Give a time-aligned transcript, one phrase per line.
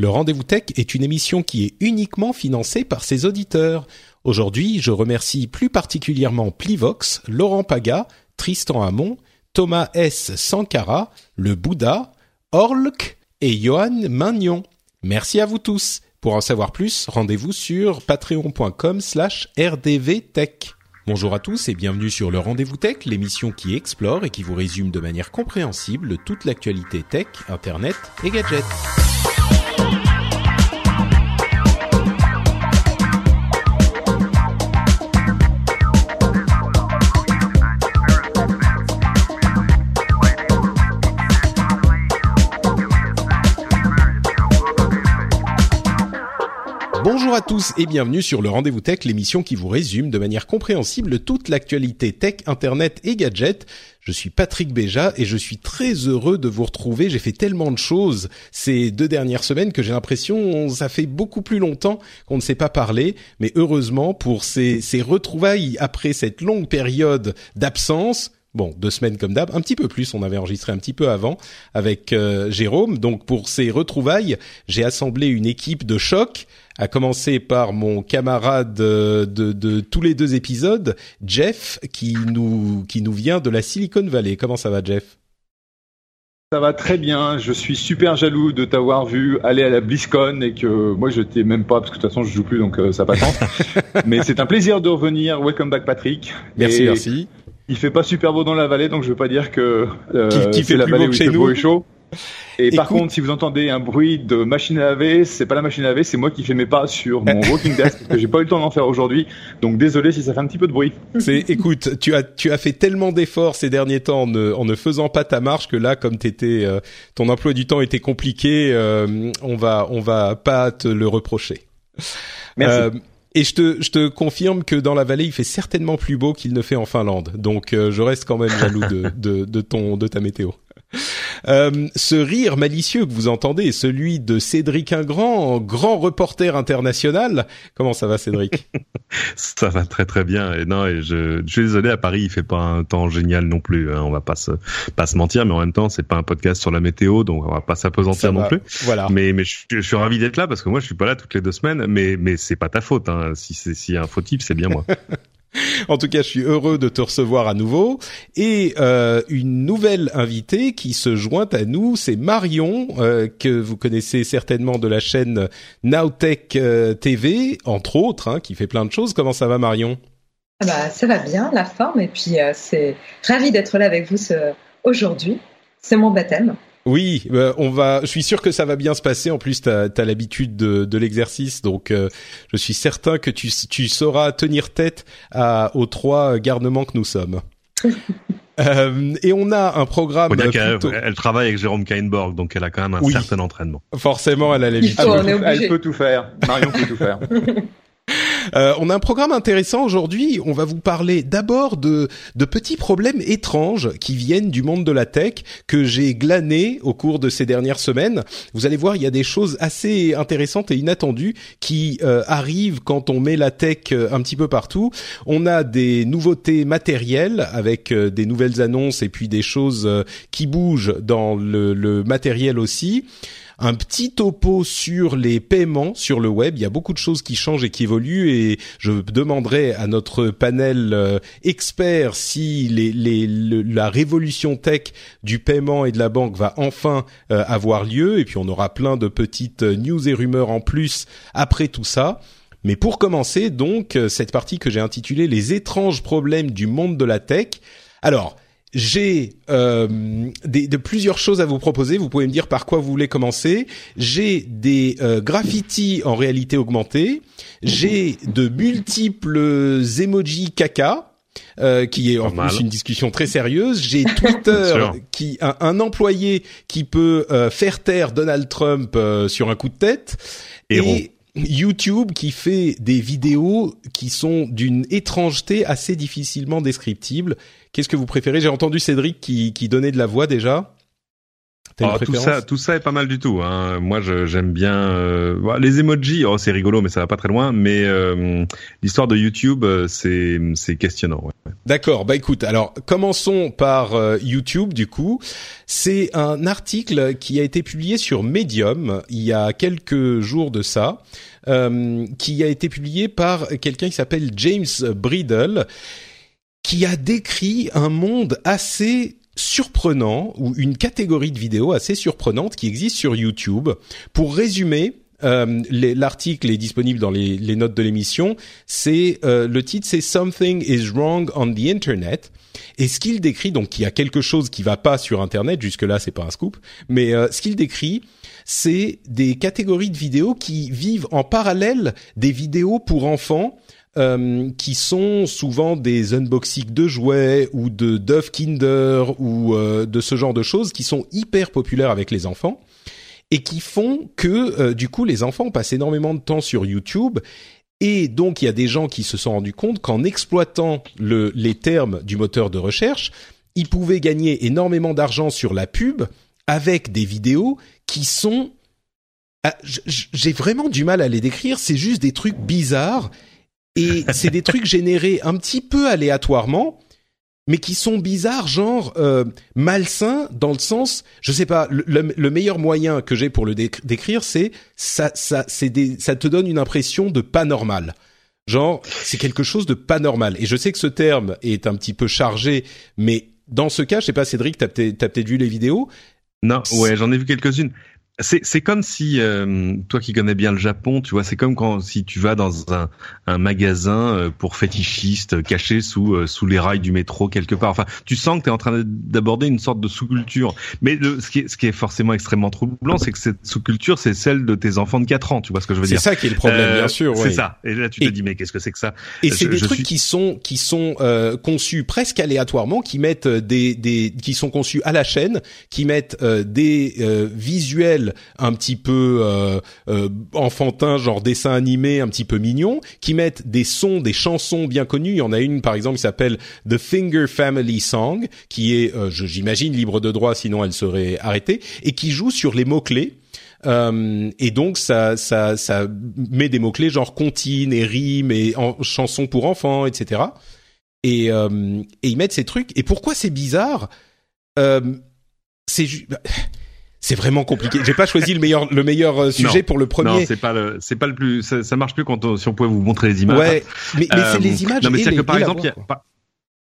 [0.00, 3.88] Le Rendez-vous Tech est une émission qui est uniquement financée par ses auditeurs.
[4.22, 9.16] Aujourd'hui, je remercie plus particulièrement Plivox, Laurent Paga, Tristan Hamon,
[9.54, 10.36] Thomas S.
[10.36, 12.12] Sankara, Le Bouddha,
[12.52, 14.62] Orlk, et Johan Magnon.
[15.02, 16.02] Merci à vous tous.
[16.20, 20.74] Pour en savoir plus, rendez-vous sur patreon.com slash rdvtech.
[21.08, 24.54] Bonjour à tous et bienvenue sur le Rendez-vous Tech, l'émission qui explore et qui vous
[24.54, 28.62] résume de manière compréhensible toute l'actualité tech, internet et gadgets.
[47.10, 50.46] Bonjour à tous et bienvenue sur le Rendez-vous Tech, l'émission qui vous résume de manière
[50.46, 53.64] compréhensible toute l'actualité tech, internet et gadgets.
[54.02, 57.08] Je suis Patrick Béja et je suis très heureux de vous retrouver.
[57.08, 61.40] J'ai fait tellement de choses ces deux dernières semaines que j'ai l'impression ça fait beaucoup
[61.40, 63.16] plus longtemps qu'on ne s'est pas parlé.
[63.40, 69.34] Mais heureusement pour ces, ces retrouvailles après cette longue période d'absence, Bon, deux semaines comme
[69.34, 70.14] d'hab, un petit peu plus.
[70.14, 71.36] On avait enregistré un petit peu avant
[71.74, 72.98] avec euh, Jérôme.
[72.98, 74.36] Donc pour ces retrouvailles,
[74.66, 76.46] j'ai assemblé une équipe de choc
[76.78, 83.02] à commencer par mon camarade de, de, tous les deux épisodes, Jeff, qui nous qui
[83.02, 84.36] nous vient de la Silicon Valley.
[84.36, 85.18] Comment ça va, Jeff?
[86.50, 87.36] Ça va très bien.
[87.36, 91.20] Je suis super jaloux de t'avoir vu aller à la BlizzCon et que moi je
[91.20, 93.16] t'ai même pas parce que de toute façon je joue plus donc euh, ça pas
[93.16, 93.32] tant.
[94.06, 95.42] Mais c'est un plaisir de revenir.
[95.42, 96.32] Welcome back Patrick.
[96.56, 97.28] Merci, merci.
[97.68, 100.50] Il fait pas super beau dans la vallée donc je veux pas dire que euh,
[100.50, 101.54] qui, fait la vallée où chez nous.
[101.54, 101.84] chaud.
[102.58, 105.62] Et par contre, si vous entendez un bruit de machine à laver, c'est pas la
[105.62, 108.18] machine à laver, c'est moi qui fais mes pas sur mon walking desk parce que
[108.18, 109.26] j'ai pas eu le temps d'en faire aujourd'hui.
[109.62, 110.92] Donc désolé si ça fait un petit peu de bruit.
[111.18, 114.64] C'est, écoute, tu as tu as fait tellement d'efforts ces derniers temps en ne, en
[114.64, 116.80] ne faisant pas ta marche que là, comme t'étais, euh,
[117.14, 121.66] ton emploi du temps était compliqué, euh, on va on va pas te le reprocher.
[122.56, 122.80] Merci.
[122.80, 122.90] Euh,
[123.34, 126.32] et je te, je te confirme que dans la vallée, il fait certainement plus beau
[126.32, 127.30] qu'il ne fait en Finlande.
[127.36, 130.50] Donc, je reste quand même jaloux de, de, de, ton, de ta météo.
[131.46, 137.46] Euh, ce rire malicieux que vous entendez est celui de Cédric Ingrand, grand reporter international.
[137.76, 138.68] Comment ça va, Cédric?
[139.36, 140.52] Ça va très très bien.
[140.52, 143.44] Et non, et je, je, suis désolé, à Paris, il fait pas un temps génial
[143.44, 143.94] non plus.
[143.94, 144.02] Hein.
[144.02, 144.50] On va pas se
[144.96, 147.46] pas se mentir, mais en même temps, c'est pas un podcast sur la météo, donc
[147.46, 148.60] on va pas s'apesantir non plus.
[148.82, 149.06] Voilà.
[149.10, 151.14] Mais mais je, je suis ravi d'être là parce que moi, je suis pas là
[151.14, 151.86] toutes les deux semaines.
[151.86, 153.08] Mais mais c'est pas ta faute.
[153.08, 153.32] Hein.
[153.34, 154.84] Si c'est si y a un fautif, c'est bien moi.
[155.88, 157.98] En tout cas, je suis heureux de te recevoir à nouveau.
[158.36, 163.76] Et euh, une nouvelle invitée qui se joint à nous, c'est Marion, euh, que vous
[163.76, 165.48] connaissez certainement de la chaîne
[165.82, 169.14] Nowtech euh, TV, entre autres, hein, qui fait plein de choses.
[169.14, 169.98] Comment ça va, Marion?
[170.60, 172.00] Ah bah, Ça va bien, la forme.
[172.00, 174.52] Et puis, c'est ravi d'être là avec vous ce...
[174.84, 175.38] aujourd'hui.
[175.80, 176.56] C'est mon baptême.
[176.88, 178.00] Oui, bah, on va.
[178.00, 179.30] Je suis sûr que ça va bien se passer.
[179.30, 182.08] En plus, tu as, l'habitude de, de l'exercice, donc euh,
[182.50, 187.04] je suis certain que tu, tu sauras tenir tête à, aux trois garnements que nous
[187.04, 187.40] sommes.
[188.60, 190.32] Euh, et on a un programme.
[190.36, 193.84] elle, travaille avec Jérôme Kainborg, donc elle a quand même un certain entraînement.
[193.94, 194.98] Forcément, elle a l'habitude.
[195.46, 196.32] Elle peut tout faire.
[196.44, 197.20] Marion peut tout faire.
[198.54, 200.40] Euh, on a un programme intéressant aujourd'hui.
[200.44, 204.92] On va vous parler d'abord de, de petits problèmes étranges qui viennent du monde de
[204.92, 205.34] la tech
[205.66, 208.24] que j'ai glané au cours de ces dernières semaines.
[208.54, 212.80] Vous allez voir, il y a des choses assez intéressantes et inattendues qui euh, arrivent
[212.80, 214.90] quand on met la tech euh, un petit peu partout.
[215.26, 219.88] On a des nouveautés matérielles avec des nouvelles annonces et puis des choses
[220.30, 223.04] qui bougent dans le, le matériel aussi
[223.58, 226.56] un petit topo sur les paiements sur le web.
[226.56, 229.86] Il y a beaucoup de choses qui changent et qui évoluent et je demanderai à
[229.86, 234.82] notre panel euh, expert si la révolution tech
[235.24, 238.20] du paiement et de la banque va enfin euh, avoir lieu.
[238.20, 242.20] Et puis on aura plein de petites news et rumeurs en plus après tout ça.
[242.64, 246.96] Mais pour commencer, donc, euh, cette partie que j'ai intitulée Les étranges problèmes du monde
[246.96, 247.48] de la tech.
[248.02, 248.36] Alors,
[248.74, 249.88] j'ai euh,
[250.44, 251.98] de plusieurs choses à vous proposer.
[251.98, 253.66] Vous pouvez me dire par quoi vous voulez commencer.
[253.96, 257.22] J'ai des euh, graffitis en réalité augmentée.
[257.62, 261.04] J'ai de multiples emojis caca.
[261.60, 263.80] euh, qui est en plus une discussion très sérieuse.
[263.80, 269.50] J'ai Twitter, qui un, un, employé qui peut euh, faire taire Donald Trump euh, sur
[269.50, 270.16] un coup de tête,
[270.70, 271.12] et
[271.46, 277.36] YouTube qui fait des vidéos qui sont d'une étrangeté assez difficilement descriptible.
[277.72, 278.40] Qu'est-ce que vous préférez?
[278.40, 280.74] J'ai entendu Cédric qui, qui donnait de la voix déjà.
[281.80, 283.40] Ah, tout ça, tout ça est pas mal du tout.
[283.42, 283.78] Hein.
[283.80, 286.24] Moi, j'aime bien euh, les emojis.
[286.24, 287.52] Oh, c'est rigolo, mais ça va pas très loin.
[287.52, 288.44] Mais euh,
[288.82, 291.22] l'histoire de YouTube, euh, c'est c'est questionnant.
[291.22, 291.52] Ouais.
[291.66, 292.04] D'accord.
[292.04, 293.92] Bah écoute, alors commençons par
[294.22, 294.74] YouTube.
[294.74, 295.20] Du coup,
[295.66, 300.62] c'est un article qui a été publié sur Medium il y a quelques jours de
[300.62, 301.02] ça,
[302.18, 305.66] qui a été publié par quelqu'un qui s'appelle James Bridle
[306.62, 312.66] qui a décrit un monde assez surprenant ou une catégorie de vidéos assez surprenante qui
[312.66, 313.70] existe sur YouTube.
[314.12, 314.94] Pour résumer,
[315.24, 318.36] euh, l'article est disponible dans les, notes de l'émission.
[318.66, 322.32] C'est euh, le titre, c'est Something is wrong on the Internet.
[322.78, 325.62] Et ce qu'il décrit, donc il y a quelque chose qui va pas sur Internet.
[325.62, 326.56] Jusque là, c'est pas un scoop,
[326.88, 328.02] mais euh, ce qu'il décrit,
[328.44, 333.58] c'est des catégories de vidéos qui vivent en parallèle des vidéos pour enfants
[333.96, 340.00] euh, qui sont souvent des unboxings de jouets ou de Dove Kinder ou euh, de
[340.00, 342.60] ce genre de choses qui sont hyper populaires avec les enfants
[343.30, 347.18] et qui font que euh, du coup les enfants passent énormément de temps sur YouTube.
[347.80, 351.32] Et donc il y a des gens qui se sont rendus compte qu'en exploitant le,
[351.34, 353.10] les termes du moteur de recherche,
[353.54, 356.04] ils pouvaient gagner énormément d'argent sur la pub
[356.46, 358.50] avec des vidéos qui sont
[359.44, 359.56] ah,
[359.86, 363.10] j'ai vraiment du mal à les décrire, c'est juste des trucs bizarres
[363.78, 366.80] et c'est des trucs générés un petit peu aléatoirement,
[367.46, 372.58] mais qui sont bizarres, genre euh, malsains dans le sens, je sais pas, le, meilleur
[372.58, 377.10] moyen que j'ai pour le décrire, c'est ça, ça, c'est ça te donne une impression
[377.10, 377.94] de pas normal.
[378.46, 380.36] Genre, c'est quelque chose de pas normal.
[380.38, 382.64] Et je sais que ce terme est un petit peu chargé,
[382.96, 385.88] mais dans ce cas, je sais pas, Cédric, t'as peut-être vu les vidéos.
[386.42, 387.72] Non, ouais, j'en ai vu quelques-unes.
[388.20, 391.54] C'est c'est comme si euh, toi qui connais bien le Japon, tu vois, c'est comme
[391.54, 392.90] quand si tu vas dans un,
[393.28, 397.70] un magasin euh, pour fétichistes caché sous euh, sous les rails du métro quelque part.
[397.70, 400.56] Enfin, tu sens que tu es en train d'aborder une sorte de sous-culture.
[400.82, 404.00] Mais le, ce qui est ce qui est forcément extrêmement troublant, c'est que cette sous-culture,
[404.00, 406.00] c'est celle de tes enfants de 4 ans, tu vois ce que je veux dire
[406.00, 407.16] C'est ça qui est le problème, bien sûr.
[407.16, 407.60] C'est ça.
[407.62, 408.94] Et là, tu te dis mais qu'est-ce que c'est que ça?
[409.22, 410.96] Et c'est des trucs qui sont qui sont
[411.44, 415.40] conçus presque aléatoirement, qui mettent des des qui sont conçus à la chaîne,
[415.70, 418.07] qui mettent des visuels
[418.38, 423.48] un petit peu euh, euh, enfantin, genre dessin animé, un petit peu mignon, qui mettent
[423.48, 425.12] des sons, des chansons bien connues.
[425.12, 426.38] Il y en a une par exemple qui s'appelle
[426.68, 431.60] The Finger Family Song, qui est, euh, j'imagine, libre de droit, sinon elle serait arrêtée,
[431.82, 433.14] et qui joue sur les mots clés.
[433.66, 438.54] Euh, et donc ça, ça, ça met des mots clés genre comptine et rime et
[438.54, 440.22] en, chansons pour enfants, etc.
[441.02, 441.28] Et, et
[442.02, 442.76] ils mettent ces trucs.
[442.76, 443.88] Et pourquoi c'est bizarre?
[444.58, 444.80] Euh,
[445.66, 446.20] C'est bah,
[447.00, 447.78] c'est vraiment compliqué.
[447.84, 450.10] J'ai pas choisi le meilleur le meilleur euh, sujet pour le premier.
[450.10, 452.54] Non, c'est pas le c'est pas le plus ça, ça marche plus quand si on
[452.54, 453.38] pouvait vous montrer les images.
[453.38, 453.64] Ouais,
[453.96, 454.82] mais, mais c'est les images.
[454.82, 456.04] Non, mais c'est que par exemple, il y a, par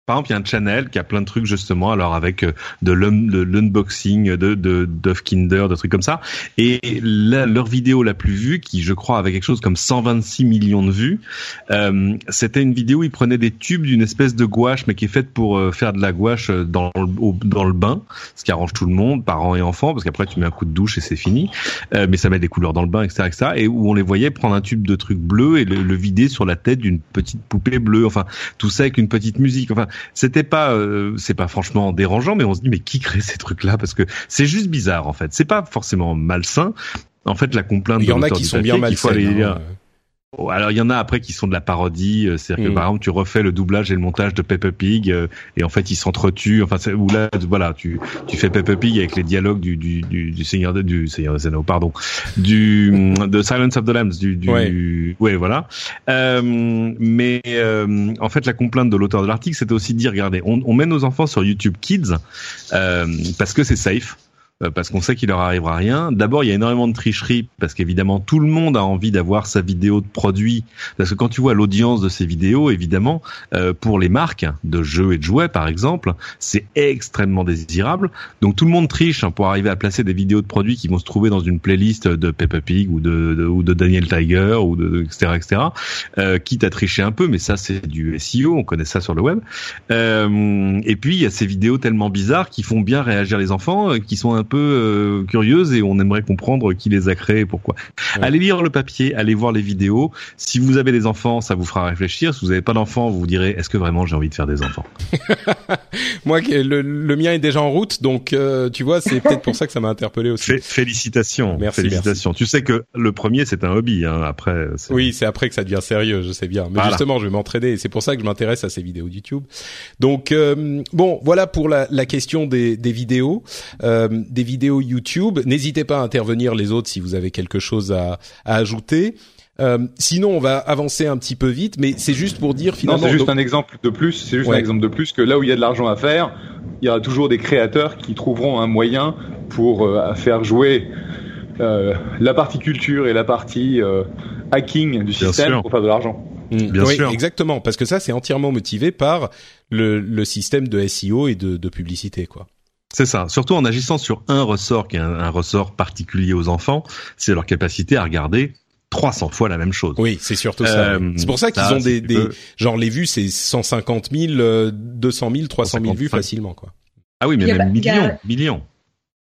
[0.10, 2.52] exemple, il y a un channel qui a plein de trucs justement, alors avec euh,
[2.82, 6.20] de l'unboxing de, de Kinder, de trucs comme ça.
[6.58, 10.84] Et leur vidéo la plus vue, qui je crois avait quelque chose comme 126 millions
[10.84, 11.22] de vues,
[11.72, 15.06] euh, c'était une vidéo où ils prenaient des tubes d'une espèce de gouache, mais qui
[15.06, 18.02] est faite pour euh, faire de la gouache dans le, dans le bain,
[18.36, 20.66] ce qui arrange tout le monde, parents et enfants, parce qu'après tu mets un coup
[20.66, 21.50] de douche et c'est fini.
[21.94, 23.52] mais ça met des couleurs dans le bain, etc., etc.
[23.56, 26.28] Et où on les voyait prendre un tube de trucs bleus et le, le vider
[26.28, 28.06] sur la tête d'une petite poupée bleue.
[28.06, 28.26] Enfin,
[28.58, 29.72] tout ça avec une petite musique.
[29.72, 33.22] Enfin, c'était pas, euh, c'est pas franchement dérangeant, mais on se dit mais qui crée
[33.22, 33.78] ces trucs-là?
[33.78, 35.34] Parce que c'est juste bizarre en fait.
[35.34, 36.74] C'est pas forcément malsain.
[37.26, 38.02] En fait, la complainte.
[38.02, 39.58] Il y en a qui sont bien malsains.
[40.50, 42.76] Alors il y en a après qui sont de la parodie, euh, c'est-à-dire que mm.
[42.76, 45.70] par exemple tu refais le doublage et le montage de Peppa Pig euh, et en
[45.70, 46.64] fait ils s'entretuent.
[46.64, 50.32] Enfin ou là voilà tu tu fais Peppa Pig avec les dialogues du du du,
[50.32, 51.92] du Seigneur de, du Seigneur des Anneaux pardon
[52.38, 55.68] du de Silence of the Lambs du du ouais, voilà.
[56.10, 60.12] Euh, mais euh, en fait la complainte de l'auteur de l'article c'était aussi de dire
[60.12, 62.14] regardez on, on met nos enfants sur YouTube Kids
[62.70, 64.33] parce que c'est safe euh,
[64.72, 66.12] parce qu'on sait qu'il leur arrivera rien.
[66.12, 69.48] D'abord, il y a énormément de tricherie parce qu'évidemment tout le monde a envie d'avoir
[69.48, 70.64] sa vidéo de produit.
[70.98, 73.22] Parce que quand tu vois l'audience de ces vidéos, évidemment,
[73.54, 78.12] euh, pour les marques de jeux et de jouets par exemple, c'est extrêmement désirable.
[78.42, 80.88] Donc tout le monde triche hein, pour arriver à placer des vidéos de produits qui
[80.88, 84.58] vont se trouver dans une playlist de Peppa Pig ou de, ou de Daniel Tiger
[84.62, 85.62] ou de etc etc.
[86.18, 89.16] Euh, quitte à tricher un peu, mais ça c'est du SEO, on connaît ça sur
[89.16, 89.40] le web.
[89.92, 93.52] Euh, et puis il y a ces vidéos tellement bizarres qui font bien réagir les
[93.52, 97.42] enfants, qui sont un peu euh, curieuses et on aimerait comprendre qui les a créées
[97.42, 97.76] et pourquoi.
[98.22, 100.12] Allez lire le papier, allez voir les vidéos.
[100.38, 102.34] Si vous avez des enfants, ça vous fera réfléchir.
[102.34, 104.48] Si vous n'avez pas d'enfants, vous vous direz est-ce que vraiment j'ai envie de faire
[104.48, 104.86] des enfants?
[106.26, 109.56] Moi, le, le, mien est déjà en route, donc euh, tu vois, c'est peut-être pour
[109.56, 110.54] ça que ça m'a interpellé aussi.
[110.62, 112.34] félicitations, merci, félicitations.
[112.34, 114.22] Tu sais que le premier c'est un hobby, hein.
[114.24, 114.68] après.
[114.90, 116.68] Oui, c'est après que ça devient sérieux, je sais bien.
[116.72, 117.78] Mais justement, je vais m'entraîner.
[117.78, 119.44] C'est pour ça que je m'intéresse à ces vidéos YouTube.
[120.00, 123.44] Donc euh, bon, voilà pour la, la question des, des vidéos,
[123.84, 125.40] euh, des vidéos YouTube.
[125.46, 129.16] N'hésitez pas à intervenir les autres si vous avez quelque chose à, à ajouter.
[129.60, 133.02] Euh, sinon, on va avancer un petit peu vite, mais c'est juste pour dire finalement.
[133.02, 134.14] Non, c'est juste un exemple de plus.
[134.14, 135.96] C'est juste un exemple de plus que là où il y a de l'argent à
[135.96, 136.36] faire,
[136.82, 139.16] il y aura toujours des créateurs qui trouveront un moyen
[139.50, 140.88] pour euh, faire jouer
[141.60, 144.04] euh, la partie culture et la partie euh,
[144.52, 146.26] hacking du système pour faire de l'argent.
[146.52, 146.58] Mm.
[146.72, 147.10] Bien oui, sûr.
[147.12, 149.30] exactement, parce que ça, c'est entièrement motivé par
[149.70, 152.48] le, le système de SEO et de, de publicité, quoi.
[152.94, 153.26] C'est ça.
[153.28, 156.84] Surtout en agissant sur un ressort qui est un, un ressort particulier aux enfants,
[157.18, 158.54] c'est leur capacité à regarder
[158.92, 159.96] 300 fois la même chose.
[159.98, 160.94] Oui, c'est surtout ça.
[160.94, 165.32] Euh, c'est pour ça qu'ils ont des, des genre les vues, c'est 150 000, 200
[165.36, 166.70] 000, 300 000 vues facilement, quoi.
[167.20, 168.62] Ah oui, mais même millions, millions.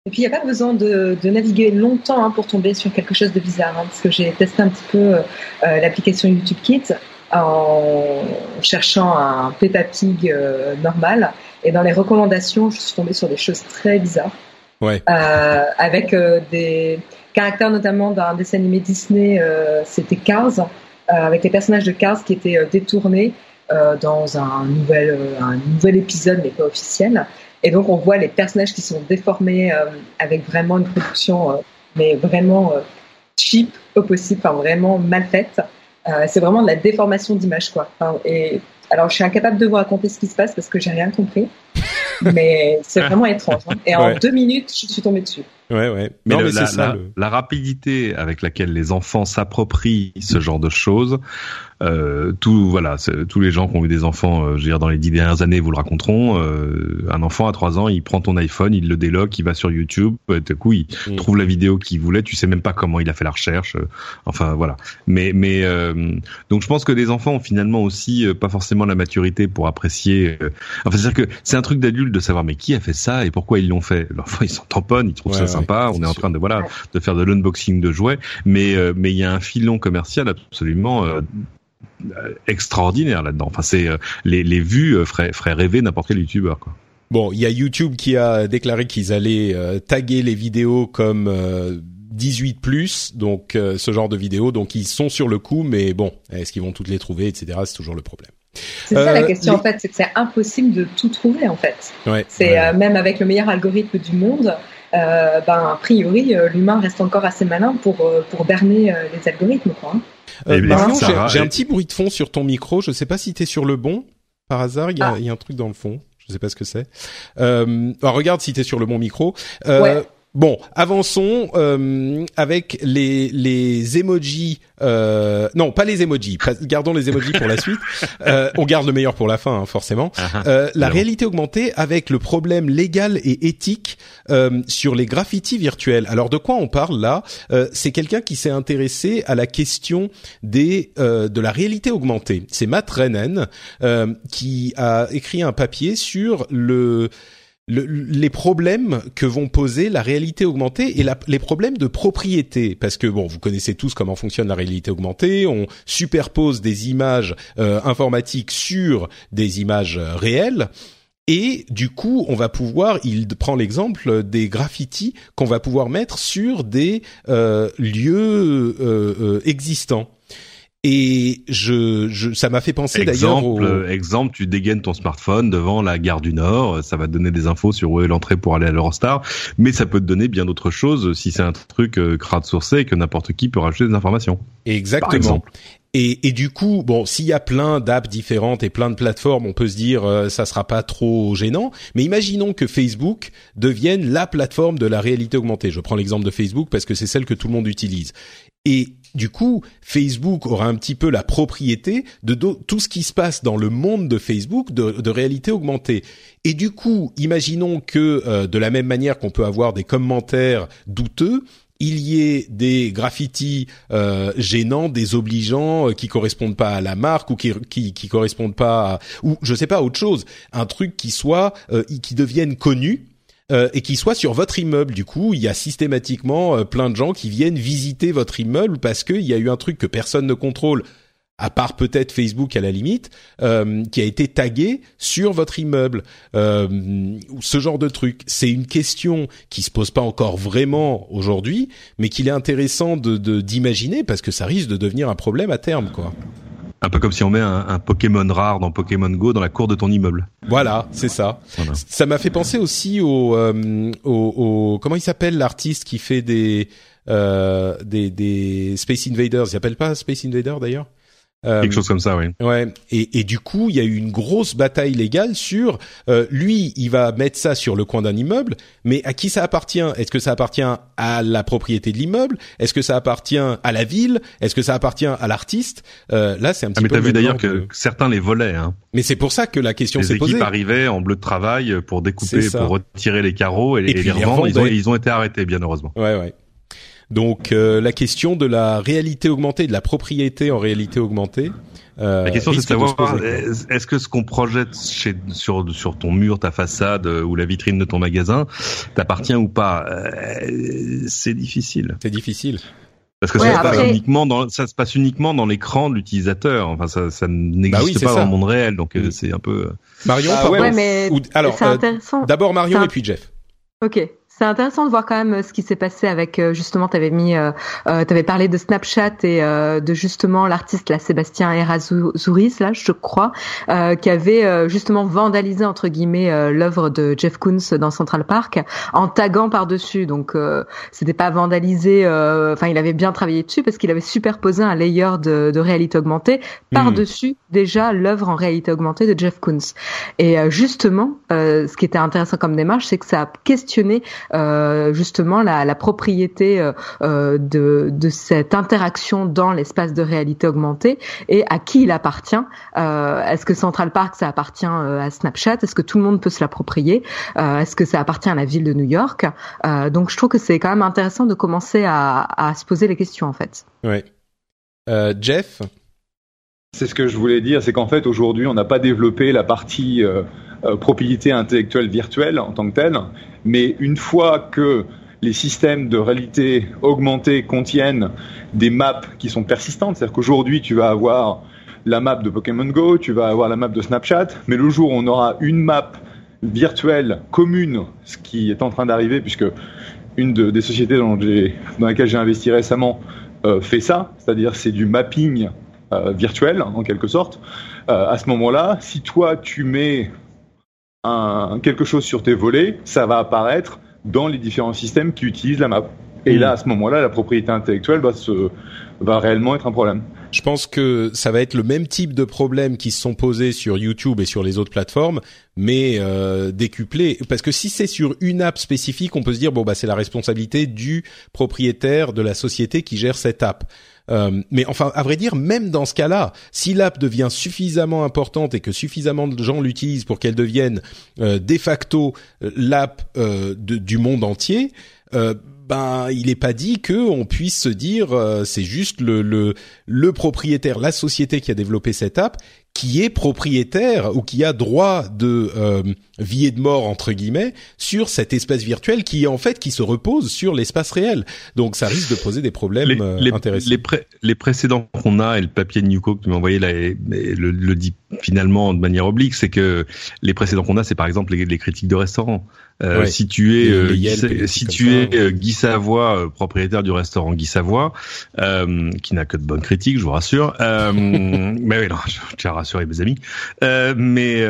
[0.05, 2.91] Et puis il n'y a pas besoin de, de naviguer longtemps hein, pour tomber sur
[2.91, 5.21] quelque chose de bizarre, hein, parce que j'ai testé un petit peu euh,
[5.61, 6.93] l'application YouTube Kids
[7.31, 8.21] en
[8.61, 11.31] cherchant un Peppa Pig euh, normal,
[11.63, 14.35] et dans les recommandations, je suis tombée sur des choses très bizarres.
[14.81, 15.01] Ouais.
[15.09, 16.13] Euh, avec
[16.51, 16.99] des
[17.33, 20.65] caractère notamment d'un dessin animé Disney, euh, c'était Cars, euh,
[21.09, 23.33] avec les personnages de Cars qui étaient euh, détournés
[24.01, 27.25] dans un nouvel, un nouvel épisode, mais pas officiel.
[27.63, 29.71] Et donc on voit les personnages qui sont déformés
[30.19, 31.63] avec vraiment une production,
[31.95, 32.73] mais vraiment
[33.35, 35.59] cheap au possible, enfin vraiment mal faite.
[36.27, 37.89] c'est vraiment de la déformation d'image, quoi.
[38.25, 38.61] et
[38.93, 41.09] alors, je suis incapable de vous raconter ce qui se passe parce que j'ai rien
[41.09, 41.47] compris.
[42.21, 43.63] mais c'est vraiment étrange.
[43.67, 43.73] Hein.
[43.87, 45.41] Et en deux minutes, je suis tombée dessus.
[45.69, 46.11] Ouais, ouais.
[46.25, 51.19] Mais, mais la, ça, la, rapidité avec laquelle les enfants s'approprient ce genre de choses,
[51.81, 52.95] euh, tout voilà,
[53.27, 55.11] tous les gens qui ont eu des enfants, euh, je veux dire dans les dix
[55.11, 56.39] dernières années, vous le raconteront.
[56.39, 59.53] Euh, un enfant à trois ans, il prend ton iPhone, il le déloque, il va
[59.53, 61.15] sur YouTube, et tout coup il mm.
[61.15, 62.23] trouve la vidéo qu'il voulait.
[62.23, 63.75] Tu sais même pas comment il a fait la recherche.
[63.75, 63.87] Euh,
[64.25, 64.77] enfin voilà.
[65.07, 66.13] Mais mais euh,
[66.49, 70.37] donc je pense que les enfants ont finalement aussi pas forcément la maturité pour apprécier.
[70.85, 73.31] enfin c'est-à-dire que c'est un truc d'adulte de savoir mais qui a fait ça et
[73.31, 74.07] pourquoi ils l'ont fait?
[74.15, 75.91] L'enfant il s'en tamponne, il trouve ça sympa.
[75.93, 79.17] On est, en train de voilà de faire de l'unboxing de jouets, mais mais il
[79.17, 81.05] y a un filon commercial absolument
[82.17, 83.45] euh, extraordinaire là-dedans.
[83.47, 86.59] Enfin, c'est euh, les, les vues euh, feraient, feraient rêver n'importe quel youtubeur.
[86.59, 86.75] Quoi.
[87.11, 89.55] Bon, il y a YouTube qui a déclaré qu'ils allaient
[89.87, 91.31] taguer les vidéos comme
[92.11, 94.51] 18 plus, donc ce genre de vidéos.
[94.51, 97.59] Donc ils sont sur le coup, mais bon, est-ce qu'ils vont toutes les trouver, etc.
[97.65, 98.31] C'est toujours le problème.
[98.87, 101.93] C'est ça la question en fait, c'est que c'est impossible de tout trouver en fait.
[102.07, 104.57] Ouais, c'est même avec le meilleur algorithme du monde,
[104.93, 109.93] ben a priori l'humain reste encore assez malin pour pour berner les algorithmes quoi.
[109.95, 110.01] Hein.
[110.47, 112.81] Euh, j'ai un petit bruit de fond sur ton micro.
[112.81, 114.05] Je sais pas si t'es sur le bon.
[114.49, 115.19] Par hasard, il y, a, ah.
[115.19, 116.01] y a un truc dans le fond.
[116.17, 116.87] Je sais pas ce que c'est.
[117.39, 119.33] Euh, regarde si t'es sur le bon micro.
[119.67, 120.03] Euh, ouais.
[120.35, 124.61] Bon, avançons euh, avec les les emojis.
[124.81, 126.39] Euh, non, pas les emojis.
[126.63, 127.79] Gardons les emojis pour la suite.
[128.25, 130.11] Euh, on garde le meilleur pour la fin, hein, forcément.
[130.15, 130.43] Ah, ah.
[130.47, 133.97] Euh, la réalité augmentée avec le problème légal et éthique
[134.29, 136.05] euh, sur les graffitis virtuels.
[136.09, 137.23] Alors, de quoi on parle là?
[137.73, 140.09] C'est quelqu'un qui s'est intéressé à la question
[140.41, 142.43] des de la réalité augmentée.
[142.49, 143.47] C'est Matt Rennen
[144.31, 147.09] qui a écrit un papier sur le
[147.67, 152.75] les problèmes que vont poser la réalité augmentée et les problèmes de propriété.
[152.75, 155.47] Parce que bon vous connaissez tous comment fonctionne la réalité augmentée.
[155.47, 160.69] On superpose des images euh, informatiques sur des images euh, réelles.
[161.27, 166.19] Et du coup, on va pouvoir, il prend l'exemple des graffitis qu'on va pouvoir mettre
[166.19, 170.12] sur des euh, lieux existants.
[170.85, 173.37] Et je, je ça m'a fait penser d'ailleurs.
[173.37, 177.31] Exemple, exemple, tu dégaines ton smartphone devant la gare du Nord, ça va te donner
[177.31, 179.21] des infos sur où est l'entrée pour aller à l'Eurostar,
[179.57, 182.95] mais ça peut te donner bien d'autres choses si c'est un truc euh, crowdsourcé que
[182.95, 184.39] n'importe qui peut rajouter des informations.
[184.65, 185.41] Exactement.
[185.95, 189.45] Et, et, du coup, bon, s'il y a plein d'apps différentes et plein de plateformes,
[189.45, 191.71] on peut se dire euh, ça sera pas trop gênant.
[191.93, 195.69] Mais imaginons que Facebook devienne la plateforme de la réalité augmentée.
[195.69, 198.11] Je prends l'exemple de Facebook parce que c'est celle que tout le monde utilise.
[198.65, 203.13] Et du coup, Facebook aura un petit peu la propriété de tout ce qui se
[203.13, 206.03] passe dans le monde de Facebook de, réalité augmentée.
[206.43, 210.67] Et du coup, imaginons que euh, de la même manière qu'on peut avoir des commentaires
[210.87, 211.43] douteux,
[211.79, 217.29] il y ait des graffitis euh, gênants, désobligeants, euh, qui correspondent pas à la marque
[217.29, 217.53] ou qui
[217.93, 221.53] qui, correspondent pas à, ou je sais pas autre chose, un truc qui soit
[222.01, 223.12] qui devienne connu
[223.51, 224.93] euh, et qui soit sur votre immeuble.
[224.93, 228.79] Du coup, il y a systématiquement euh, plein de gens qui viennent visiter votre immeuble
[228.79, 230.83] parce qu'il y a eu un truc que personne ne contrôle
[231.37, 233.09] à part peut-être Facebook à la limite,
[233.41, 236.03] euh, qui a été tagué sur votre immeuble.
[236.35, 241.69] Euh, ce genre de truc, c'est une question qui se pose pas encore vraiment aujourd'hui,
[241.97, 245.57] mais qu'il est intéressant de d'imaginer parce que ça risque de devenir un problème à
[245.57, 246.13] terme, quoi.
[246.83, 249.69] Un peu comme si on met un, Pokémon rare dans Pokémon Go dans la cour
[249.69, 250.27] de ton immeuble.
[250.49, 251.39] Voilà, c'est ça.
[251.73, 256.21] Ça m'a fait penser aussi au, euh, au, au comment il s'appelle l'artiste qui fait
[256.21, 256.67] des
[257.07, 259.45] euh, des, des Space Invaders?
[259.45, 260.87] Il s'appelle pas Space Invaders d'ailleurs?
[261.43, 262.27] Quelque chose comme ça, oui.
[262.41, 262.73] Ouais.
[262.91, 265.77] Et, et, du coup, il y a eu une grosse bataille légale sur
[266.09, 269.43] euh, lui, il va mettre ça sur le coin d'un immeuble, mais à qui ça
[269.43, 269.83] appartient?
[269.97, 270.63] Est-ce que ça appartient
[270.97, 272.37] à la propriété de l'immeuble?
[272.59, 274.21] Est-ce que ça appartient à la ville?
[274.41, 275.83] Est-ce que ça appartient à l'artiste?
[276.11, 276.95] Euh, Là, c'est un petit ah, mais peu.
[276.95, 278.55] Mais t'as vu d'ailleurs que certains les volaient.
[278.55, 278.73] Hein.
[278.93, 280.33] Mais c'est pour ça que la question s'est posée.
[280.33, 283.93] Les équipes arrivaient en bleu de travail pour découper, pour retirer les carreaux et, et,
[283.93, 284.47] les revendre.
[284.47, 285.91] Ils ont, ils ont été arrêtés, bien heureusement.
[285.95, 286.33] Ouais, ouais.
[287.11, 291.51] Donc euh, la question de la réalité augmentée, de la propriété en réalité augmentée.
[291.99, 292.95] Euh, la question c'est de savoir
[293.69, 297.45] est-ce que ce qu'on projette chez, sur sur ton mur, ta façade euh, ou la
[297.45, 298.47] vitrine de ton magasin
[298.95, 299.85] t'appartient ou pas?
[301.07, 301.97] C'est difficile.
[302.01, 302.59] C'est difficile.
[303.19, 306.67] Parce que ça, se passe uniquement dans, ça se passe uniquement dans l'écran de l'utilisateur.
[306.67, 309.11] Enfin, ça, ça n'existe bah pas dans le monde réel, donc mm.
[309.11, 309.71] c'est un peu.
[310.05, 311.57] Marion, ah, ouais, mais alors,
[312.27, 313.31] d'abord Marion et puis Jeff.
[313.81, 314.09] Ok.
[314.35, 316.97] C'est intéressant de voir quand même euh, ce qui s'est passé avec euh, justement tu
[316.97, 317.51] avais mis euh,
[317.85, 322.91] euh tu avais parlé de Snapchat et de justement l'artiste là Sébastien Errazouris là je
[322.91, 323.31] crois
[323.67, 328.59] qui avait justement vandalisé entre guillemets l'œuvre de Jeff Koons dans Central Park
[328.93, 330.35] en taguant par-dessus donc
[330.91, 335.11] c'était pas vandalisé enfin il avait bien travaillé dessus parce qu'il avait superposé un layer
[335.21, 337.53] de, de réalité augmentée par-dessus hmm.
[337.53, 339.73] déjà l'œuvre en réalité augmentée de Jeff Koons
[340.17, 345.43] et justement ce qui était intéressant comme démarche c'est que ça a questionné euh, justement
[345.43, 351.43] la, la propriété euh, euh, de, de, cette interaction dans l'espace de réalité augmentée et
[351.49, 352.35] à qui il appartient.
[352.75, 355.57] Est-ce que Central Park ça appartient à Snapchat?
[355.61, 357.03] Est-ce que tout le monde peut se l'approprier?
[357.35, 359.25] Est-ce que ça appartient à la ville de New York?
[359.91, 362.95] Donc je trouve que c'est quand même intéressant de commencer à, à se poser les
[362.95, 363.65] questions en fait.
[363.83, 364.05] Ouais.
[365.19, 365.61] Jeff?
[366.73, 369.43] C'est ce que je voulais dire, c'est qu'en fait aujourd'hui on n'a pas développé la
[369.43, 370.23] partie euh,
[370.79, 372.97] propriété intellectuelle virtuelle en tant que telle,
[373.45, 374.85] mais une fois que
[375.23, 378.09] les systèmes de réalité augmentée contiennent
[378.53, 381.43] des maps qui sont persistantes, c'est-à-dire qu'aujourd'hui tu vas avoir
[381.85, 384.91] la map de Pokémon Go, tu vas avoir la map de Snapchat, mais le jour
[384.91, 385.93] où on aura une map
[386.41, 389.45] virtuelle commune, ce qui est en train d'arriver, puisque
[390.17, 392.99] une des sociétés dans, dans laquelle j'ai investi récemment
[393.45, 395.49] euh, fait ça, c'est-à-dire c'est du mapping
[395.93, 397.39] euh, virtuel en quelque sorte.
[397.87, 400.11] à ce moment-là, si toi tu mets
[401.03, 405.59] un, quelque chose sur tes volets, ça va apparaître dans les différents systèmes qui utilisent
[405.59, 405.89] la map.
[406.25, 408.49] Et là, à ce moment-là, la propriété intellectuelle va, se,
[409.01, 410.03] va réellement être un problème.
[410.31, 413.51] Je pense que ça va être le même type de problème qui se sont posés
[413.51, 415.19] sur YouTube et sur les autres plateformes,
[415.57, 417.19] mais euh, décuplé.
[417.29, 419.85] Parce que si c'est sur une app spécifique, on peut se dire bon bah c'est
[419.85, 423.71] la responsabilité du propriétaire de la société qui gère cette app.
[424.11, 428.53] Euh, mais enfin, à vrai dire, même dans ce cas-là, si l'app devient suffisamment importante
[428.53, 430.81] et que suffisamment de gens l'utilisent pour qu'elle devienne
[431.19, 432.13] euh, de facto
[432.43, 433.17] euh, l'app
[433.57, 434.71] du monde entier,
[435.11, 438.09] ben il n'est pas dit que on puisse se dire
[438.45, 439.53] c'est juste le, le
[439.85, 442.37] le propriétaire, la société qui a développé cette app
[442.73, 445.83] qui est propriétaire ou qui a droit de euh,
[446.17, 449.83] vie et de mort entre guillemets sur cet espace virtuel qui en fait qui se
[449.83, 451.25] repose sur l'espace réel.
[451.55, 453.69] Donc ça risque de poser des problèmes les, euh, intéressants.
[453.69, 453.79] Les,
[454.23, 457.51] les précédents qu'on a et le papier de Newco que tu m'as envoyé là le,
[457.51, 459.85] le, dit finalement de manière oblique, c'est que
[460.21, 462.47] les précédents qu'on a, c'est par exemple les, les critiques de restaurants.
[462.81, 467.33] Euh, si tu es euh, Guy, si tu es euh, Guy Savoie, propriétaire du restaurant
[467.33, 467.93] Guy Savoie,
[468.37, 470.55] qui n'a que de bonnes critiques, je vous rassure.
[470.59, 473.15] mais oui, non, je tiens à rassurer mes amis.
[473.61, 474.45] mais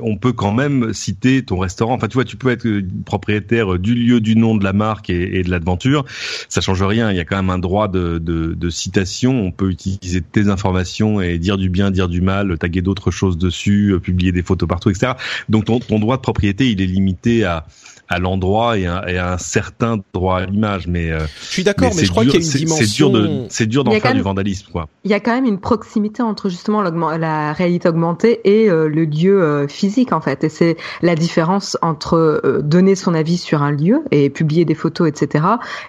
[0.00, 1.94] on peut quand même citer ton restaurant.
[1.94, 2.66] Enfin, tu vois, tu peux être
[3.04, 6.04] propriétaire du lieu, du nom, de la marque et, de l'aventure.
[6.48, 7.10] Ça change rien.
[7.10, 9.40] Il y a quand même un droit de, de, de citation.
[9.40, 13.38] On peut utiliser tes informations et dire du bien, dire du mal, taguer d'autres choses
[13.38, 15.12] dessus, publier des photos partout, etc.
[15.48, 17.66] Donc ton, ton droit de propriété, il est limité à,
[18.08, 20.86] à l'endroit et, à un certain droit à l'image.
[20.86, 23.46] Mais euh, je suis d'accord, mais, je crois qu'il y a une dimension.
[23.50, 24.88] C'est dur d'en faire du vandalisme, quoi.
[25.04, 29.04] Il y a quand même une proximité entre justement la réalité augmentée et euh, le
[29.04, 30.44] lieu euh, physique en fait.
[30.44, 35.08] Et c'est la différence entre donner son avis sur un lieu et publier des photos,
[35.08, 35.44] etc.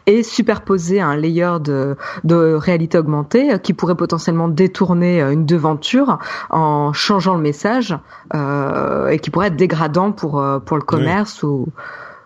[0.05, 6.93] et superposer un layer de, de réalité augmentée qui pourrait potentiellement détourner une devanture en
[6.93, 7.95] changeant le message
[8.33, 11.67] et qui pourrait être dégradant pour pour le commerce ou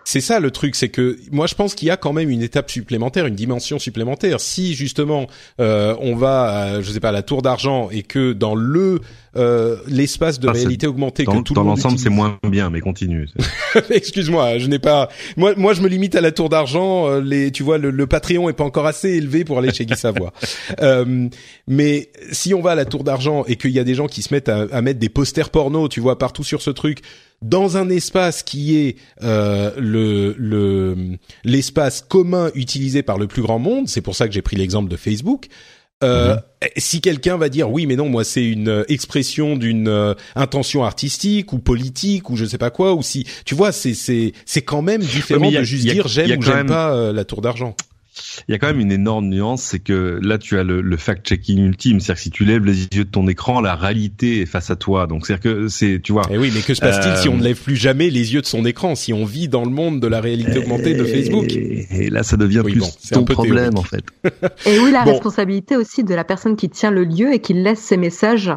[0.04, 2.42] C'est ça le truc, c'est que moi je pense qu'il y a quand même une
[2.42, 4.38] étape supplémentaire, une dimension supplémentaire.
[4.40, 5.26] Si justement
[5.60, 9.00] euh, on va, je sais pas, à la tour d'argent et que dans le
[9.36, 12.80] euh, l'espace de réalité augmentée dans, que tout dans l'ensemble utilise- c'est moins bien, mais
[12.80, 13.26] continue.
[13.90, 15.08] Excuse-moi, je n'ai pas.
[15.36, 17.08] Moi, moi, je me limite à la tour d'argent.
[17.08, 19.86] euh, Les, tu vois, le, le Patreon est pas encore assez élevé pour aller chez
[19.86, 20.32] Guy Savoie.
[20.82, 21.28] Euh,
[21.68, 24.22] mais si on va à la tour d'argent et qu'il y a des gens qui
[24.22, 27.00] se mettent à, à mettre des posters porno, tu vois, partout sur ce truc,
[27.44, 30.96] dans un espace qui est euh, le le
[31.44, 34.90] l'espace commun utilisé par le plus grand monde, c'est pour ça que j'ai pris l'exemple
[34.90, 35.46] de Facebook.
[36.02, 36.36] Euh,
[36.76, 40.82] Si quelqu'un va dire oui, mais non, moi c'est une euh, expression d'une euh, intention
[40.84, 44.62] artistique ou politique ou je sais pas quoi, ou si tu vois, c'est c'est c'est
[44.62, 47.24] quand même différent a- de juste a- dire j'aime ou j'aime même- pas euh, la
[47.24, 47.76] tour d'argent.
[48.48, 50.96] Il y a quand même une énorme nuance, c'est que là tu as le, le
[50.96, 54.46] fact-checking ultime, c'est-à-dire que si tu lèves les yeux de ton écran, la réalité est
[54.46, 55.06] face à toi.
[55.06, 56.26] Donc c'est-à-dire que c'est, tu vois.
[56.30, 58.40] Et oui, mais que se passe-t-il Euh, si on ne lève plus jamais les yeux
[58.40, 61.46] de son écran, si on vit dans le monde de la réalité augmentée de Facebook?
[61.54, 63.78] Et, et là ça devient Oui, plus bon, ton peu problème théorique.
[63.78, 64.04] en fait.
[64.66, 65.10] Et oui, la Bon.
[65.12, 68.50] responsabilité aussi de la personne qui tient le lieu et qui laisse ses messages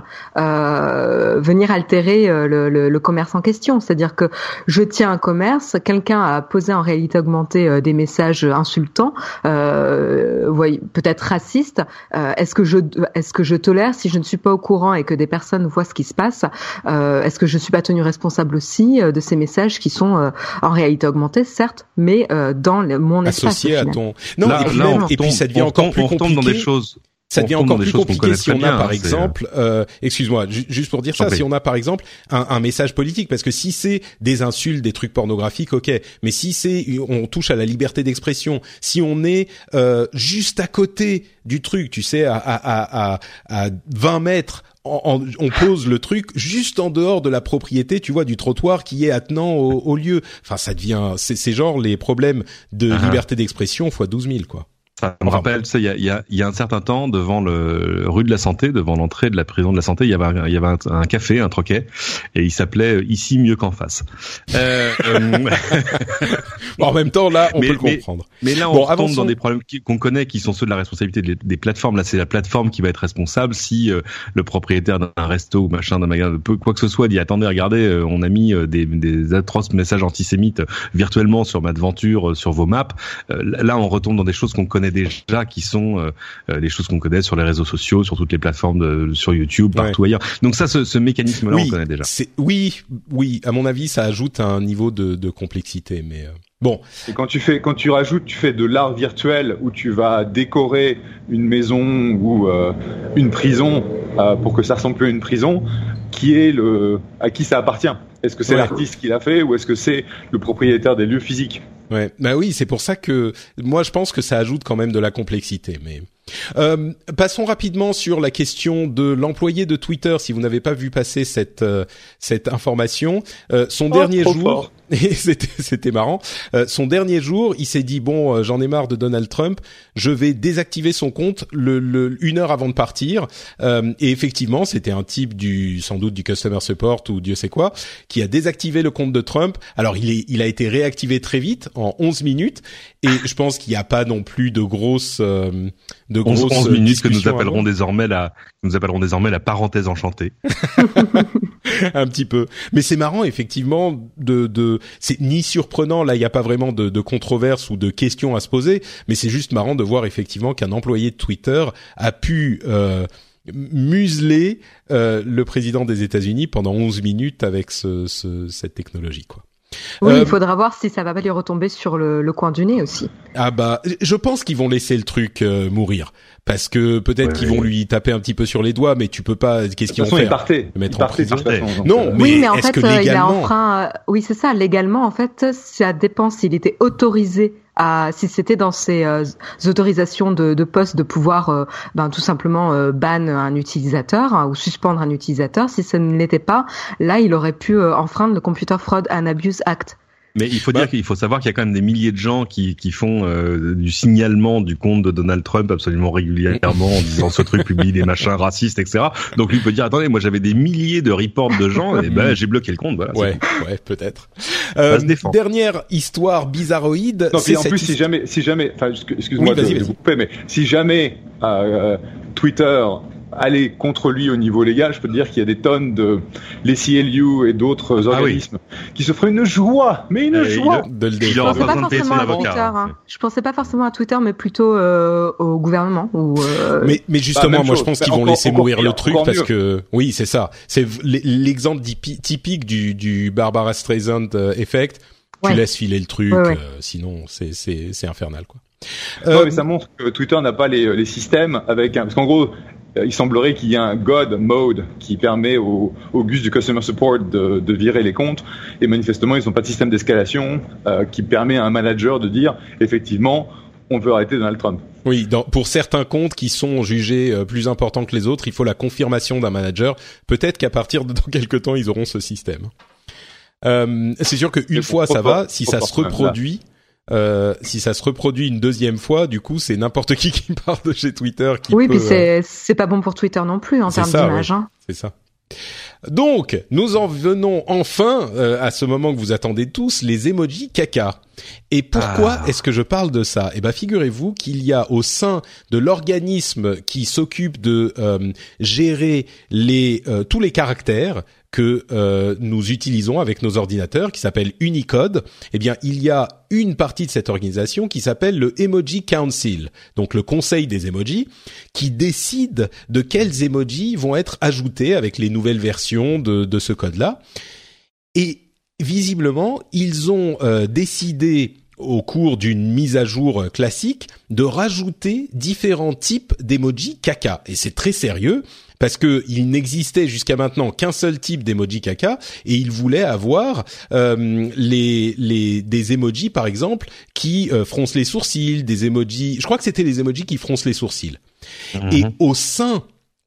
[0.57, 3.79] euh, venir altérer euh, le, le- le commerce en question.
[3.79, 4.25] C'est-à-dire que
[4.67, 9.13] je tiens un commerce, quelqu'un a posé en réalité augmentée euh, des messages insultants,
[9.47, 11.81] euh, voyez, peut-être racistes.
[12.15, 12.77] Euh, est-ce que je
[13.15, 15.65] est-ce que je tolère si je ne suis pas au courant et que des personnes
[15.67, 16.45] voient ce qui se passe
[16.85, 20.17] euh, Est-ce que je suis pas tenu responsable aussi euh, de ces messages qui sont
[20.17, 20.29] euh,
[20.61, 24.61] en réalité augmentée, certes, mais euh, dans le- mon espace associé à ton non là,
[24.61, 26.35] et puis, là, on et puis ça devient on encore plus on retombe compliqué.
[26.45, 26.99] dans des choses.
[27.29, 30.89] Ça devient encore plus compliqué si on a bien, par exemple, euh, excuse-moi, ju- juste
[30.89, 33.71] pour dire ça, si on a par exemple un, un message politique, parce que si
[33.73, 35.91] c'est des insultes, des trucs pornographiques, ok,
[36.23, 40.67] mais si c'est on touche à la liberté d'expression, si on est euh, juste à
[40.67, 44.63] côté du truc, tu sais, à, à, à, à, à 20 mètres.
[44.85, 48.37] en- en- on pose le truc juste en dehors de la propriété, tu vois, du
[48.37, 50.21] trottoir qui est attenant au, au lieu.
[50.45, 52.97] Enfin, ça devient, c'est c'est genre les problèmes de Ah.
[53.03, 54.69] liberté d'expression fois 12 000, quoi.
[54.99, 57.07] Ça me rappelle, tu sais, il y a, y, a, y a un certain temps,
[57.07, 60.09] devant le rue de la Santé, devant l'entrée de la prison de la Santé, il
[60.09, 61.85] y avait il y avait un, un café, un troquet,
[62.33, 64.03] et il s'appelait euh, Ici mieux qu'en face.
[64.55, 65.19] Euh, euh,
[66.79, 68.25] Bon, en même temps, là, on Mais- peut le comprendre.
[68.41, 70.77] mais là, on Bon, tombe dans des problèmes qu'on connaît, qui sont ceux de la
[70.77, 71.95] responsabilité des, des plateformes.
[71.97, 74.01] Là, c'est la plateforme qui va être responsable si euh,
[74.33, 77.85] le propriétaire d'un resto ou machin, d'un magasin, quoi que ce soit, dit attendez, regardez,
[77.85, 80.61] euh, on a mis des, des atroces messages antisémites
[80.95, 82.87] virtuellement sur ma devanture, sur vos maps.
[83.29, 86.11] Là, on retombe dans des choses qu'on connaît déjà, qui sont euh,
[86.49, 89.33] euh, des choses qu'on connaît sur les réseaux sociaux, sur toutes les plateformes, de, sur
[89.33, 89.83] YouTube, Ouais.
[89.85, 90.19] partout ailleurs.
[90.41, 92.03] Donc ça, ce, ce mécanisme-là, on connaît déjà.
[92.37, 93.41] oui, oui.
[93.45, 96.79] À mon avis, ça ajoute un niveau de, de complexité, mais euh, bon.
[97.07, 100.23] Et quand tu fais, quand tu rajoutes, tu fais de l'art virtuel où tu vas
[100.25, 102.71] décorer une maison ou euh,
[103.15, 103.83] une prison
[104.19, 105.63] euh, pour que ça ressemble plus à une prison,
[106.11, 107.87] qui est le, à qui ça appartient
[108.23, 108.59] Est-ce que c'est Ouais.
[108.59, 111.61] l'artiste qui l'a fait ou est-ce que c'est le propriétaire des lieux physiques?
[111.89, 114.91] Ouais, bah oui, c'est pour ça que moi je pense que ça ajoute quand même
[114.91, 115.79] de la complexité.
[115.83, 116.01] Mais
[116.57, 120.17] euh, passons rapidement sur la question de l'employé de Twitter.
[120.19, 121.85] Si vous n'avez pas vu passer cette euh,
[122.19, 123.23] cette information,
[123.53, 124.71] euh, son dernier trop jour, fort.
[124.91, 126.21] et c'était c'était marrant.
[126.53, 129.59] euh, son dernier jour, il s'est dit bon, euh, j'en ai marre de Donald Trump,
[129.95, 133.27] je vais désactiver son compte le, le une heure avant de partir.
[133.61, 137.49] Euh, et effectivement, c'était un type du sans doute du customer support ou Dieu sait
[137.49, 137.73] quoi
[138.07, 139.57] qui a désactivé le compte de Trump.
[139.75, 142.61] Alors il est il a été réactivé très vite en 11 minutes
[143.03, 145.69] et je pense qu'il n'y a pas non plus de grosses euh,
[146.09, 147.63] de 11, grosses 11 minutes que nous appellerons avant.
[147.63, 150.33] désormais la, nous appellerons désormais la parenthèse enchantée.
[151.93, 152.47] un petit peu.
[152.73, 156.71] Mais c'est marrant effectivement de de c'est ni surprenant là il n'y a pas vraiment
[156.71, 160.05] de, de controverse ou de questions à se poser, mais c'est juste marrant de voir
[160.05, 163.05] effectivement qu'un employé de Twitter a pu euh,
[163.53, 164.59] museler
[164.91, 169.46] euh, le président des États-Unis pendant 11 minutes avec ce, ce, cette technologie quoi.
[170.01, 172.51] Oui, Euh, il faudra voir si ça va pas lui retomber sur le, le coin
[172.51, 173.09] du nez aussi.
[173.35, 176.13] Ah bah, je pense qu'ils vont laisser le truc euh, mourir
[176.45, 177.55] parce que peut-être Ouais, qu'ils ouais.
[177.57, 179.67] vont lui taper un petit peu sur les doigts, mais tu peux pas.
[179.67, 180.71] Qu'est-ce qu'ils vont façon, il faire partait.
[180.73, 181.37] Le mettre il en partait prison.
[181.37, 181.83] façon.
[181.85, 183.83] Non, euh, mais oui, mais en est-ce fait, que euh, il a légalement- enfreint.
[183.87, 184.53] euh, oui, c'est ça.
[184.53, 187.53] Légalement, en fait, ça dépend s'il était autorisé
[188.11, 189.23] si c'était dans ses euh,
[189.65, 194.55] autorisations de, poste de pouvoir, euh, ben tout simplement euh, ban un utilisateur hein, ou
[194.55, 195.69] suspendre un utilisateur.
[195.69, 196.65] Si ça ne l'était pas,
[196.99, 199.97] là, il aurait pu euh, enfreindre le Computer Fraud and Abuse Act.
[200.37, 200.81] Mais il faut Bah.
[200.81, 202.91] dire qu'il faut savoir qu'il y a quand même des milliers de gens qui, qui
[202.91, 207.63] font euh, du signalement du compte de Donald Trump absolument régulièrement en disant ce truc
[207.65, 209.05] publie des machins racistes, etc.
[209.37, 212.33] Donc lui peut dire attendez moi j'avais des milliers de reports de gens et ben
[212.35, 213.13] j'ai bloqué le compte voilà.
[213.17, 214.29] Ouais, ouais, peut-être.
[214.77, 214.99] Euh,
[215.33, 217.29] dernière histoire bizarroïde.
[217.33, 219.73] Non, c'est puis en cette plus, si jamais, si jamais, enfin, excuse- excuse-moi Oui, vas-y,
[219.73, 221.97] de, de vous couper, mais si jamais euh,
[222.35, 222.85] Twitter
[223.37, 225.93] aller contre lui au niveau légal, je peux te dire qu'il y a des tonnes
[225.93, 226.19] de
[226.63, 228.15] les CLU et d'autres Ah oui.
[228.23, 228.57] organismes
[228.95, 230.81] qui se feraient une joie, mais une Euh, joie.
[230.89, 232.59] De le Je pensais pas forcément à avocat, Twitter.
[232.59, 232.73] hein.
[232.75, 232.95] hein.
[233.07, 236.09] Je pensais pas forcément à Twitter, mais plutôt euh, au gouvernement.
[236.13, 238.81] Ou, euh, Mais, mais justement, Bah, moi, je pense qu'ils vont encore- laisser encore mourir
[238.81, 239.43] le truc parce mieux.
[239.43, 240.49] que oui, c'est ça.
[240.67, 244.99] C'est l'exemple typi- typique du, du Barbara Streisand euh, effect.
[245.43, 245.55] Tu Ouais.
[245.55, 246.57] laisses filer le truc, Ouais, ouais.
[246.57, 248.59] euh, sinon c'est c'est c'est infernal quoi.
[249.25, 252.15] Ouais, Euh, mais ça montre que Twitter n'a pas les, les systèmes avec un, parce
[252.15, 252.49] qu'en gros, euh,
[253.05, 256.81] il semblerait qu'il y ait un God mode qui permet au, au Gus du customer
[256.81, 258.43] support de, de virer les comptes.
[258.81, 262.27] Et manifestement, ils n'ont pas de système d'escalation euh, qui permet à un manager de
[262.27, 263.49] dire effectivement,
[263.89, 264.81] on veut arrêter Donald Trump.
[265.05, 268.53] Oui, dans, pour certains comptes qui sont jugés euh, plus importants que les autres, il
[268.53, 269.95] faut la confirmation d'un manager.
[270.27, 272.69] Peut-être qu'à partir de dans quelques temps, ils auront ce système.
[273.65, 276.09] Euh, c'est sûr qu'une fois ça va, si ça se là.
[277.11, 280.79] Euh, si ça se reproduit une deuxième fois, du coup, c'est n'importe qui qui parle
[280.85, 283.59] de chez Twitter qui oui, peut, puis euh, c'est c'est pas bon pour Twitter non
[283.59, 284.51] plus en termes d'image.
[284.51, 284.67] hein.
[284.87, 285.13] C'est ça.
[286.09, 290.69] Donc, nous en venons enfin euh, à ce moment que vous attendez tous, les emojis
[290.69, 291.21] caca.
[291.71, 292.47] Et pourquoi Ah.
[292.47, 293.51] est-ce que je parle de ça?
[293.55, 295.41] Eh ben, figurez-vous qu'il y a au sein
[295.71, 302.71] de l'organisme qui s'occupe de euh, gérer les euh, tous les caractères que euh, nous
[302.71, 305.23] utilisons avec nos ordinateurs, qui s'appelle Unicode.
[305.53, 309.69] Eh bien, il y a une partie de cette organisation qui s'appelle le Emoji Council,
[309.95, 311.27] donc le Conseil des emojis,
[311.73, 317.19] qui décide de quels emojis vont être ajoutés avec les nouvelles versions de, ce code-là.
[318.15, 318.41] Et
[318.79, 325.29] visiblement, ils ont euh, décidé au cours d'une mise à jour euh, classique de rajouter
[325.33, 327.41] différents types d'emojis caca.
[327.45, 328.43] Et c'est très sérieux
[328.79, 333.65] parce que il n'existait jusqu'à maintenant qu'un seul type d'emoji caca et ils voulaient avoir
[333.91, 339.37] euh, les, les des emojis par exemple qui euh, froncent les sourcils, des emojis.
[339.39, 341.17] Je crois que c'était les emojis qui froncent les sourcils.
[341.91, 342.13] Et Mhm.
[342.19, 342.83] au sein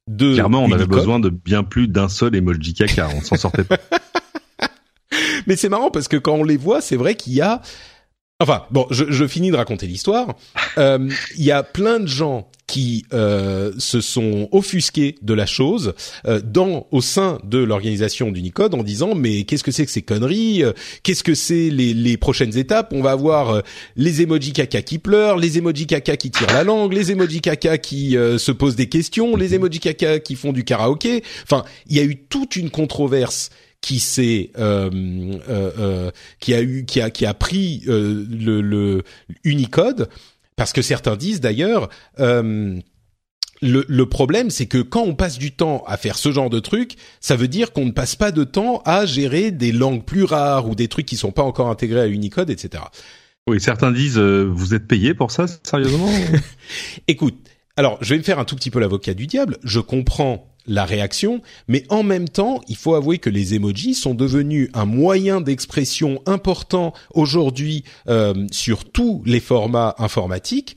[0.07, 3.09] de Clairement, on avait besoin de bien plus d'un seul emoji caca.
[3.15, 3.77] On s'en sortait pas.
[5.47, 7.61] Mais c'est marrant parce que quand on les voit, c'est vrai qu'il y a.
[8.41, 10.35] Enfin, bon, je, je finis de raconter l'histoire.
[10.77, 15.93] Euh, Il y a plein de gens qui euh, se sont offusqués de la chose
[16.25, 20.01] euh, dans au sein de l'organisation d'Unicode en disant mais qu'est-ce que c'est que ces
[20.01, 20.63] conneries?
[20.63, 20.71] Euh,
[21.03, 22.93] Qu'est-ce que c'est les, les prochaines étapes?
[22.93, 23.61] On va avoir euh,
[23.97, 27.77] les emojis caca qui pleurent, les emojis caca qui tirent la langue, les emojis caca
[27.77, 31.23] qui se posent des questions, les emojis caca qui font du karaoké.
[31.43, 33.49] Enfin, il y a eu toute une controverse
[33.81, 34.89] qui s'est euh,
[35.49, 39.03] euh, euh, qui a eu qui a qui a pris euh, le, le
[39.43, 40.07] Unicode
[40.55, 41.89] parce que certains disent d'ailleurs
[42.19, 42.79] euh,
[43.61, 46.59] le, le problème, c'est que quand on passe du temps à faire ce genre de
[46.59, 50.23] truc, ça veut dire qu'on ne passe pas de temps à gérer des langues plus
[50.23, 52.83] rares ou des trucs qui sont pas encore intégrés à Unicode, etc.
[53.47, 56.09] Oui, certains disent, euh, vous êtes payé pour ça, sérieusement?
[57.07, 57.37] Écoute,
[57.77, 59.57] alors je vais me faire un tout petit peu l'avocat du diable.
[59.63, 64.13] Je comprends la réaction, mais en même temps, il faut avouer que les emojis sont
[64.13, 70.75] devenus un moyen d'expression important aujourd'hui euh, sur tous les formats informatiques.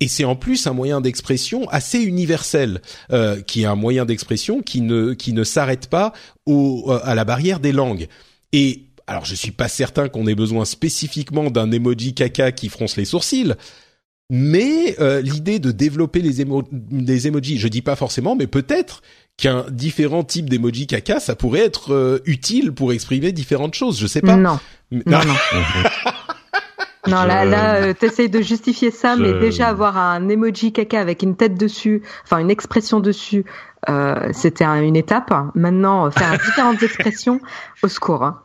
[0.00, 4.60] Et c'est en plus un moyen d'expression assez universel, euh, qui est un moyen d'expression
[4.60, 6.12] qui ne qui ne s'arrête pas
[6.44, 8.08] au, euh, à la barrière des langues.
[8.52, 12.96] Et alors, je suis pas certain qu'on ait besoin spécifiquement d'un emoji caca qui fronce
[12.96, 13.54] les sourcils,
[14.30, 16.44] mais euh, l'idée de développer les
[16.80, 19.02] des emojis, je dis pas forcément, mais peut-être
[19.38, 23.98] qu'un différent type d'emoji caca, ça pourrait être euh, utile pour exprimer différentes choses.
[23.98, 24.36] Je sais pas.
[24.36, 24.58] Non,
[24.90, 25.34] Mais- non, non.
[27.08, 30.72] Non, là, Je- là, euh, t'essayes de justifier ça, Je- mais déjà avoir un emoji
[30.72, 33.44] caca avec une tête dessus, enfin une expression dessus,
[33.88, 35.34] euh, c'était un- une étape.
[35.56, 37.40] Maintenant, faire différentes expressions,
[37.82, 38.22] au secours.
[38.22, 38.40] hein.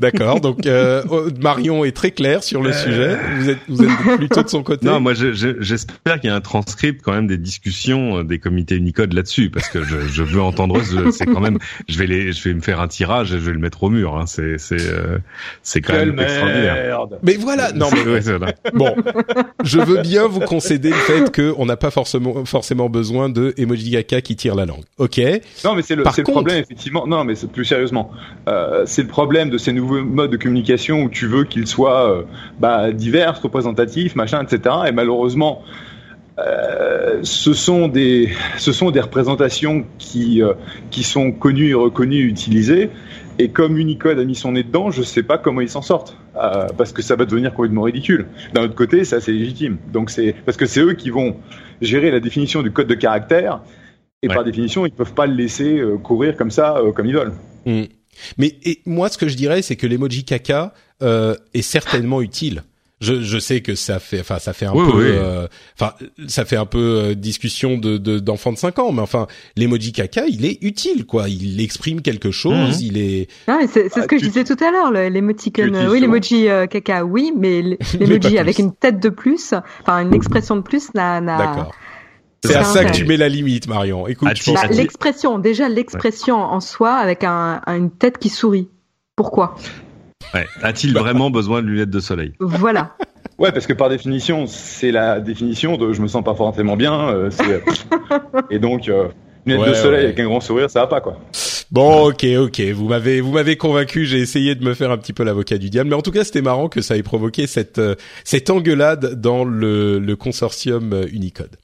[0.00, 0.40] D'accord.
[0.40, 3.16] Donc euh, oh, Marion est très clair sur le sujet.
[3.38, 4.86] Vous êtes vous êtes plutôt de son côté?
[4.86, 8.22] Non, moi je- je- j'espère qu'il y a un transcript quand même des discussions euh,
[8.24, 10.80] des comités Unicode là-dessus, parce que je, je veux entendre.
[10.82, 13.44] ce- C'est quand même, je vais les, je vais me faire un tirage et je
[13.44, 14.16] vais le mettre au mur.
[14.16, 14.26] Hein.
[14.26, 15.18] C'est c'est euh,
[15.62, 16.74] c'est quand Quelle même extraordinaire.
[16.74, 17.72] merde Mais voilà.
[17.72, 18.52] Non mais Ouais, voilà.
[18.74, 18.94] bon,
[19.64, 23.90] je veux bien vous concéder le fait qu'on n'a pas forcément forcément besoin de emoji
[23.92, 24.84] caca qui tire la langue.
[24.98, 25.20] Ok?
[25.64, 27.06] Non, mais c'est le, c'est le contre- problème, effectivement.
[27.06, 28.10] Non, mais c'est plus sérieusement.
[28.48, 32.10] Euh, c'est le problème de ces nouveaux modes de communication où tu veux qu'ils soient
[32.10, 32.22] euh,
[32.58, 34.74] bah, divers, représentatifs, machin, etc.
[34.88, 35.62] Et malheureusement,
[36.38, 40.52] euh, ce sont des, ce sont des représentations qui, euh,
[40.90, 42.90] qui sont connues et reconnues, utilisées.
[43.38, 46.16] Et comme Unicode a mis son nez dedans, je sais pas comment ils s'en sortent,
[46.36, 48.26] euh, parce que ça va devenir complètement ridicule.
[48.54, 49.78] D'un autre côté, ça c'est légitime.
[49.92, 51.36] Donc c'est parce que c'est eux qui vont
[51.80, 53.60] gérer la définition du code de caractère.
[54.22, 54.34] Et Ouais.
[54.34, 57.34] par définition, ils peuvent pas le laisser courir comme ça, comme ils veulent.
[57.66, 57.82] Hmm.
[58.38, 62.62] Mais et moi, ce que je dirais, c'est que l'emoji caca euh, est certainement utile.
[63.02, 65.04] je, je sais que ça fait, enfin, ça fait un Oui, peu, oui.
[65.10, 65.46] euh,
[65.78, 65.92] enfin,
[66.28, 69.92] ça fait un peu euh, discussion de de- d'enfants de, 5 ans, mais enfin, l'emoji
[69.92, 71.28] caca, il est utile, quoi.
[71.28, 72.86] Il exprime quelque chose, Mhm.
[72.86, 73.28] il est.
[73.48, 75.68] Non, mais c'est c'est Ah, ce que je disais tout à l'heure, l'émoticône.
[75.74, 77.60] utilises Oui, l'emoji euh, caca, oui, mais
[78.00, 78.62] l'emoji avec plus.
[78.64, 79.52] une tête de plus,
[79.82, 81.20] enfin une expression de plus, n'a.
[81.20, 81.74] n'a- D'accord.
[82.44, 84.06] C'est à ça, que tu mets la limite, Marion.
[84.06, 88.68] Écoute, Ah, Bah, l'expression, déjà l'expression en soi avec un, une tête qui sourit.
[89.16, 89.56] Pourquoi?
[90.34, 90.46] Ouais.
[90.62, 91.00] A-t-il Bah.
[91.00, 92.32] vraiment besoin de lunettes de soleil?
[92.40, 92.94] Voilà.
[93.38, 97.10] Ouais, parce que par définition, c'est la définition de je me sens pas forcément bien.
[97.10, 97.28] euh,
[98.50, 99.08] et donc, euh,
[99.44, 100.04] lunettes Ouais, de soleil ouais.
[100.06, 101.18] avec un grand sourire, ça va pas quoi.
[101.70, 102.60] Bon, ok, ok.
[102.74, 104.06] Vous m'avez, vous m'avez convaincu.
[104.06, 106.24] J'ai essayé de me faire un petit peu l'avocat du diable, mais en tout cas,
[106.24, 107.94] c'était marrant que ça ait provoqué cette euh,
[108.24, 111.56] cette engueulade dans le, le consortium Unicode.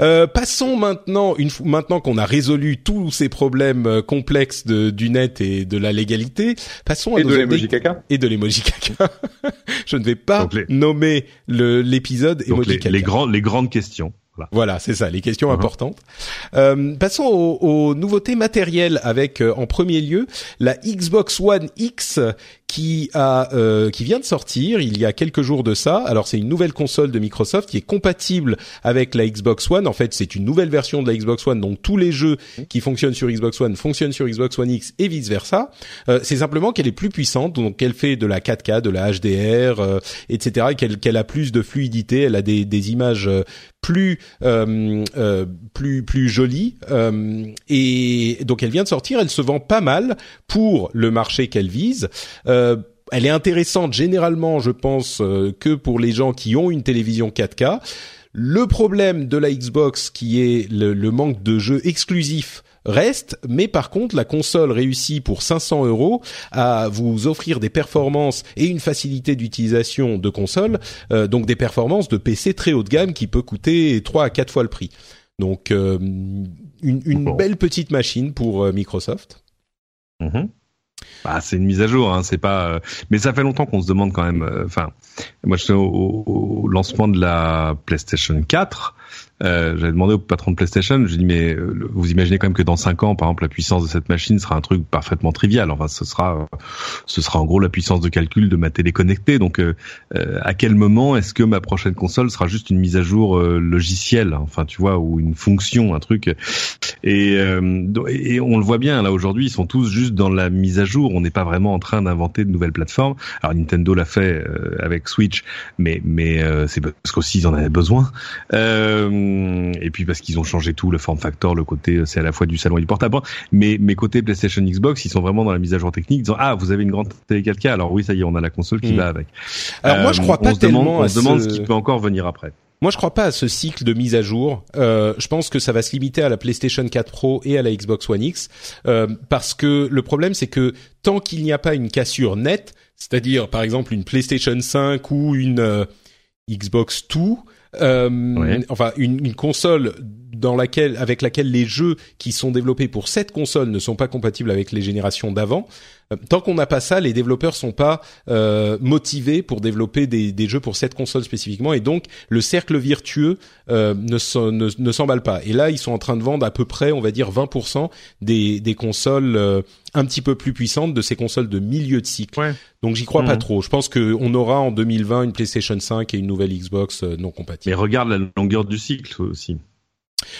[0.00, 4.90] Euh, passons maintenant, une fois maintenant qu'on a résolu tous ces problèmes euh, complexes de,
[4.90, 8.02] du net et de la légalité, passons à Et de l'emoji caca.
[8.10, 9.10] et de l'emoji caca.
[9.86, 12.90] Je ne vais pas Donc les- nommer le l'épisode les, caca.
[12.90, 14.12] les grands, les grandes questions.
[14.36, 14.48] Voilà.
[14.52, 15.54] Voilà, c'est ça, les questions Mhm.
[15.56, 15.98] importantes.
[16.54, 20.28] Euh, passons aux, aux nouveautés matérielles avec euh, en premier lieu
[20.60, 22.20] la Xbox One X
[22.68, 25.96] qui a euh, qui vient de sortir il y a quelques jours de ça.
[26.06, 29.86] Alors c'est une nouvelle console de Microsoft qui est compatible avec la Xbox One.
[29.86, 32.36] En fait, c'est une nouvelle version de la Xbox One, donc tous les jeux
[32.68, 35.70] qui fonctionnent sur Xbox One fonctionnent sur Xbox One X et vice versa.
[36.08, 39.10] Euh, c'est simplement qu'elle est plus puissante, donc elle fait de la 4K, de la
[39.10, 40.66] HDR, euh, etc.
[40.70, 43.44] Et qu'elle qu'elle a plus de fluidité, elle a des, des images euh,
[43.80, 46.74] plus euh, euh, plus plus jolies.
[47.68, 51.68] Et donc elle vient de sortir, elle se vend pas mal pour le marché qu'elle
[51.68, 52.08] vise.
[53.12, 57.30] Elle est intéressante généralement, je pense, euh, que pour les gens qui ont une télévision
[57.30, 57.80] 4K.
[58.32, 63.68] Le problème de la Xbox, qui est le, le manque de jeux exclusifs, reste, mais
[63.68, 68.80] par contre, la console réussit pour 500 euros à vous offrir des performances et une
[68.80, 70.78] facilité d'utilisation de console,
[71.12, 74.30] euh, donc des performances de PC très haut de gamme qui peut coûter 3 à
[74.30, 74.90] 4 fois le prix.
[75.38, 77.34] Donc, euh, une, une Bon.
[77.34, 79.42] belle petite machine pour euh, Microsoft.
[80.20, 80.48] Mhm.
[81.24, 82.68] Bah, c'est une mise à jour, hein, c'est pas.
[82.68, 84.42] euh, Mais ça fait longtemps qu'on se demande quand même.
[84.42, 84.90] euh, Enfin,
[85.44, 88.94] moi, je suis au, au- au lancement de la PlayStation 4.
[89.42, 90.96] Euh, J'avais demandé au patron de PlayStation.
[91.06, 93.28] Je lui ai dit mais euh, vous imaginez quand même que dans 5 ans, par
[93.28, 95.70] exemple, la puissance de cette machine sera un truc parfaitement trivial.
[95.70, 96.56] Enfin, ce sera, euh,
[97.06, 99.38] ce sera en gros la puissance de calcul de ma télé connectée.
[99.38, 99.74] Donc, euh,
[100.16, 103.38] euh, à quel moment est-ce que ma prochaine console sera juste une mise à jour
[103.38, 106.34] logicielle Enfin, tu vois, ou une fonction, un truc.
[107.04, 110.50] Et, euh, et on le voit bien là aujourd'hui, ils sont tous juste dans la
[110.50, 111.14] mise à jour.
[111.14, 113.14] On n'est pas vraiment en train d'inventer de nouvelles plateformes.
[113.42, 114.44] Alors Nintendo l'a fait
[114.80, 115.44] avec Switch,
[115.78, 118.10] mais mais c'est parce qu'aussi ils en avaient besoin.
[119.80, 122.32] Et puis parce qu'ils ont changé tout, le form factor, le côté c'est à la
[122.32, 123.18] fois du salon et du portable.
[123.52, 126.36] Mais mais côté PlayStation Xbox, ils sont vraiment dans la mise à jour technique, disant
[126.38, 128.50] ah vous avez une grande télé 4K, alors oui ça y est, on a la
[128.50, 128.96] console qui Mm.
[128.96, 129.26] va avec.
[129.82, 131.54] Alors moi, je Euh, crois pas on se demande, tellement on se demande ce- ce
[131.54, 132.52] qui peut encore venir après.
[132.80, 134.64] Moi, je crois pas à ce cycle de mise à jour.
[134.76, 137.62] Euh, je pense que ça va se limiter à la PlayStation 4 Pro et à
[137.62, 138.48] la Xbox One X,
[138.86, 142.74] euh, parce que le problème, c'est que tant qu'il n'y a pas une cassure nette,
[142.94, 145.86] c'est-à-dire par exemple une PlayStation 5 ou une euh,
[146.48, 147.20] Xbox 2,
[147.80, 148.64] euh, Ouais.
[148.68, 149.94] enfin une, une console
[150.32, 154.08] dans laquelle, avec laquelle les jeux qui sont développés pour cette console ne sont pas
[154.08, 155.66] compatibles avec les générations d'avant.
[156.12, 160.32] euh, Tant qu'on n'a pas ça, les développeurs sont pas euh, motivés pour développer des,
[160.32, 163.38] des jeux pour cette console spécifiquement, et donc le cercle vertueux
[163.70, 165.42] euh, ne, ne, ne s'emballe pas.
[165.44, 167.90] Et là, ils sont en train de vendre à peu près, on va dire, 20%
[168.20, 169.62] des, des consoles euh,
[169.94, 172.38] un petit peu plus puissantes de ces consoles de milieu de cycle.
[172.38, 172.54] Ouais.
[172.82, 173.38] Donc j'y crois pas Mhm.
[173.40, 173.62] trop.
[173.62, 177.16] Je pense que on aura en 2020 une PlayStation 5 et une nouvelle Xbox euh,
[177.18, 177.70] non compatible.
[177.74, 179.56] Mais regarde la longueur du cycle aussi.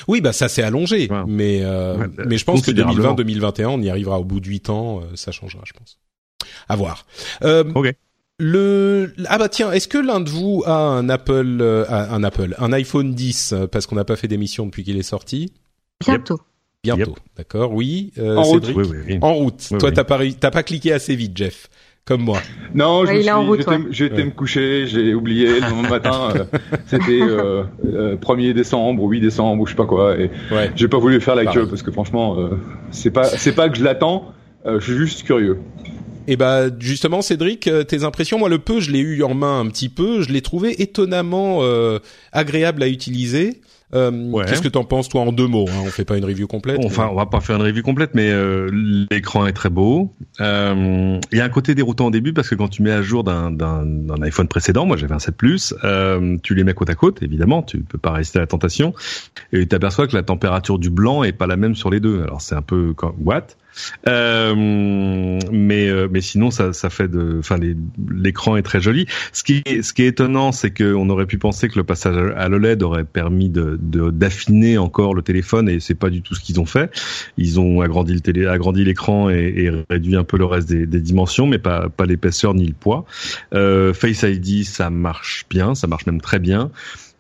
[0.09, 1.23] Oui, bah ça c'est allongé, Ouais.
[1.27, 3.15] mais euh, Ouais, mais je pense que considérablement.
[3.15, 5.99] 2020-2021, on y arrivera au bout de 8 ans, euh, ça changera, je pense.
[6.69, 7.07] À voir.
[7.43, 7.95] Euh, Ok.
[8.41, 12.55] Le ah bah tiens, est-ce que l'un de vous a un Apple, euh, un Apple,
[12.59, 15.53] un iPhone 10 euh, parce qu'on n'a pas fait d'émission depuis qu'il est sorti?
[16.07, 16.41] Bientôt.
[16.85, 17.19] Bientôt, Yep.
[17.37, 18.13] d'accord Oui.
[18.19, 18.65] euh, En route.
[18.67, 18.77] Cédric?
[18.77, 19.19] Oui, oui, oui.
[19.23, 19.67] En route.
[19.73, 19.95] Oui, Toi, oui.
[19.97, 21.69] t'as pas réu- t'as pas cliqué assez vite, Jeff,
[22.09, 22.39] comme moi.
[22.75, 23.79] Non, je Ouais, j'étais ouais.
[23.91, 24.25] j'étais Ouais.
[24.25, 26.31] me coucher, j'ai oublié le lendemain matin.
[26.35, 26.45] euh,
[26.87, 30.17] C'était euh, euh, 1er décembre ou 8 décembre ou je sais pas quoi.
[30.19, 30.71] Et Ouais.
[30.75, 31.61] j'ai pas voulu faire la Pareil.
[31.63, 32.49] queue parce que franchement, euh,
[32.91, 34.33] c'est pas c'est pas que je l'attends.
[34.67, 35.59] euh, je suis juste curieux.
[36.27, 39.61] Et bah justement, Cédric, euh, tes impressions Moi, le peu, je l'ai eu en main
[39.61, 40.21] un petit peu.
[40.21, 42.01] Je l'ai trouvé étonnamment euh,
[42.33, 43.61] agréable à utiliser.
[43.95, 46.47] Euh, Qu'est-ce que t'en penses toi en deux mots hein On fait pas une review
[46.47, 46.79] complète.
[46.85, 48.71] Enfin, on va pas faire une review complète, mais euh,
[49.11, 50.13] l'écran est très beau.
[50.41, 53.01] Euh, il y a un côté déroutant au début parce que quand tu mets à
[53.01, 56.95] jour d'un iPhone précédent, moi j'avais un 7 Plus, euh, tu les mets côte à
[56.95, 58.93] côte, évidemment, tu peux pas résister à la tentation,
[59.53, 62.23] et tu t'aperçois que la température du blanc est pas la même sur les deux.
[62.23, 63.47] Alors c'est un peu what?
[64.07, 64.55] Euh,
[65.51, 67.59] mais euh, mais sinon ça ça fait de enfin
[68.11, 69.07] l'écran est très joli.
[69.33, 72.17] Ce qui est, ce qui est étonnant c'est qu'on aurait pu penser que le passage
[72.37, 76.41] à l'OLED aurait permis de d'affiner encore le téléphone et c'est pas du tout ce
[76.41, 76.91] qu'ils ont fait.
[77.37, 81.01] Ils ont agrandi le télé agrandi l'écran et, réduit un peu le reste des, des
[81.01, 83.05] dimensions mais pas pas l'épaisseur ni le poids.
[83.55, 86.71] Euh, Face ID ça marche bien, ça marche même très bien.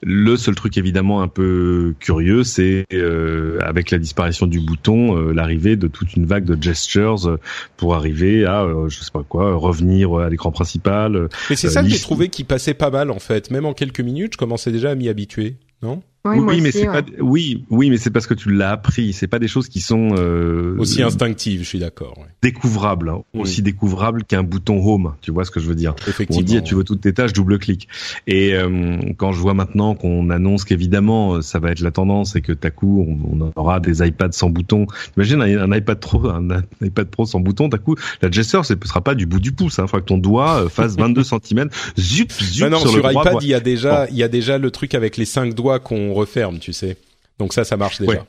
[0.02, 5.32] Le seul truc évidemment un peu curieux, c'est euh, avec la disparition du bouton, euh,
[5.32, 7.40] l'arrivée de toute une vague de gestures euh,
[7.76, 11.28] pour arriver à, je sais pas quoi, revenir à l'écran principal.
[11.50, 13.50] Mais c'est ça que j'ai trouvé qui passait pas mal en fait.
[13.50, 16.02] Même en quelques minutes, je commençais déjà à m'y habituer, non?
[16.24, 19.12] Oui, mais c'est pas oui, oui, mais c'est parce que tu l'as appris.
[19.12, 21.62] C'est pas des choses qui sont euh, aussi instinctives.
[21.62, 22.18] Je suis d'accord.
[22.42, 23.22] Découvrables, hein.
[23.34, 25.14] aussi découvrables qu'un bouton home.
[25.20, 25.94] Tu vois ce que je veux dire?
[26.06, 26.40] Effectivement.
[26.40, 27.88] On dit tu veux toutes tes tâches, double clic.
[28.26, 32.36] Et euh, quand je vois maintenant qu'on annonce qu'évidemment euh, ça va être la tendance
[32.36, 34.86] et que à coup on, aura des iPads sans bouton.
[35.16, 36.48] Imagine un, iPad Pro, un,
[36.82, 37.68] iPad Pro sans bouton.
[37.68, 39.78] À coup la gesture, ce sera pas du bout du pouce.
[39.78, 39.84] Hein.
[39.86, 41.68] Il faudra que ton doigt euh, fasse 22 cm.
[41.98, 44.58] Zup, zup non, sur, sur le iPad, il y a déjà, il y a déjà
[44.58, 46.96] le truc avec les cinq doigts qu'on referme, tu sais.
[47.38, 48.26] Donc ça, ça marche déjà.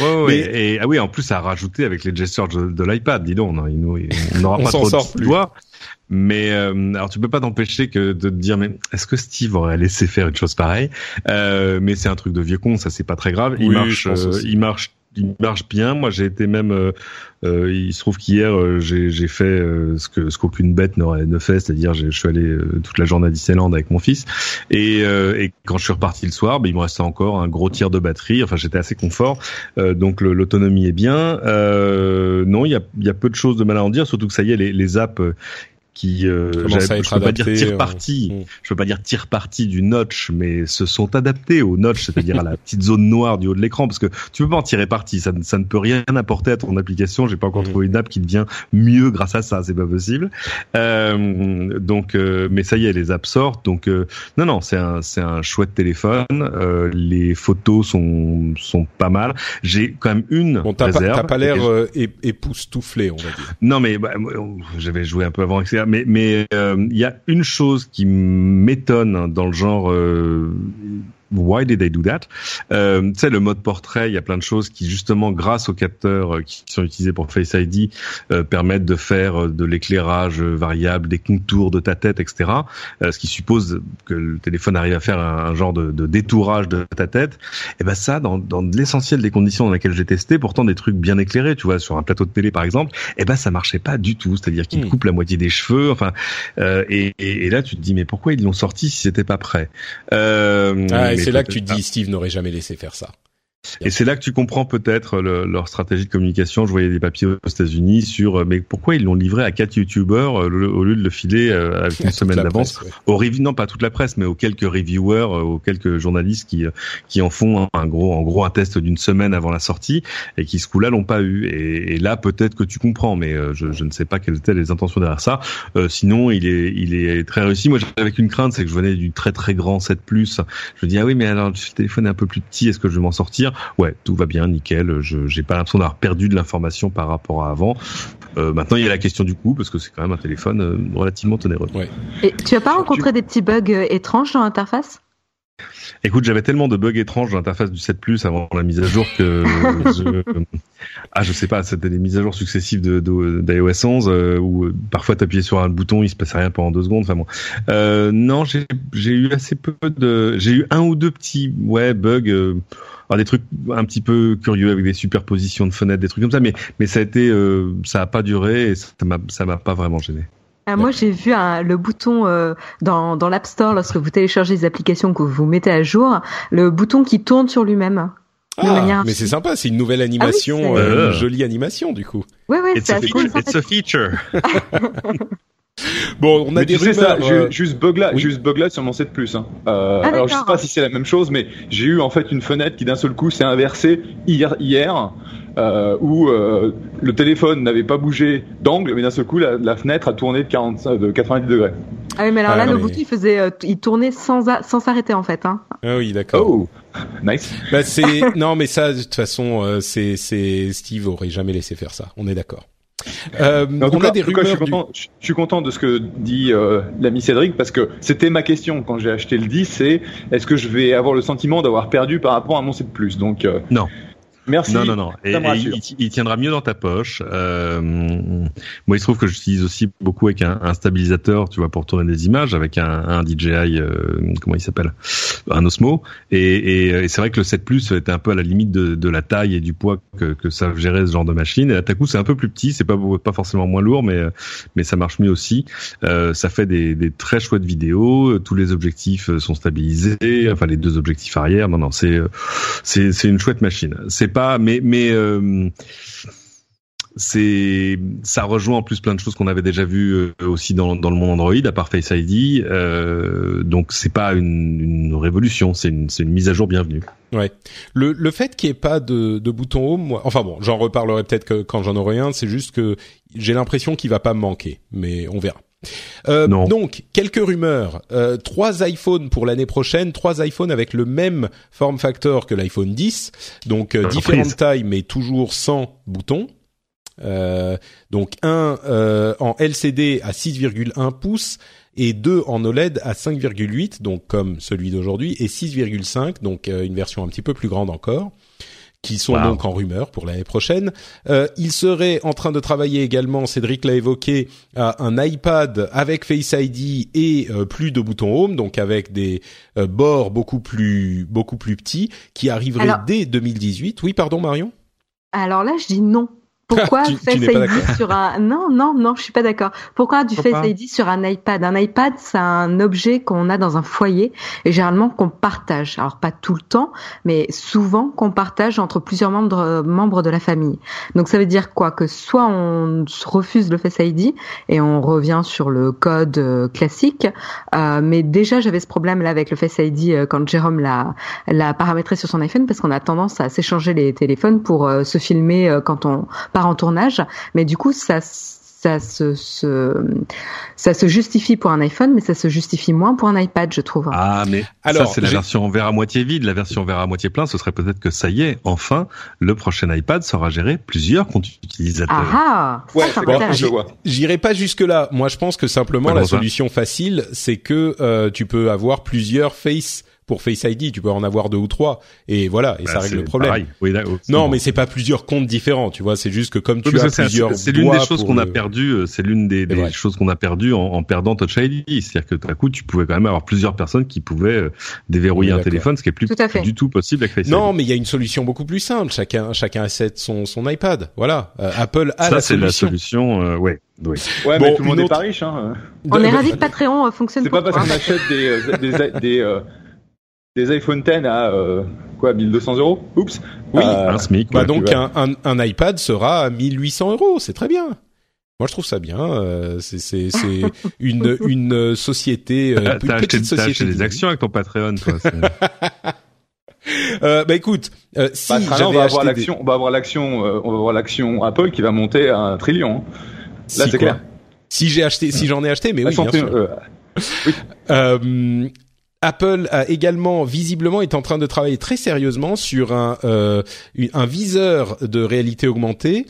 [0.00, 0.36] Ouais.
[0.36, 3.22] et ah oui, en plus, ça a rajouté avec les gestures de, l'iPad.
[3.22, 5.52] Dis donc, on n'aura pas trop de doigts.
[6.10, 9.54] Mais euh, alors tu peux pas t'empêcher que de te dire mais est-ce que Steve
[9.56, 10.90] aurait laissé faire une chose pareille?
[11.28, 13.56] Euh, Mais c'est un truc de vieux con, ça c'est pas très grave.
[13.58, 15.94] Il marche, euh, il marche il marche bien.
[15.94, 16.70] Moi, j'ai été même.
[16.70, 16.92] Euh,
[17.44, 21.26] euh il se trouve qu'hier, euh, j'ai fait euh, ce que ce qu'aucune bête n'aurait
[21.26, 24.24] ne fait, c'est-à-dire je suis allé toute la journée à Disneyland avec mon fils.
[24.70, 27.70] Et, et quand je suis reparti le soir, ben, il me restait encore un gros
[27.70, 28.42] tiers de batterie.
[28.42, 29.38] Enfin, j'étais assez confort.
[29.76, 31.40] donc l'autonomie est bien.
[32.46, 34.26] non, il y a, y a peu de choses de mal à en dire, surtout
[34.26, 35.20] que ça y est, les, les apps
[35.94, 39.68] qui euh, je peux pas dire tire parti, euh, je peux pas dire tire parti
[39.68, 43.46] du notch, mais se sont adaptés au notch, c'est-à-dire à la petite zone noire du
[43.46, 45.78] haut de l'écran, parce que tu peux pas en tirer parti, ça, ça ne peut
[45.78, 47.28] rien apporter à ton application.
[47.28, 47.68] J'ai pas encore mm.
[47.70, 50.30] trouvé une app qui devient mieux grâce à ça, c'est pas possible.
[50.76, 53.64] Euh, donc, euh, mais ça y est, les apps sortent.
[53.64, 56.26] Donc, euh, non, non, c'est un, c'est un chouette téléphone.
[56.92, 59.34] les photos sont sont pas mal.
[59.62, 61.06] J'ai quand même une bon, t'as réserve.
[61.06, 61.56] Pas, t'as pas l'air
[61.94, 63.54] époustouflé, on va dire.
[63.60, 64.14] Non, mais bah,
[64.78, 69.32] j'avais joué un peu avant, etc mais euh, il y a une chose qui m'étonne
[69.32, 70.54] dans le genre euh,
[71.32, 72.20] Why did they do that?
[72.72, 75.68] Euh, Tu sais, le mode portrait, il y a plein de choses qui, justement, grâce
[75.68, 77.90] aux capteurs euh, qui sont utilisés pour Face ID,
[78.30, 82.50] euh, permettent de faire euh, de l'éclairage variable, des contours de ta tête, etc.
[83.00, 86.86] ce qui suppose que le téléphone arrive à faire un, genre de, de, détourage de
[86.96, 87.38] ta tête.
[87.80, 90.96] Et ben ça, dans, dans l'essentiel des conditions dans lesquelles j'ai testé, pourtant des trucs
[90.96, 93.78] bien éclairés, tu vois, sur un plateau de télé par exemple, et ben ça marchait
[93.78, 94.36] pas du tout.
[94.36, 94.88] C'est-à-dire qu'il hmm.
[94.88, 95.90] coupe la moitié des cheveux.
[95.90, 96.12] Enfin,
[96.58, 99.68] et, et, là tu te dis mais pourquoi ils l'ont sorti si c'était pas prêt?
[100.12, 103.10] Euh, ah, c'est là que tu te dis Steve n'aurait jamais laissé faire ça.
[103.80, 106.66] Et c'est là que tu comprends peut-être leur stratégie de communication.
[106.66, 109.76] Je voyais des papiers aux États-Unis sur euh, mais pourquoi ils l'ont livré à quatre
[109.76, 113.66] youtubeurs euh, au lieu de le filer euh, avec une semaine d'avance aux non pas
[113.66, 116.64] toute la presse, mais aux quelques reviewers, aux quelques journalistes qui
[117.08, 120.02] qui en font un gros en gros un test d'une semaine avant la sortie
[120.36, 121.46] et qui ce coup-là l'ont pas eu.
[121.46, 124.70] Et, là peut-être que tu comprends, mais je, je, ne sais pas quelles étaient les
[124.70, 125.40] intentions derrière ça.
[125.88, 127.68] sinon il est il est très réussi.
[127.68, 130.40] Moi j'avais une crainte, c'est que je venais du très très grand 7 Plus.
[130.76, 132.78] Je me dis ah oui mais alors le téléphone est un peu plus petit, est-ce
[132.78, 133.53] que je vais m'en sortir?
[133.78, 135.00] Ouais, tout va bien, nickel.
[135.00, 137.76] Je j'ai pas l'impression d'avoir perdu de l'information par rapport à avant.
[138.36, 140.16] Euh, maintenant, il y a la question du coût parce que c'est quand même un
[140.16, 141.68] téléphone euh, relativement onéreux.
[141.74, 141.88] Ouais.
[142.22, 145.00] Et tu as pas rencontré des petits bugs euh, étranges dans l'interface?
[146.02, 148.86] Écoute, j'avais tellement de bugs étranges dans l'interface du 7 Plus avant la mise à
[148.86, 149.44] jour que
[149.86, 150.22] je...
[151.12, 153.00] ah je sais pas, c'était des mises à jour successives de
[153.40, 156.82] d'iOS 11 euh, où parfois t'appuyais sur un bouton, il se passait rien pendant deux
[156.82, 157.04] secondes.
[157.04, 157.26] Enfin bon,
[157.68, 161.94] euh, non, j'ai j'ai eu assez peu de, j'ai eu un ou deux petits ouais
[161.94, 162.22] bugs.
[162.26, 162.56] Euh,
[163.08, 166.30] alors des trucs un petit peu curieux avec des superpositions de fenêtres, des trucs comme
[166.30, 169.44] ça, mais mais ça a été, euh, ça a pas duré et ça m'a ça
[169.44, 170.24] m'a pas vraiment gêné.
[170.66, 174.64] Ah, moi, j'ai vu le bouton euh, dans, dans l'App Store lorsque vous téléchargez les
[174.64, 178.10] applications que vous mettez à jour, le bouton qui tourne sur lui-même.
[178.56, 182.24] Ah, mais c'est sympa, c'est une nouvelle ah animation, euh, une jolie animation du coup.
[182.48, 183.26] Ouais, ouais, c'est cool.
[183.34, 184.12] It's a feature.
[186.20, 187.50] bon, on a des rumeurs, ça, euh...
[187.50, 189.34] juste bug là, juste bug là sur mon 7 Plus.
[189.34, 189.46] Hein.
[189.66, 192.10] Euh, ah, alors je sais pas si c'est la même chose, mais j'ai eu en
[192.10, 194.54] fait une fenêtre qui d'un seul coup s'est inversée hier.
[194.60, 195.12] hier
[195.56, 200.08] euh, où euh, le téléphone n'avait pas bougé d'angle, mais d'un seul coup, la, fenêtre
[200.08, 201.72] a tourné de, 40, de 90 degrés.
[202.18, 205.14] Ah oui, mais alors là, le bouton, il faisait, euh, il tournait sans, sans s'arrêter
[205.14, 205.46] en fait.
[205.46, 205.60] Hein.
[205.82, 206.48] Ah oui, d'accord.
[206.48, 206.68] Oh.
[207.24, 207.52] Nice.
[207.72, 211.74] Bah c'est non mais ça de toute façon euh, c'est c'est Steve aurait jamais laissé
[211.74, 212.12] faire ça.
[212.16, 212.68] On est d'accord.
[213.40, 214.44] Euh, on a des rumeurs.
[214.44, 217.90] je, suis content, je, suis content, de ce que dit euh, l'ami Cédric parce que
[218.00, 220.02] c'était ma question quand j'ai acheté le 10, c'est
[220.32, 223.18] est-ce que je vais avoir le sentiment d'avoir perdu par rapport à mon 7 Plus?
[223.18, 223.88] Donc euh, non.
[224.46, 224.74] Merci.
[224.74, 225.12] Non, non, non.
[225.24, 225.34] Et,
[225.98, 227.22] il, tiendra mieux dans ta poche.
[227.24, 231.70] Euh, moi, il se trouve que j'utilise aussi beaucoup avec un, un, stabilisateur, tu vois,
[231.70, 234.92] pour tourner des images, avec un, un DJI, euh, comment il s'appelle,
[235.50, 236.02] un Osmo.
[236.30, 238.94] Et, et, c'est vrai que le 7 Plus était un peu à la limite de,
[238.94, 241.70] de la taille et du poids que, que ça gérait ce genre de machine.
[241.70, 244.02] Et à ta coup, c'est un peu plus petit, c'est pas pas forcément moins lourd,
[244.02, 244.24] mais
[244.76, 245.64] mais ça marche mieux aussi.
[246.02, 248.38] Euh, ça fait des, des très chouettes vidéos.
[248.38, 251.68] Tous les objectifs sont stabilisés, enfin les deux objectifs arrière.
[251.68, 252.20] Non, non, c'est
[252.82, 253.94] c'est c'est une chouette machine.
[254.08, 255.70] C'est pas, mais mais euh,
[257.16, 260.96] c'est ça rejoint en plus plein de choses qu'on avait déjà vues euh, aussi dans,
[260.96, 265.88] dans le monde Android à part Face ID euh, donc c'est pas une, révolution c'est
[265.88, 267.02] une, une mise à jour bienvenue.
[267.32, 267.52] Ouais.
[267.94, 271.22] Le, le fait qu'il n'y ait pas de, de bouton home enfin bon j'en reparlerai
[271.22, 272.96] peut-être quand j'en aurai un c'est juste que
[273.34, 275.60] j'ai l'impression qu'il va pas me manquer mais on verra
[276.28, 278.02] euh, donc, quelques rumeurs.
[278.12, 282.94] Euh, trois iPhones pour l'année prochaine, trois iPhones avec le même form factor que l'iPhone
[282.94, 283.32] 10,
[283.66, 286.48] donc euh, différentes tailles mais toujours sans boutons.
[287.22, 287.76] Euh,
[288.10, 288.76] donc un
[289.38, 291.58] en LCD à 6,1 pouces
[291.96, 297.22] et deux en OLED à 5,8, donc comme celui d'aujourd'hui, et 6,5, donc une version
[297.22, 298.32] un petit peu plus grande encore
[299.04, 300.90] qui sont donc en rumeur pour l'année prochaine.
[301.28, 306.24] Euh, il serait en train de travailler également, Cédric l'a évoqué, à un iPad avec
[306.24, 309.42] Face ID et euh, plus de boutons Home, donc avec des
[309.76, 314.02] euh, bords beaucoup plus beaucoup plus petits, qui arriverait dès 2018.
[314.02, 314.72] Oui, pardon Marion?
[315.32, 316.28] Alors là, je dis non.
[316.76, 319.70] Pourquoi Face ID sur un non non non je suis pas d'accord.
[319.94, 321.62] Pourquoi du Face ID sur un iPad?
[321.64, 324.32] Un iPad c'est un objet qu'on a dans un foyer
[324.64, 325.98] et généralement qu'on partage.
[325.98, 326.92] Alors pas tout le temps,
[327.24, 330.78] mais souvent qu'on partage entre plusieurs membres membres de la famille.
[331.14, 331.90] Donc ça veut dire quoi?
[331.90, 334.34] Que soit on refuse le Face ID
[334.68, 337.26] et on revient sur le code euh, classique.
[337.74, 341.14] Euh, mais déjà j'avais ce problème là avec le Face ID euh, quand Jérôme l'a
[341.46, 345.18] l'a paramétré sur son iPhone parce qu'on a tendance à s'échanger les téléphones pour se
[345.18, 347.22] filmer quand on part en tournage,
[347.54, 348.20] mais du coup ça
[348.84, 349.34] ça se,
[350.76, 353.80] ça se justifie pour un iPhone, mais ça se justifie moins pour un iPad, je
[353.80, 354.10] trouve.
[354.12, 356.44] Ah, mais alors ça c'est la version en verre à moitié vide.
[356.44, 359.08] La version verre à moitié plein, ce serait peut-être que ça y est, enfin,
[359.38, 362.26] le prochain iPad sera géré plusieurs comptes utilisateurs.
[362.30, 363.06] Ah, ouais,
[364.04, 365.08] J'irai pas jusque là.
[365.12, 369.54] Moi, je pense que simplement la solution facile, c'est que euh, tu peux avoir plusieurs
[369.54, 372.94] Face pour Face ID, tu peux en avoir deux ou trois, et voilà, et ça
[372.94, 373.66] bah, règle le problème.
[374.28, 376.16] non, mais c'est pas plusieurs comptes différents, tu vois.
[376.16, 378.90] C'est juste que comme tu as plusieurs, c'est l'une des choses qu'on a perdu.
[378.90, 381.84] Euh, c'est l'une des, des choses qu'on a perdu en, en, perdant Touch ID.
[381.86, 384.72] C'est-à-dire que d'un coup, tu pouvais quand même avoir plusieurs personnes qui pouvaient euh,
[385.08, 386.28] déverrouiller un téléphone, ce qui est plus,
[386.62, 389.12] du tout possible avec Face non, mais il y a une solution beaucoup plus simple.
[389.12, 391.10] Chacun, chacun achète son son iPad.
[391.16, 392.40] Voilà, euh, Apple a ça, la solution.
[392.40, 393.60] Ça, c'est la solution.
[393.60, 393.80] ouais.
[394.04, 394.18] Oui.
[394.44, 395.42] Ouais, mais tout le monde est pas riche.
[395.42, 395.74] Hein.
[396.10, 397.44] On est ravis que Patreon fonctionne.
[397.44, 399.60] C'est pas parce qu'on achète des, des, des, des
[400.56, 401.82] iPhone 10 à euh,
[402.18, 403.02] quoi 1200 euros?
[403.16, 403.40] Oups.
[403.72, 404.52] Oui, euh, un SMIC.
[404.52, 407.96] Bah donc un, un, un, iPad sera à 1800 euros, c'est très bien.
[408.60, 409.18] Moi, je trouve ça bien.
[409.18, 410.30] Euh, c'est c'est
[411.00, 413.70] une une société, euh, une petite société.
[413.70, 415.14] acheté des actions avec ton Patreon, toi.
[417.22, 420.60] euh, bah écoute, euh, si bah, on va avoir l'action, on va avoir l'action, euh,
[420.62, 422.98] on va avoir l'action Apple qui va monter à un trillion.
[422.98, 423.12] Hein.
[423.76, 424.20] Là, c'est clair.
[424.68, 426.68] Si j'ai acheté, si j'en ai acheté, mais oui, bien sûr.
[428.22, 428.72] oui.
[429.24, 433.62] Apple a également visiblement est en train de travailler très sérieusement sur un, euh,
[434.12, 436.26] un viseur de réalité augmentée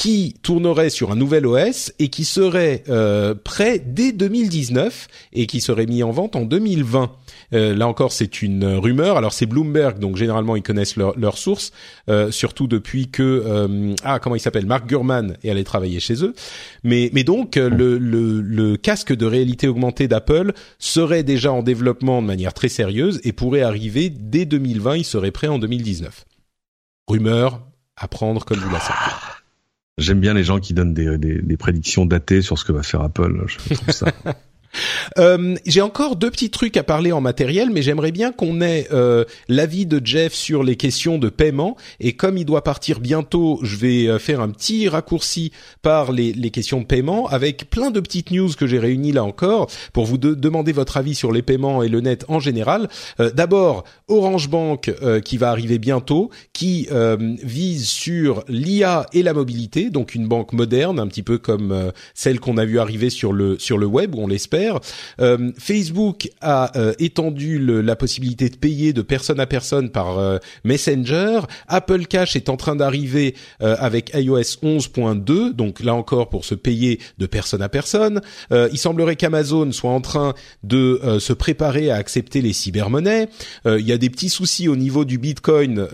[0.00, 5.60] qui tournerait sur un nouvel OS et qui serait euh, prêt dès 2019 et qui
[5.60, 7.12] serait mis en vente en 2020.
[7.52, 9.18] Euh, là encore, c'est une rumeur.
[9.18, 11.72] Alors c'est Bloomberg, donc généralement ils connaissent leurs leur sources,
[12.08, 16.24] euh, surtout depuis que euh, ah comment il s'appelle, Mark Gurman est allé travailler chez
[16.24, 16.34] eux.
[16.82, 22.22] Mais mais donc le, le, le casque de réalité augmentée d'Apple serait déjà en développement
[22.22, 24.96] de manière très sérieuse et pourrait arriver dès 2020.
[24.96, 26.24] Il serait prêt en 2019.
[27.06, 27.60] Rumeur
[27.98, 29.39] à prendre comme vous la sentez.
[30.00, 33.44] J'aime bien les gens qui donnent des, prédictions datées sur ce que va faire Apple.
[35.18, 38.88] Euh, j'ai encore deux petits trucs à parler en matériel, mais j'aimerais bien qu'on ait
[38.92, 41.76] euh, l'avis de Jeff sur les questions de paiement.
[41.98, 45.52] Et comme il doit partir bientôt, je vais euh, faire un petit raccourci
[45.82, 49.70] par les, questions de paiement avec plein de petites news que j'ai réunies là encore
[49.92, 52.88] pour vous demander votre avis sur les paiements et le net en général.
[53.18, 54.92] D'abord, Orange Bank
[55.24, 56.88] qui va arriver bientôt, qui
[57.44, 62.40] vise sur l'IA et la mobilité, donc une banque moderne, un petit peu comme celle
[62.40, 64.80] qu'on a vu arriver sur le sur le web où on l'espère faire.
[65.58, 71.40] Facebook a étendu la possibilité de payer de personne à personne par Messenger.
[71.68, 77.00] Apple Cash est en train d'arriver avec iOS 11.2, donc là encore pour se payer
[77.18, 78.20] de personne à personne.
[78.50, 83.28] il semblerait qu'Amazon soit en train de se préparer à accepter les cybermonnaies.
[83.66, 85.86] Il y a des petits soucis au niveau du Bitcoin,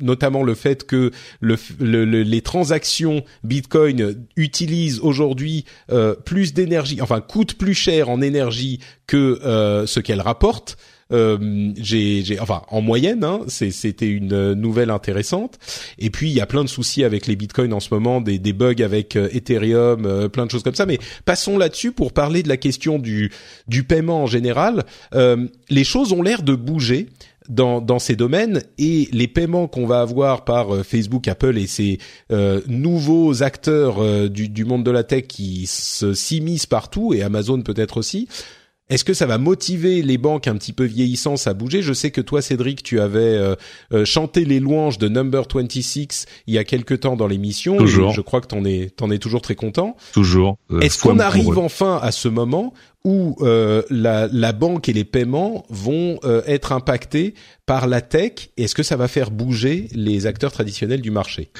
[0.00, 1.10] notamment le fait que
[1.40, 8.80] le, les transactions Bitcoin utilisent aujourd'hui euh, plus d'énergie, enfin coûtent plus cher en énergie
[9.06, 10.76] que euh, ce qu'elles rapportent.
[11.12, 15.56] Euh, j'ai, enfin, en moyenne, hein, c'était une nouvelle intéressante.
[16.00, 18.40] Et puis il y a plein de soucis avec les bitcoins en ce moment, des,
[18.40, 20.84] des bugs avec Ethereum, plein de choses comme ça.
[20.84, 23.30] Mais passons là-dessus pour parler de la question du
[23.68, 24.84] du paiement en général.
[25.14, 27.06] les choses ont l'air de bouger
[27.48, 31.66] dans, dans ces domaines et les paiements qu'on va avoir par euh, Facebook, Apple et
[31.66, 31.98] ces
[32.30, 37.62] euh, nouveaux acteurs euh, du, du, monde de la tech qui s'immiscent partout et Amazon
[37.62, 38.28] peut-être aussi.
[38.88, 41.82] Est-ce que ça va motiver les banques un petit peu vieillissantes à bouger?
[41.82, 43.56] Je sais que toi, Cédric, tu avais
[44.04, 47.78] chanté les louanges de Number 26 il y a quelque temps dans l'émission.
[47.78, 48.12] Toujours.
[48.12, 49.96] Je, crois que t'en es, t'en es toujours très content.
[50.12, 50.58] Toujours.
[50.80, 52.74] Est-ce qu'on arrive enfin à ce moment
[53.06, 57.34] où euh, la, banque et les paiements vont euh, être impactés
[57.64, 61.50] par la tech Est-ce que ça va faire bouger les acteurs traditionnels du marché?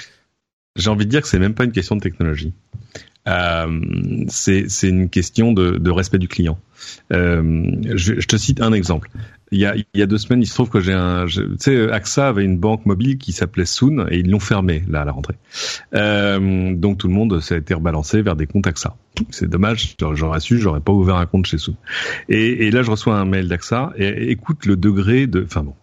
[0.75, 2.53] J'ai envie de dire que c'est même pas une question de technologie.
[3.29, 3.81] Euh,
[4.29, 6.59] c'est une question de, respect du client.
[7.11, 9.09] Je, te cite un exemple
[9.53, 11.91] il y a, y a deux semaines, il se trouve que j'ai un, tu sais,
[11.91, 15.13] AXA avait une banque mobile qui s'appelait Soon et ils l'ont fermée là à la
[15.13, 15.37] rentrée.
[15.95, 18.97] Euh, donc tout le monde s'est été rebalancé vers des comptes AXA.
[19.31, 21.77] C'est dommage, j'aurais su, j'aurais pas ouvert un compte chez Soon.
[22.29, 25.75] Et, et là, je reçois un mail d'AXA et écoute le degré de, enfin bon.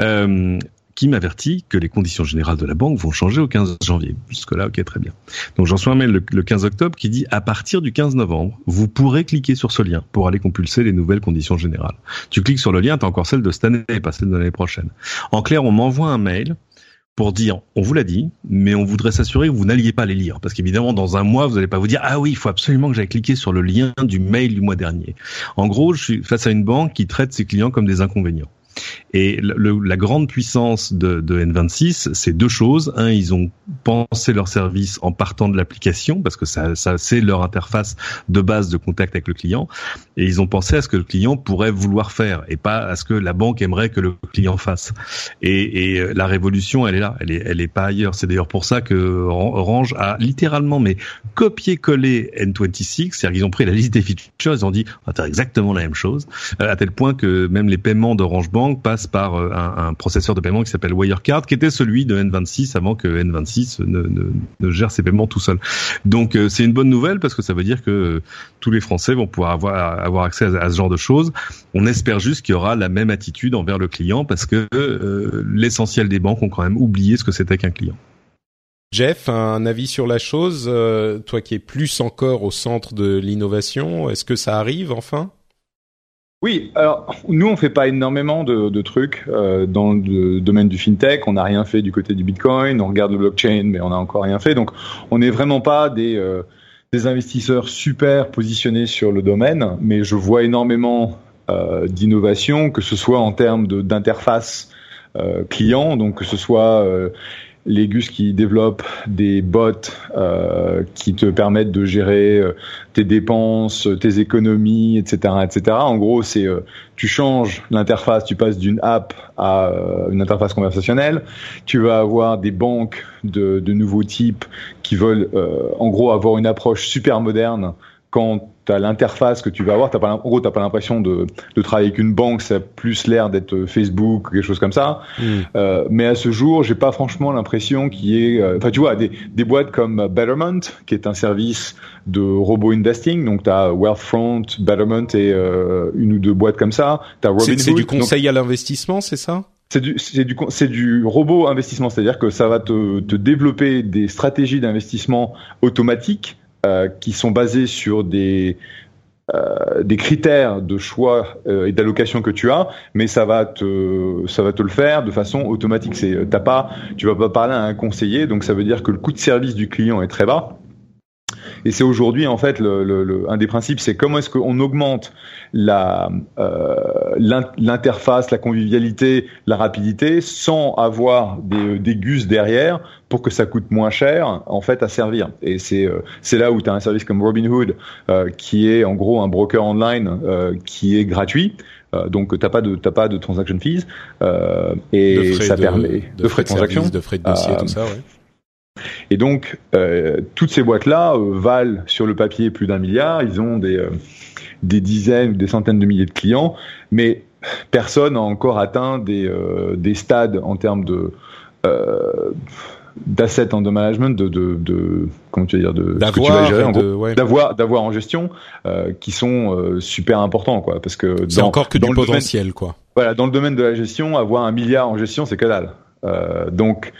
[0.00, 0.58] Euh,
[0.98, 4.16] qui m'avertit que les conditions générales de la banque vont changer au 15 janvier.
[4.28, 5.12] Jusque-là, ok, très bien.
[5.56, 8.58] Donc j'en reçois un mail le, 15 octobre qui dit à partir du 15 novembre,
[8.66, 11.94] vous pourrez cliquer sur ce lien pour aller compulser les nouvelles conditions générales.
[12.30, 14.36] Tu cliques sur le lien, tu as encore celle de cette année pas celle de
[14.36, 14.88] l'année prochaine.
[15.30, 16.56] En clair, on m'envoie un mail
[17.14, 20.16] pour dire on vous l'a dit, mais on voudrait s'assurer que vous n'alliez pas les
[20.16, 20.40] lire.
[20.40, 22.88] Parce qu'évidemment, dans un mois, vous n'allez pas vous dire ah oui, il faut absolument
[22.88, 25.14] que j'aille cliquer sur le lien du mail du mois dernier.
[25.56, 28.50] En gros, je suis face à une banque qui traite ses clients comme des inconvénients.
[29.14, 32.92] Et le, la grande puissance de, de N26, c'est deux choses.
[32.96, 33.50] Un, ils ont
[33.84, 37.96] pensé leur service en partant de l'application, parce que ça, ça c'est leur interface
[38.28, 39.68] de base de contact avec le client.
[40.16, 42.96] Et ils ont pensé à ce que le client pourrait vouloir faire, et pas à
[42.96, 44.92] ce que la banque aimerait que le client fasse.
[45.42, 48.14] Et, et la révolution, elle est là, elle est, elle est pas ailleurs.
[48.14, 50.96] C'est d'ailleurs pour ça que Orange a littéralement mais
[51.34, 55.14] copié-collé N26, c'est-à-dire qu'ils ont pris la liste des features, ils ont dit on va
[55.14, 56.26] faire exactement la même chose,
[56.58, 60.40] à tel point que même les paiements d'Orange Bank passe par euh, un, processeur de
[60.40, 65.02] paiement qui s'appelle Wirecard, qui était celui de N26 avant que N26 ne, gère ses
[65.02, 65.58] paiements tout seul.
[66.04, 68.22] Donc euh, c'est une bonne nouvelle parce que ça veut dire que euh,
[68.60, 71.32] tous les Français vont pouvoir avoir, avoir accès à, ce genre de choses.
[71.74, 74.66] On espère juste qu'il y aura la même attitude envers le client parce que
[75.52, 77.96] l'essentiel des banques ont quand même oublié ce que c'était qu'un client.
[78.92, 80.70] Jeff, un avis sur la chose,
[81.26, 85.30] toi qui es plus encore au centre de l'innovation, est-ce que ça arrive enfin?
[86.40, 91.26] Oui, alors nous on fait pas énormément de, trucs euh, dans le domaine du fintech.
[91.26, 92.80] On n'a rien fait du côté du Bitcoin.
[92.80, 94.54] On regarde le blockchain, mais on n'a encore rien fait.
[94.54, 94.70] Donc
[95.10, 96.42] on n'est vraiment pas des euh,
[96.92, 99.76] des investisseurs super positionnés sur le domaine.
[99.80, 101.18] Mais je vois énormément
[101.50, 101.86] euh,
[102.72, 104.70] que ce soit en termes d'interface
[105.16, 106.86] euh, client, donc que ce soit
[107.68, 109.72] les Gus qui développent des bots
[110.16, 112.56] euh, qui te permettent de gérer euh,
[112.94, 115.76] tes dépenses, tes économies, etc., etc.
[115.78, 116.60] En gros, c'est euh,
[116.96, 119.70] tu changes l'interface, tu passes d'une app à
[120.10, 121.22] une interface conversationnelle.
[121.64, 124.44] Tu vas avoir des banques de, de nouveaux types
[124.82, 125.28] qui veulent,
[125.78, 127.74] en gros, avoir une approche super moderne
[128.10, 131.26] quand as l'interface que tu vas avoir, t'as pas, en gros, t'as pas l'impression de,
[131.54, 135.00] de, travailler avec une banque, ça a plus l'air d'être Facebook, quelque chose comme ça.
[135.18, 135.40] Hmm.
[135.56, 138.80] Euh, mais à ce jour, j'ai pas franchement l'impression qu'il y ait, euh, enfin, tu
[138.80, 143.50] vois, des, des boîtes comme Betterment, qui est un service de robot investing, donc tu
[143.50, 147.00] as Wealthfront, Betterment et euh, une ou deux boîtes comme ça.
[147.38, 149.44] C'est du conseil à l'investissement, c'est ça?
[149.70, 153.82] C'est du, c'est du, c'est du robot investissement, c'est-à-dire que ça va te, te développer
[153.82, 156.38] des stratégies d'investissement automatiques
[156.68, 158.56] euh, qui sont basés sur des
[159.34, 164.68] euh, critères de choix euh, et d'allocation que tu as, mais ça va te le
[164.68, 165.94] faire de façon automatique.
[165.94, 168.98] C'est t'as tu vas pas parler à un conseiller, donc ça veut dire que le
[168.98, 170.58] coût de service du client est très bas
[171.64, 175.12] et c'est aujourd'hui en fait le, le, un des principes, c'est comment est-ce qu'on augmente
[175.52, 176.74] la euh,
[177.18, 183.70] l'interface, la convivialité, la rapidité, sans avoir des, des gus derrière pour que ça coûte
[183.70, 185.30] moins cher en fait à servir.
[185.42, 187.76] Et c'est euh, c'est là où tu as un service comme Robinhood
[188.10, 191.56] euh, qui est en gros un broker online euh, qui est gratuit.
[191.94, 193.86] Euh, donc t'as pas de t'as pas de transaction fees
[194.92, 197.84] et ça permet de, frais de, transaction, de frais de dossier, tout ça.
[197.84, 198.02] Ouais.
[199.10, 203.22] Et donc, euh, toutes ces boîtes-là euh, valent sur le papier plus d'un milliard.
[203.22, 203.90] Ils ont des, euh,
[204.62, 206.54] des dizaines ou des centaines de milliers de clients,
[206.90, 207.22] mais
[207.70, 209.30] personne n'a encore atteint des,
[209.76, 211.12] des stades en termes de
[213.06, 215.92] d'assets en de management, de, de, de comment tu veux dire, de
[217.14, 218.30] d'avoir, d'avoir en gestion,
[218.98, 222.74] qui sont super importants, quoi, parce que c'est encore que du potentiel, quoi.
[222.96, 225.70] Voilà, dans le domaine de la gestion, avoir un milliard en gestion, c'est que dalle.
[226.50, 226.92] donc,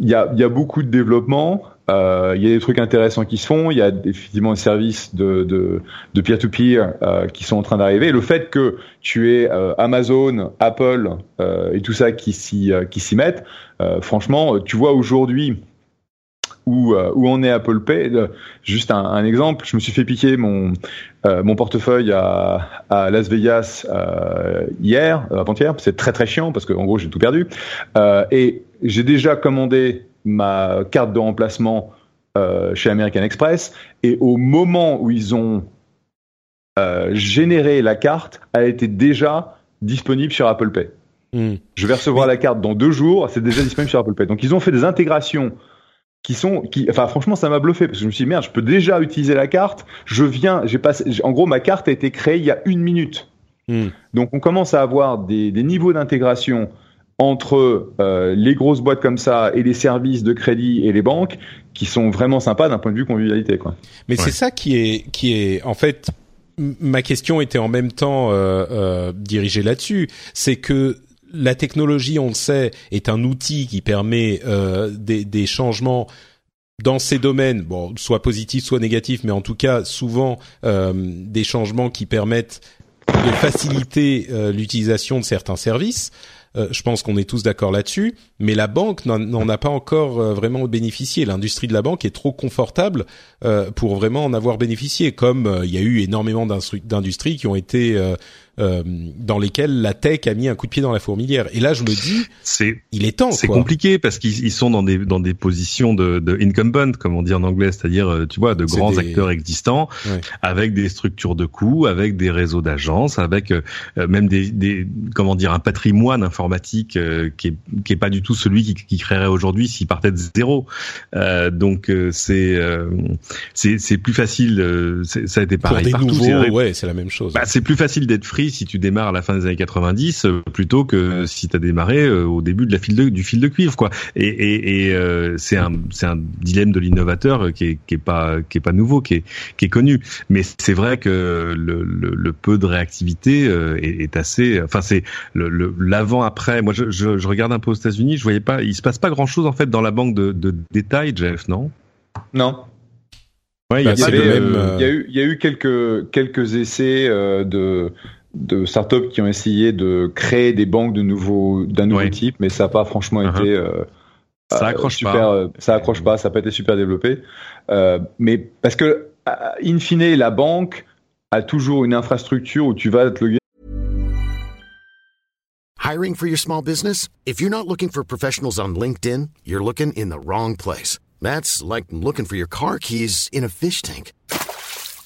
[0.00, 1.62] il y a, y a, beaucoup de développement.
[1.90, 3.70] Euh, il y a des trucs intéressants qui se font.
[3.70, 5.82] Il y a effectivement des services de de,
[6.14, 8.10] de peer-to-peer euh, qui sont en train d'arriver.
[8.10, 12.84] Le fait que tu aies euh, Amazon, Apple euh, et tout ça qui s'y euh,
[12.84, 13.44] qui s'y mettent,
[14.02, 15.62] franchement, tu vois aujourd'hui
[16.66, 18.12] où, où on est Apple Pay.
[18.62, 20.74] Juste un, un, exemple, je me suis fait piquer mon
[21.24, 23.86] mon portefeuille à, à Las Vegas
[24.82, 25.74] hier, avant-hier.
[25.78, 27.48] C'est très très chiant parce que en gros j'ai tout perdu.
[28.30, 31.92] et j'ai déjà commandé ma carte de remplacement
[32.36, 35.64] euh, chez American Express et au moment où ils ont
[36.78, 40.90] euh, généré la carte, elle était déjà disponible sur Apple Pay.
[41.32, 41.54] Hmm.
[41.74, 44.26] Je vais recevoir la carte dans deux jours, c'est déjà disponible sur Apple Pay.
[44.26, 45.52] Donc ils ont fait des intégrations
[46.22, 48.44] qui sont, qui, enfin franchement ça m'a bluffé parce que je me suis dit merde,
[48.44, 49.86] je peux déjà utiliser la carte.
[50.04, 52.80] Je viens, j'ai passé, en gros ma carte a été créée il y a une
[52.80, 53.28] minute.
[53.68, 53.88] Hmm.
[54.14, 56.68] Donc on commence à avoir des, des niveaux d'intégration
[57.20, 61.38] entre euh, les grosses boîtes comme ça et les services de crédit et les banques
[61.74, 63.76] qui sont vraiment sympas d'un point de vue convivialité quoi.
[64.08, 66.10] Mais c'est ça qui est qui est en fait
[66.58, 70.98] ma question était en même temps euh, euh, dirigée là-dessus, c'est que
[71.32, 76.06] la technologie, on le sait, est un outil qui permet euh, des, des changements
[76.82, 81.44] dans ces domaines, bon, soit positifs, soit négatifs, mais en tout cas souvent euh, des
[81.44, 82.60] changements qui permettent
[83.08, 86.10] de faciliter euh, l'utilisation de certains services.
[86.56, 90.20] Euh, je pense qu'on est tous d'accord là-dessus, mais la banque n'en a pas encore
[90.20, 91.24] euh, vraiment bénéficié.
[91.24, 93.06] L'industrie de la banque est trop confortable
[93.44, 97.54] euh, pour vraiment en avoir bénéficié, comme il y a eu énormément d'industries qui ont
[97.54, 97.96] été
[98.60, 101.46] euh, dans lesquels la tech a mis un coup de pied dans la fourmilière.
[101.52, 103.32] Et là, je me dis, c'est, il est temps.
[103.32, 107.22] C'est compliqué parce qu'ils sont dans des dans des positions de, de incumbent, comme on
[107.22, 109.88] dit en anglais, c'est-à-dire, euh, tu vois, de grands acteurs existants,
[110.42, 113.62] avec des structures de coûts, avec des réseaux d'agences, avec euh,
[113.96, 116.98] même des, des comment dire un patrimoine informatique
[117.36, 117.54] qui est
[117.84, 120.66] qui est pas du tout celui qui, qui créerait aujourd'hui s'il partait de zéro.
[121.50, 122.60] donc c'est
[123.54, 125.02] c'est c'est plus facile.
[125.04, 127.32] ça a été pareil Pour des Nouveaux, ouais, c'est la même chose.
[127.32, 130.24] Bah, c'est plus facile d'être free si tu démarres à la fin des années 90
[130.24, 133.22] euh, plutôt que si tu as démarré euh, au début de la file de, du
[133.22, 133.90] fil de cuivre quoi.
[134.16, 137.98] Et, et, et euh, c'est un c'est un dilemme de l'innovateur qui est, qui est
[137.98, 139.24] pas qui est pas nouveau, qui est
[139.56, 140.00] qui est connu.
[140.28, 144.60] Mais c'est vrai que le, le, le, peu de réactivité est, est assez.
[144.62, 146.62] Enfin c'est le l'avant après.
[146.62, 148.98] Moi je, je, je, regarde un peu aux États-Unis, je voyais pas, il se passe
[148.98, 151.70] pas grand chose en fait dans la banque de, de détail, Jeff, non?
[152.34, 152.64] Non.
[153.72, 157.08] Ouais, il, y a, il, y a eu, il y a eu quelques quelques essais
[157.08, 157.92] de
[158.34, 162.48] de startups qui ont essayé de créer des banques de nouveau d'un nouveau type, mais
[162.48, 163.40] ça n'a pas franchement uh-huh.
[163.40, 163.84] été euh,
[164.50, 165.34] ça accroche super, pas.
[165.34, 167.22] Euh, ça accroche pas, ça n'a pas été super développé.
[167.70, 169.08] Euh, mais parce que
[169.64, 170.84] in fine, la banque
[171.30, 173.38] a toujours une infrastructure où tu vas te loguer.
[175.82, 177.08] Hiring for your small business?
[177.26, 180.98] If you're not looking for professionals on LinkedIn, you're looking in the wrong place.
[181.20, 184.12] That's like looking for your car keys in a fish tank.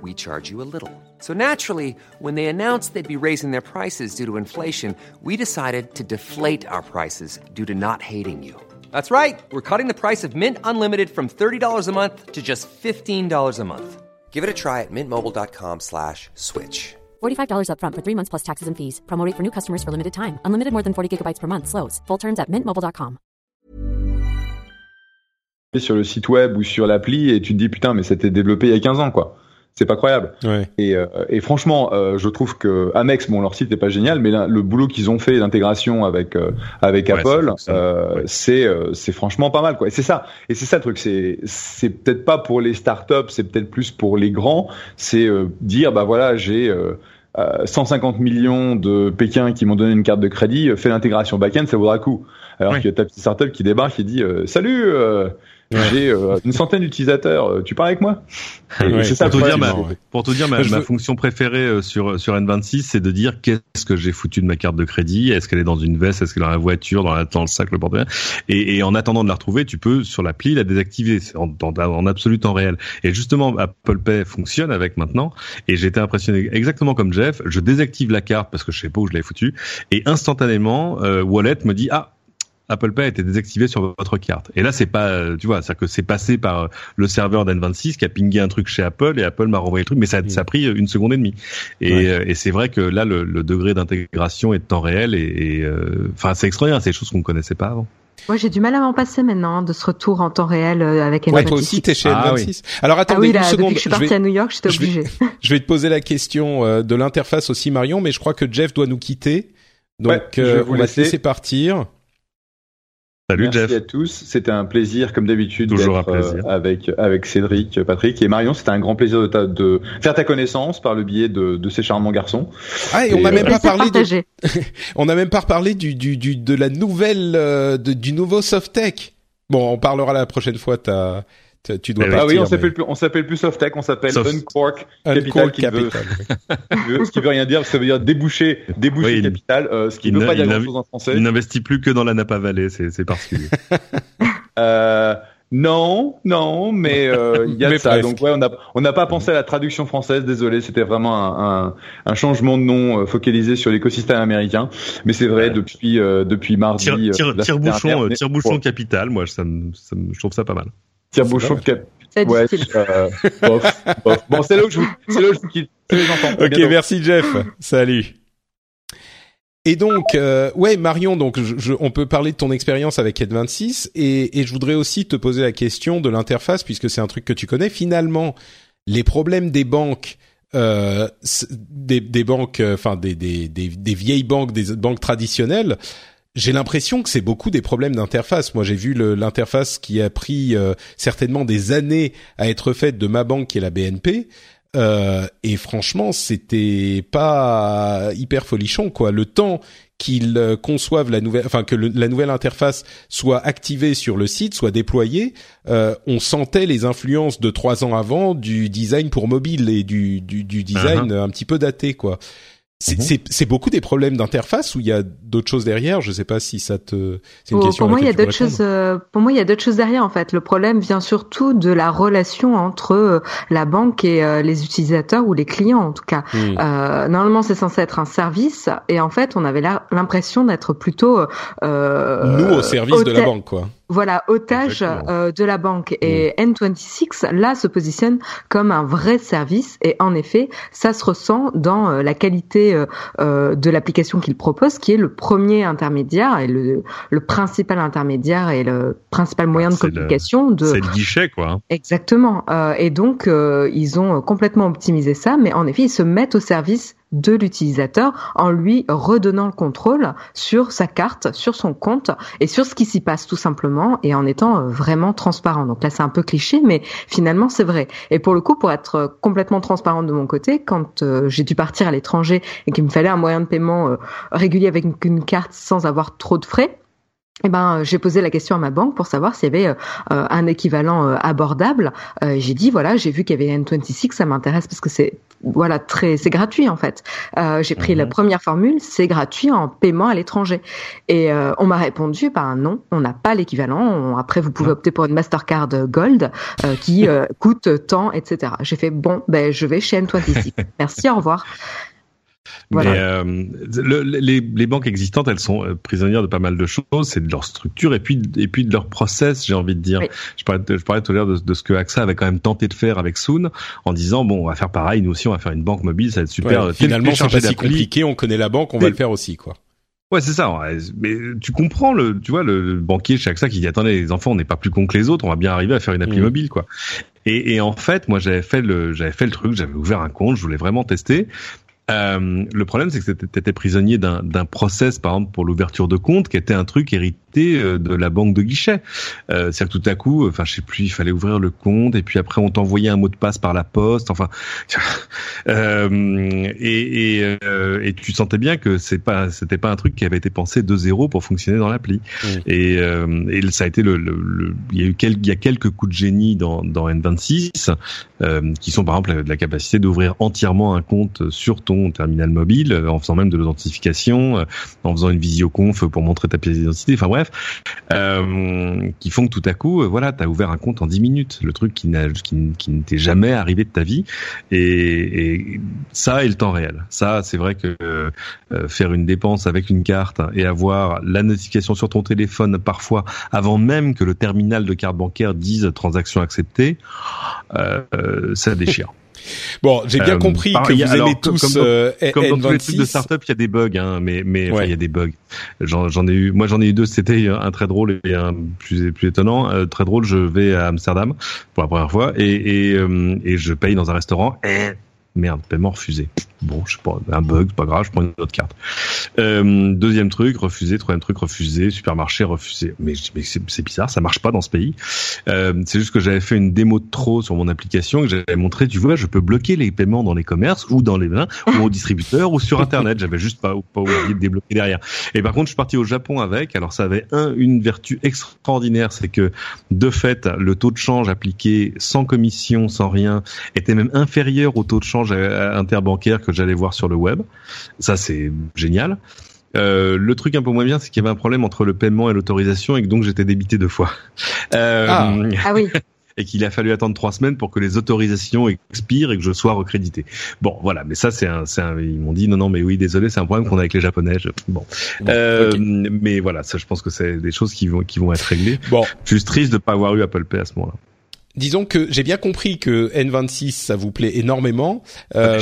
[0.00, 0.90] we charge you a little.
[1.18, 5.94] So naturally, when they announced they'd be raising their prices due to inflation, we decided
[5.96, 8.54] to deflate our prices due to not hating you.
[8.90, 9.38] That's right.
[9.52, 13.64] We're cutting the price of Mint Unlimited from $30 a month to just $15 a
[13.64, 14.02] month.
[14.30, 16.96] Give it a try at mintmobile.com slash switch.
[17.22, 19.02] $45 up front for three months plus taxes and fees.
[19.06, 20.38] Promo for new customers for limited time.
[20.46, 21.68] Unlimited more than 40 gigabytes per month.
[21.68, 22.00] Slows.
[22.06, 23.18] Full terms at mintmobile.com.
[25.78, 28.66] Sur le site web ou sur l'appli et tu te dis putain mais c'était développé
[28.66, 29.38] il y a 15 ans quoi.
[29.74, 30.32] C'est pas croyable.
[30.76, 34.20] Et, euh, et, franchement, euh, je trouve que Amex, bon, leur site n'est pas génial,
[34.20, 36.50] mais le boulot qu'ils ont fait d'intégration avec euh,
[36.82, 37.52] avec Apple,
[38.26, 39.86] c'est c'est franchement pas mal, quoi.
[39.86, 40.98] Et c'est ça, et c'est ça le truc.
[40.98, 44.68] C'est c'est peut-être pas pour les startups, c'est peut-être plus pour les grands.
[44.96, 45.28] C'est
[45.60, 46.72] dire, bah voilà, j'ai
[47.64, 51.78] 150 millions de Pékin qui m'ont donné une carte de crédit, fais l'intégration back-end, ça
[51.78, 52.26] vaudra coup.
[52.58, 54.92] Alors qu'il y a ta petite startup qui débarque et dit, salut
[55.90, 57.48] j'ai euh, une centaine d'utilisateurs.
[57.48, 58.22] Euh, tu parles avec moi?
[58.78, 59.28] C'est ça.
[59.28, 59.74] Pour te, dire ma,
[60.10, 63.84] pour te dire ma, ma fonction préférée euh, sur sur N26, c'est de dire qu'est-ce
[63.84, 65.30] que j'ai foutu de ma carte de crédit.
[65.30, 66.22] Est-ce qu'elle est dans une veste?
[66.22, 67.94] Est-ce qu'elle est dans la voiture, dans, la, dans le sac, le porte
[68.48, 71.72] et, et en attendant de la retrouver, tu peux sur l'appli la désactiver en, en,
[71.76, 72.76] en, absolu temps réel.
[73.02, 75.32] Et justement, Apple Pay fonctionne avec maintenant.
[75.68, 77.42] Et j'ai été impressionné exactement comme Jeff.
[77.44, 79.54] Je désactive la carte parce que je sais pas où je l'avais foutu.
[79.90, 82.12] Et instantanément, Wallet me dit ah
[82.72, 84.50] Apple Pay a été désactivé sur votre carte.
[84.56, 88.04] Et là, c'est pas, tu vois, c'est que c'est passé par le serveur d'N26 qui
[88.04, 90.40] a pingé un truc chez Apple et Apple m'a renvoyé le truc, mais ça, ça
[90.40, 91.34] a pris une seconde et demie.
[91.80, 95.60] Et, euh, et c'est vrai que là, le, degré d'intégration est de temps réel et,
[95.62, 97.86] euh, enfin, c'est extraordinaire, c'est des choses qu'on ne connaissait pas avant.
[98.28, 100.80] Moi, j'ai du mal à m'en passer maintenant hein, de ce retour en temps réel
[100.80, 101.32] euh, avec N26.
[101.32, 102.62] Ouais, toi aussi, t'es chez N26.
[102.64, 103.74] Ah Alors attendez ah une seconde.
[103.74, 105.04] je suis parti à New York, j'étais obligé.
[105.40, 108.72] Je vais, te poser la question de l'interface aussi, Marion, mais je crois que Jeff
[108.72, 109.48] doit nous quitter.
[109.98, 111.86] Donc, on va te laisser partir.
[113.32, 113.72] Salut Merci Jeff.
[113.72, 114.24] à tous.
[114.26, 118.52] C'était un plaisir, comme d'habitude, d'être euh, avec avec Cédric, Patrick et Marion.
[118.52, 121.82] C'était un grand plaisir de, de faire ta connaissance par le biais de, de ces
[121.82, 122.50] charmants garçons.
[122.92, 124.22] Ah et, on n'a même pas parlé de,
[124.96, 129.14] on n'a même pas parlé du, du, du de la nouvelle euh, du nouveau Softtech.
[129.48, 130.76] Bon, on parlera la prochaine fois.
[130.76, 131.22] T'as
[131.82, 135.50] tu dois ah oui, on s'appelle plus, on s'appelle plus Softtech, on s'appelle Uncork Capital,
[135.52, 139.98] qui Veut, ce qui veut rien dire, ça veut dire déboucher, déboucher capital, euh, ce
[139.98, 141.12] qui ne veut pas dire grand chose en français.
[141.14, 143.48] Il n'investit plus que dans la Napa Valley, c'est, c'est particulier.
[144.58, 145.14] euh,
[145.52, 148.00] non, non, mais euh, il y a de ça.
[148.00, 150.24] Donc ouais, on n'a on n'a pas pensé à la traduction française.
[150.24, 151.74] Désolé, c'était vraiment un, un,
[152.06, 154.70] un, changement de nom euh, focalisé sur l'écosystème américain.
[155.04, 156.86] Mais c'est vrai depuis euh, depuis mardi.
[156.86, 159.10] Tire, tire, bouchon, tire bouchon capital.
[159.10, 159.44] Moi, ça
[159.74, 160.68] ça je trouve ça pas mal.
[161.12, 161.86] Tire bouchon cap.
[162.16, 163.10] Ouais, euh,
[163.40, 164.18] bof, bof.
[164.28, 165.70] Bon, c'est là où je vous, c'est là où je vous quitte.
[166.40, 167.26] Ok, merci Jeff.
[167.60, 168.16] Salut.
[169.64, 173.90] Et donc, euh, ouais, Marion, donc je, on peut parler de ton expérience avec N26
[173.94, 177.24] et, et je voudrais aussi te poser la question de l'interface puisque c'est un truc
[177.24, 177.68] que tu connais.
[177.68, 178.34] Finalement,
[178.88, 180.18] les problèmes des banques,
[180.56, 181.08] euh,
[181.70, 185.78] des, des, banques, euh, enfin des, des, des, des, vieilles banques, des banques traditionnelles,
[186.34, 188.54] j'ai l'impression que c'est beaucoup des problèmes d'interface.
[188.54, 193.06] Moi, j'ai vu l'interface qui a pris euh, certainement des années à être faite de
[193.06, 194.28] ma banque qui est la BNP.
[194.74, 199.12] Euh, et franchement, c'était pas hyper folichon, quoi.
[199.12, 199.60] Le temps
[199.98, 204.54] qu'ils euh, conçoivent la nouvelle, enfin que la nouvelle interface soit activée sur le site,
[204.54, 205.34] soit déployée,
[205.68, 210.20] euh, on sentait les influences de trois ans avant du design pour mobile et du,
[210.20, 211.22] du, du design uh-huh.
[211.22, 212.18] un petit peu daté, quoi.
[212.88, 213.18] Mhm.
[213.30, 216.00] C'est beaucoup des problèmes d'interface ou il y a d'autres choses derrière?
[216.00, 216.96] Je ne sais pas si ça te.
[216.96, 217.20] Une
[217.50, 218.58] pour, question pour moi, il y a d'autres choses.
[218.60, 220.32] Euh, pour moi, il y a d'autres choses derrière en fait.
[220.32, 223.20] Le problème vient surtout de la relation entre euh,
[223.50, 226.24] la banque et euh, les utilisateurs ou les clients en tout cas.
[226.34, 226.54] Hmm.
[227.10, 231.20] normalement, c'est censé être un service et en fait, on avait l'impression d'être plutôt
[231.62, 235.96] nous au service de la banque quoi voilà, otage euh, de la banque.
[236.00, 236.52] Et mm.
[236.52, 238.18] N26, là, se positionne
[238.48, 239.78] comme un vrai service.
[239.82, 242.74] Et en effet, ça se ressent dans euh, la qualité
[243.20, 248.50] euh, de l'application qu'il propose, qui est le premier intermédiaire et le, le principal intermédiaire
[248.50, 250.50] et le principal moyen de communication.
[250.50, 251.50] de C'est le guichet, quoi.
[251.50, 251.60] Hein.
[251.68, 252.44] Exactement.
[252.78, 255.36] et donc, ils ont complètement optimisé ça.
[255.36, 260.14] Mais en effet, ils se mettent au service de l'utilisateur en lui redonnant le contrôle
[260.34, 262.10] sur sa carte, sur son compte
[262.40, 265.66] et sur ce qui s'y passe tout simplement et en étant euh, vraiment transparent.
[265.66, 267.88] Donc là c'est un peu cliché mais finalement c'est vrai.
[268.10, 271.54] Et pour le coup pour être complètement transparente de mon côté, quand euh, j'ai dû
[271.54, 273.96] partir à l'étranger et qu'il me fallait un moyen de paiement euh,
[274.30, 276.78] régulier avec une carte sans avoir trop de frais,
[277.44, 279.66] eh ben, euh, j'ai posé la question à ma banque pour savoir s'il y avait
[279.66, 279.74] euh,
[280.12, 281.92] euh, un équivalent abordable.
[282.22, 285.78] j'ai dit voilà, j'ai vu qu'il y avait N26, ça m'intéresse parce que c'est voilà
[285.80, 287.02] très c'est gratuit en fait.
[287.60, 288.10] j'ai pris la mhm.
[288.10, 290.60] première formule, c'est gratuit en paiement à l'étranger.
[291.08, 294.16] Et on m'a répondu ben non, on n'a pas l'équivalent.
[294.16, 296.30] Après, vous pouvez opter pour une Mastercard Gold
[296.80, 297.06] qui
[297.38, 298.52] coûte tant, etc.
[298.60, 300.52] J'ai fait bon, ben je vais chez N26.
[300.78, 301.44] Merci, au revoir.
[302.70, 303.44] Mais euh,
[304.04, 306.84] les, les, banques existantes, elles sont euh, prisonnières de pas mal de choses.
[307.04, 310.00] C'est de leur structure et puis et puis de leur process, j'ai envie de dire.
[310.36, 312.40] Je parlais, je parlais tout à l'heure de, de, ce que AXA avait quand même
[312.40, 313.50] tenté de faire avec Soon,
[313.84, 316.10] en disant bon, on va faire pareil, nous aussi, on va faire une banque mobile,
[316.10, 316.74] ça va être super.
[316.74, 318.04] finalement, c'est pas si compliqué.
[318.04, 319.54] On connaît la banque, on va le faire aussi, quoi.
[320.12, 320.60] Ouais, c'est ça.
[321.00, 324.32] Mais tu comprends le, tu vois, le, banquier chez AXA qui dit attendez, les enfants,
[324.32, 326.02] on n'est pas plus con que les autres, on va bien arriver à faire une
[326.02, 326.22] appli mm.
[326.22, 326.66] mobile, quoi.
[327.24, 330.08] Et, et en fait, moi j'avais fait le j'avais fait le truc, j'avais ouvert un
[330.08, 331.28] compte, je voulais vraiment tester.
[331.92, 335.96] Euh, le problème, c'est que tu étais prisonnier d'un process, par exemple, pour l'ouverture de
[335.96, 338.82] compte, qui était un truc hérité euh, de la banque de guichet.
[339.30, 341.94] Euh, C'est-à-dire que tout à coup, enfin, je sais plus, il fallait ouvrir le compte,
[341.94, 344.10] et puis après, on t'envoyait un mot de passe par la poste.
[344.10, 344.28] Enfin,
[345.48, 349.94] euh, et, et, euh, et, tu sentais bien que c'est pas, c'était pas un truc
[349.94, 352.00] qui avait été pensé de zéro pour fonctionner dans l'appli.
[352.24, 352.28] Mmh.
[352.46, 355.36] Et, euh, et, ça a été le, il y a eu quelques, il y a
[355.36, 357.74] quelques coups de génie dans, dans N26
[358.60, 362.90] qui sont par exemple la capacité d'ouvrir entièrement un compte sur ton terminal mobile, euh,
[362.90, 364.44] en faisant même de l'authentification, euh,
[364.84, 367.30] en faisant une visioconf pour montrer ta pièce d'identité, enfin bref,
[367.92, 371.00] euh, qui font que tout à coup, voilà, tu as ouvert un compte en 10
[371.00, 372.54] minutes, le truc qui, n'a, qui,
[372.86, 374.04] t'est jamais arrivé de ta vie,
[374.50, 375.60] et, et
[375.92, 376.84] ça est le temps réel.
[376.90, 377.76] Ça, c'est vrai que
[378.68, 383.58] faire une dépense avec une carte et avoir la notification sur ton téléphone parfois avant
[383.58, 386.76] même que le terminal de carte bancaire dise transaction acceptée,
[387.50, 388.92] ça déchire.
[389.62, 392.58] Bon, j'ai bien euh, compris que vous aimez tous comme, euh, comme dans tous les
[392.58, 394.88] trucs de startup, il y a des bugs, hein, mais mais il y a des
[394.88, 395.12] bugs.
[395.60, 396.86] J'en ai eu, moi j'en ai eu deux.
[396.86, 399.50] C'était un très drôle et un plus plus étonnant.
[399.50, 401.14] Euh, très drôle, je vais à Amsterdam
[401.54, 402.76] pour la première fois et et,
[403.24, 404.38] et je paye dans un restaurant.
[404.44, 404.70] Et
[405.14, 406.08] merde, paiement refusé.
[406.42, 408.54] Bon, je sais pas, un bug, pas grave, je prends une autre carte.
[409.18, 410.78] Euh, deuxième truc, refusé.
[410.78, 411.70] Troisième truc, refusé.
[411.70, 412.74] Supermarché, refusé.
[412.80, 414.74] Mais, mais c'est bizarre, ça marche pas dans ce pays.
[415.28, 418.36] Euh, c'est juste que j'avais fait une démo de trop sur mon application et j'avais
[418.36, 421.28] montré, tu vois, je peux bloquer les paiements dans les commerces ou dans les mains
[421.46, 422.98] ou au distributeur ou sur Internet.
[422.98, 424.80] J'avais juste pas, pas oublié de débloquer derrière.
[425.14, 426.56] Et par contre, je suis parti au Japon avec.
[426.56, 429.32] Alors ça avait un, une vertu extraordinaire, c'est que
[429.70, 433.22] de fait, le taux de change appliqué sans commission, sans rien,
[433.54, 437.22] était même inférieur au taux de change interbancaire que j'allais voir sur le web.
[437.78, 438.98] Ça, c'est génial.
[439.56, 441.74] Euh, le truc un peu moins bien, c'est qu'il y avait un problème entre le
[441.74, 443.90] paiement et l'autorisation et que donc j'étais débité deux fois.
[444.54, 445.14] Euh, ah.
[445.44, 445.54] ah.
[445.54, 445.68] oui.
[446.18, 449.32] Et qu'il a fallu attendre trois semaines pour que les autorisations expirent et que je
[449.32, 450.04] sois recrédité.
[450.42, 450.84] Bon, voilà.
[450.84, 451.44] Mais ça, c'est un,
[451.80, 453.80] ils m'ont dit non, non, mais oui, désolé, c'est un problème qu'on a avec les
[453.80, 454.18] Japonais.
[454.46, 454.66] Bon,
[455.08, 458.20] euh, mais voilà, ça, je pense que c'est des choses qui vont, qui vont être
[458.20, 458.58] réglées.
[458.68, 460.74] Bon, je suis triste de pas avoir eu Apple Pay à ce moment-là.
[461.34, 464.82] Disons que j'ai bien compris que N26 ça vous plaît énormément.
[465.14, 465.40] Euh,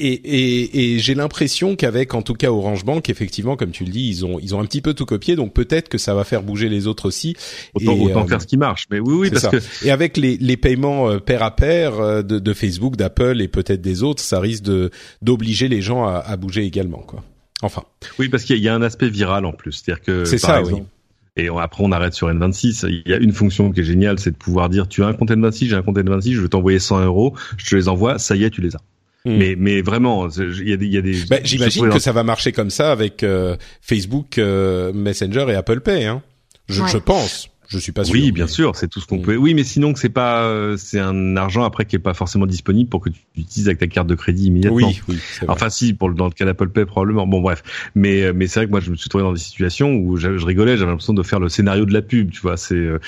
[0.00, 3.90] et, et, et j'ai l'impression qu'avec, en tout cas, Orange Bank, effectivement, comme tu le
[3.90, 6.24] dis, ils ont ils ont un petit peu tout copié, donc peut-être que ça va
[6.24, 7.36] faire bouger les autres aussi.
[7.74, 8.86] Autant, et, autant euh, faire ce qui marche.
[8.90, 12.22] Mais oui, oui, parce que et avec les les paiements euh, pair à pair euh,
[12.22, 14.90] de, de Facebook, d'Apple et peut-être des autres, ça risque de
[15.22, 17.22] d'obliger les gens à, à bouger également, quoi.
[17.62, 17.82] Enfin.
[18.18, 20.82] Oui, parce qu'il y, a un aspect viral en plus, c'est-à-dire que c'est ça, exemple,
[20.82, 20.88] oui.
[21.36, 22.86] Et après, on arrête sur N26.
[22.88, 25.12] Il y a une fonction qui est géniale, c'est de pouvoir dire, tu as un
[25.12, 28.18] compte N26, j'ai un compte N26, je veux t'envoyer 100 euros, je te les envoie,
[28.18, 28.80] ça y est, tu les as.
[29.24, 29.36] Hmm.
[29.36, 31.24] Mais mais vraiment, il y a des, il y a des.
[31.28, 35.80] Bah, J'imagine que ça va marcher comme ça avec euh, Facebook euh, Messenger et Apple
[35.80, 36.06] Pay.
[36.06, 36.22] Hein.
[36.68, 36.88] Je, ouais.
[36.88, 37.48] je pense.
[37.70, 38.14] Je suis pas sûr.
[38.14, 39.22] Oui, bien sûr, c'est tout ce qu'on mm.
[39.22, 39.36] peut.
[39.36, 42.46] Oui, mais sinon que c'est pas, euh, c'est un argent après qui est pas forcément
[42.46, 44.88] disponible pour que tu l'utilises avec ta carte de crédit immédiatement.
[44.88, 45.18] Oui, oui.
[45.46, 47.28] Enfin, si, pour le, dans le cas d'Apple Pay probablement.
[47.28, 47.62] Bon, bref.
[47.94, 50.16] Mais euh, mais c'est vrai que moi je me suis trouvé dans des situations où
[50.16, 52.56] je, je rigolais, j'avais l'impression de faire le scénario de la pub, tu vois.
[52.56, 52.98] C'est euh,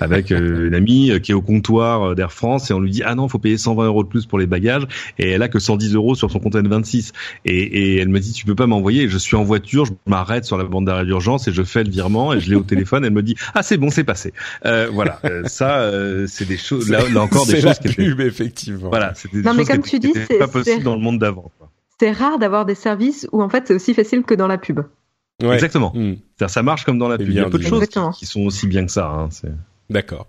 [0.00, 3.14] avec euh, une amie qui est au comptoir d'Air France et on lui dit ah
[3.14, 4.86] non, faut payer 120 euros de plus pour les bagages
[5.18, 7.12] et elle a que 110 euros sur son compte N26
[7.44, 9.08] et, et elle me dit tu peux pas m'envoyer?
[9.08, 11.90] Je suis en voiture, je m'arrête sur la bande d'arrêt d'urgence et je fais le
[11.90, 13.04] virement et je l'ai au téléphone.
[13.04, 14.32] Elle me dit ah c'est bon, c'est passé.
[14.64, 16.88] Euh, voilà, euh, ça, euh, c'est des choses.
[16.90, 18.88] Là, là encore des choses qui pub, effectivement.
[18.88, 21.02] Voilà, c'est des non, choses mais comme qui, tu dis, c'est pas possible dans le
[21.02, 21.52] monde d'avant.
[22.00, 24.80] C'est rare d'avoir des services où en fait c'est aussi facile que dans la pub.
[25.42, 25.54] Ouais.
[25.54, 25.92] Exactement.
[25.94, 26.14] Mmh.
[26.48, 27.28] Ça marche comme dans la pub.
[27.28, 29.06] Il y a peu de choses qui, qui, sont aussi bien que ça.
[29.06, 29.28] Hein,
[29.90, 30.26] D'accord.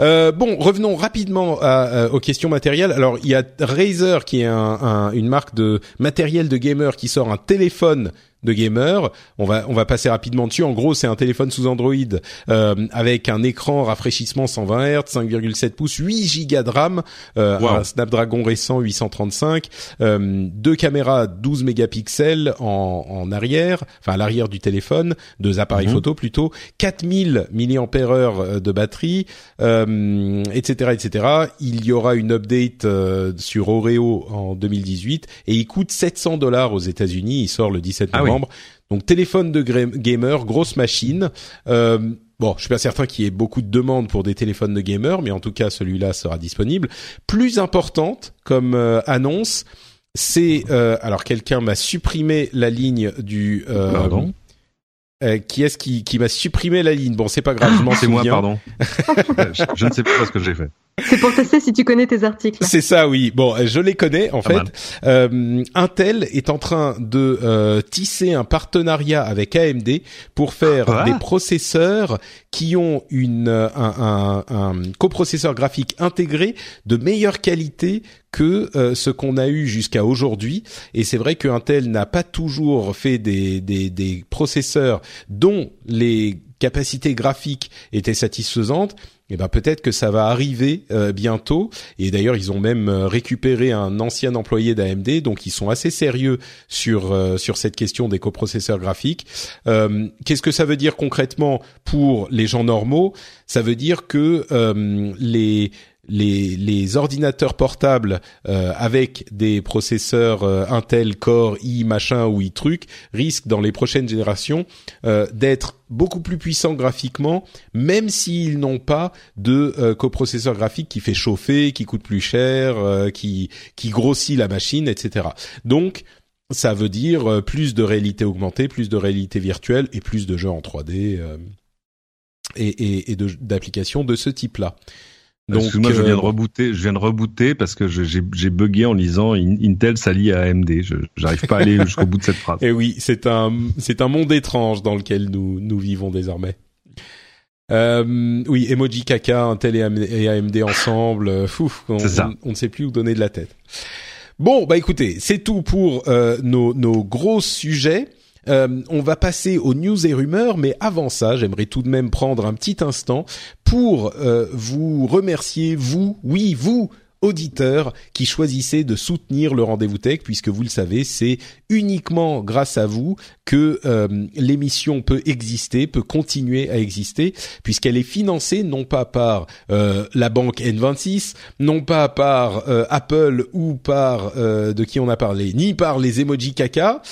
[0.00, 2.92] Euh, bon, revenons rapidement à, à, aux questions matérielles.
[2.92, 6.96] Alors, il y a Razer qui est un, un, une marque de matériel de gamer
[6.96, 8.12] qui sort un téléphone
[8.46, 9.10] de gamer.
[9.36, 10.62] On va on va passer rapidement dessus.
[10.62, 11.94] En gros, c'est un téléphone sous Android
[12.48, 17.02] euh, avec un écran rafraîchissement 120 Hz, 5,7 pouces, 8 Go de RAM,
[17.36, 17.68] euh, wow.
[17.68, 19.66] un Snapdragon récent 835,
[20.00, 25.86] euh, deux caméras 12 mégapixels en, en arrière, enfin à l'arrière du téléphone, deux appareils
[25.86, 25.94] mm -hmm.
[25.94, 29.26] photo plutôt, 4000 mAh de batterie,
[29.60, 31.24] euh, etc., etc.
[31.60, 36.72] Il y aura une update euh, sur Oreo en 2018 et il coûte 700 dollars
[36.72, 37.42] aux États-Unis.
[37.42, 38.30] Il sort le 17 novembre.
[38.30, 38.35] Ah oui.
[38.90, 41.30] Donc téléphone de gamer, grosse machine.
[41.66, 41.98] Euh,
[42.38, 44.80] bon, je suis pas certain qu'il y ait beaucoup de demandes pour des téléphones de
[44.80, 46.88] gamer, mais en tout cas celui-là sera disponible.
[47.26, 49.64] Plus importante comme euh, annonce,
[50.14, 53.64] c'est euh, alors quelqu'un m'a supprimé la ligne du.
[53.66, 54.32] Pardon.
[55.24, 57.14] Euh, qui est-ce qui, qui m'a supprimé la ligne?
[57.14, 58.58] Bon, c'est pas grave, je m'en C'est moi, pardon.
[59.54, 60.68] je, je, ne sais pas ce que j'ai fait.
[61.04, 62.64] C'est pour tester si tu connais tes articles.
[62.64, 63.30] C'est ça, oui.
[63.34, 64.62] Bon, je les connais en fait.
[65.04, 70.00] Euh, Intel est en train de euh, tisser un partenariat avec AMD
[70.34, 72.18] pour faire des processeurs
[72.50, 76.54] qui ont une un, un, un, coprocesseur graphique intégré
[76.86, 80.62] de meilleure qualité que euh, ce qu'on a eu jusqu'à aujourd'hui.
[80.94, 86.40] Et c'est vrai que Intel n'a pas toujours fait des, des, des processeurs dont les
[86.58, 88.96] capacités graphiques étaient satisfaisantes
[89.28, 91.70] eh ben peut-être que ça va arriver euh, bientôt.
[91.98, 95.90] Et d'ailleurs, ils ont même euh, récupéré un ancien employé d'AMD, donc ils sont assez
[95.90, 99.26] sérieux sur euh, sur cette question des coprocesseurs graphiques.
[100.24, 103.14] Qu'est-ce que ça veut dire concrètement pour les gens normaux?
[103.46, 104.46] Ça veut dire que
[105.18, 105.70] les
[106.08, 112.84] les, ordinateurs portables euh, avec des processeurs euh, Intel Core i machin ou i truc
[113.12, 114.66] risquent dans les prochaines générations
[115.04, 121.14] euh, d'être beaucoup plus puissants graphiquement, même s'ils n'ont pas de coprocesseur graphique qui fait
[121.14, 122.74] chauffer, qui coûte plus cher,
[123.14, 123.50] qui
[123.84, 125.28] grossit la machine, etc.
[125.64, 126.02] Donc
[126.50, 130.50] ça veut dire plus de réalité augmentée, plus de réalité virtuelle et plus de jeux
[130.50, 131.20] en 3D
[132.56, 134.74] et, et, d'applications de, de ce type-là.
[135.48, 138.84] Donc moi je viens de euh, rebooter, je viens de rebooter parce que j'ai bugué
[138.84, 140.82] en lisant Intel s'allie à AMD.
[140.82, 142.58] Je j'arrive pas à aller jusqu'au bout de cette phrase.
[142.62, 146.56] Et eh oui, c'est un c'est un monde étrange dans lequel nous nous vivons désormais.
[147.72, 151.28] Euh, oui, emoji caca, Intel et AMD ensemble.
[151.28, 151.96] Euh, fou, on,
[152.42, 153.56] on, ne sait plus où donner de la tête.
[154.38, 158.08] Bon, bah écoutez, c'est tout pour euh, nos nos gros sujets.
[158.48, 162.10] Euh, on va passer aux news et rumeurs, mais avant ça, j'aimerais tout de même
[162.10, 163.26] prendre un petit instant
[163.64, 166.90] pour euh, vous remercier, vous, oui, vous,
[167.22, 171.38] auditeurs qui choisissez de soutenir le rendez-vous tech puisque vous le savez c'est
[171.68, 178.02] uniquement grâce à vous que euh, l'émission peut exister peut continuer à exister puisqu'elle est
[178.02, 184.34] financée non pas par euh, la banque N26 non pas par euh, Apple ou par
[184.36, 187.02] de qui on a parlé ni par les emojis caca.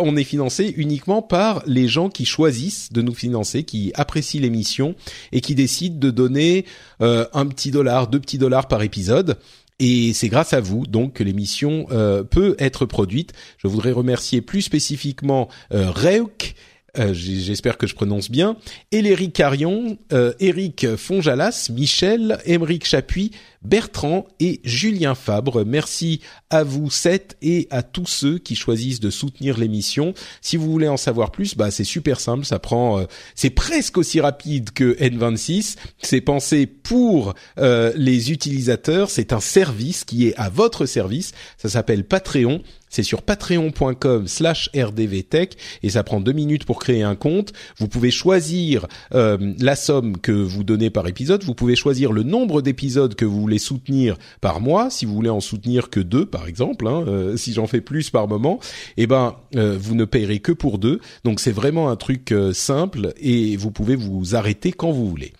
[0.00, 4.94] On est financé uniquement par les gens qui choisissent de nous financer qui apprécient l'émission
[5.32, 6.64] et qui décident de donner
[7.02, 9.36] un petit dollar deux petits dollars par épisode
[9.78, 13.32] et c'est grâce à vous donc que l'émission euh, peut être produite.
[13.58, 16.54] Je voudrais remercier plus spécifiquement euh, Reuk
[16.98, 18.56] euh, j'espère que je prononce bien,
[18.90, 23.30] Eléric Carion, euh, Eric Fonjalas, Michel, Émeric Chapuis,
[23.62, 25.64] Bertrand et Julien Fabre.
[25.64, 26.20] Merci
[26.50, 30.12] à vous sept et à tous ceux qui choisissent de soutenir l'émission.
[30.42, 33.96] Si vous voulez en savoir plus, bah c'est super simple, ça prend euh, c'est presque
[33.96, 40.50] aussi rapide que N26, c'est pensé pour les utilisateurs, c'est un service qui est à
[40.50, 42.60] votre service, ça s'appelle Patreon
[42.92, 47.54] c'est sur patreon.com slash rdvtech et ça prend deux minutes pour créer un compte.
[47.78, 51.42] Vous pouvez choisir euh, la somme que vous donnez par épisode.
[51.42, 54.90] Vous pouvez choisir le nombre d'épisodes que vous voulez soutenir par mois.
[54.90, 58.10] Si vous voulez en soutenir que deux, par exemple, hein, euh, si j'en fais plus
[58.10, 58.60] par moment,
[58.98, 61.00] eh ben euh, vous ne payerez que pour deux.
[61.24, 65.32] Donc c'est vraiment un truc simple et vous pouvez vous arrêter quand vous voulez.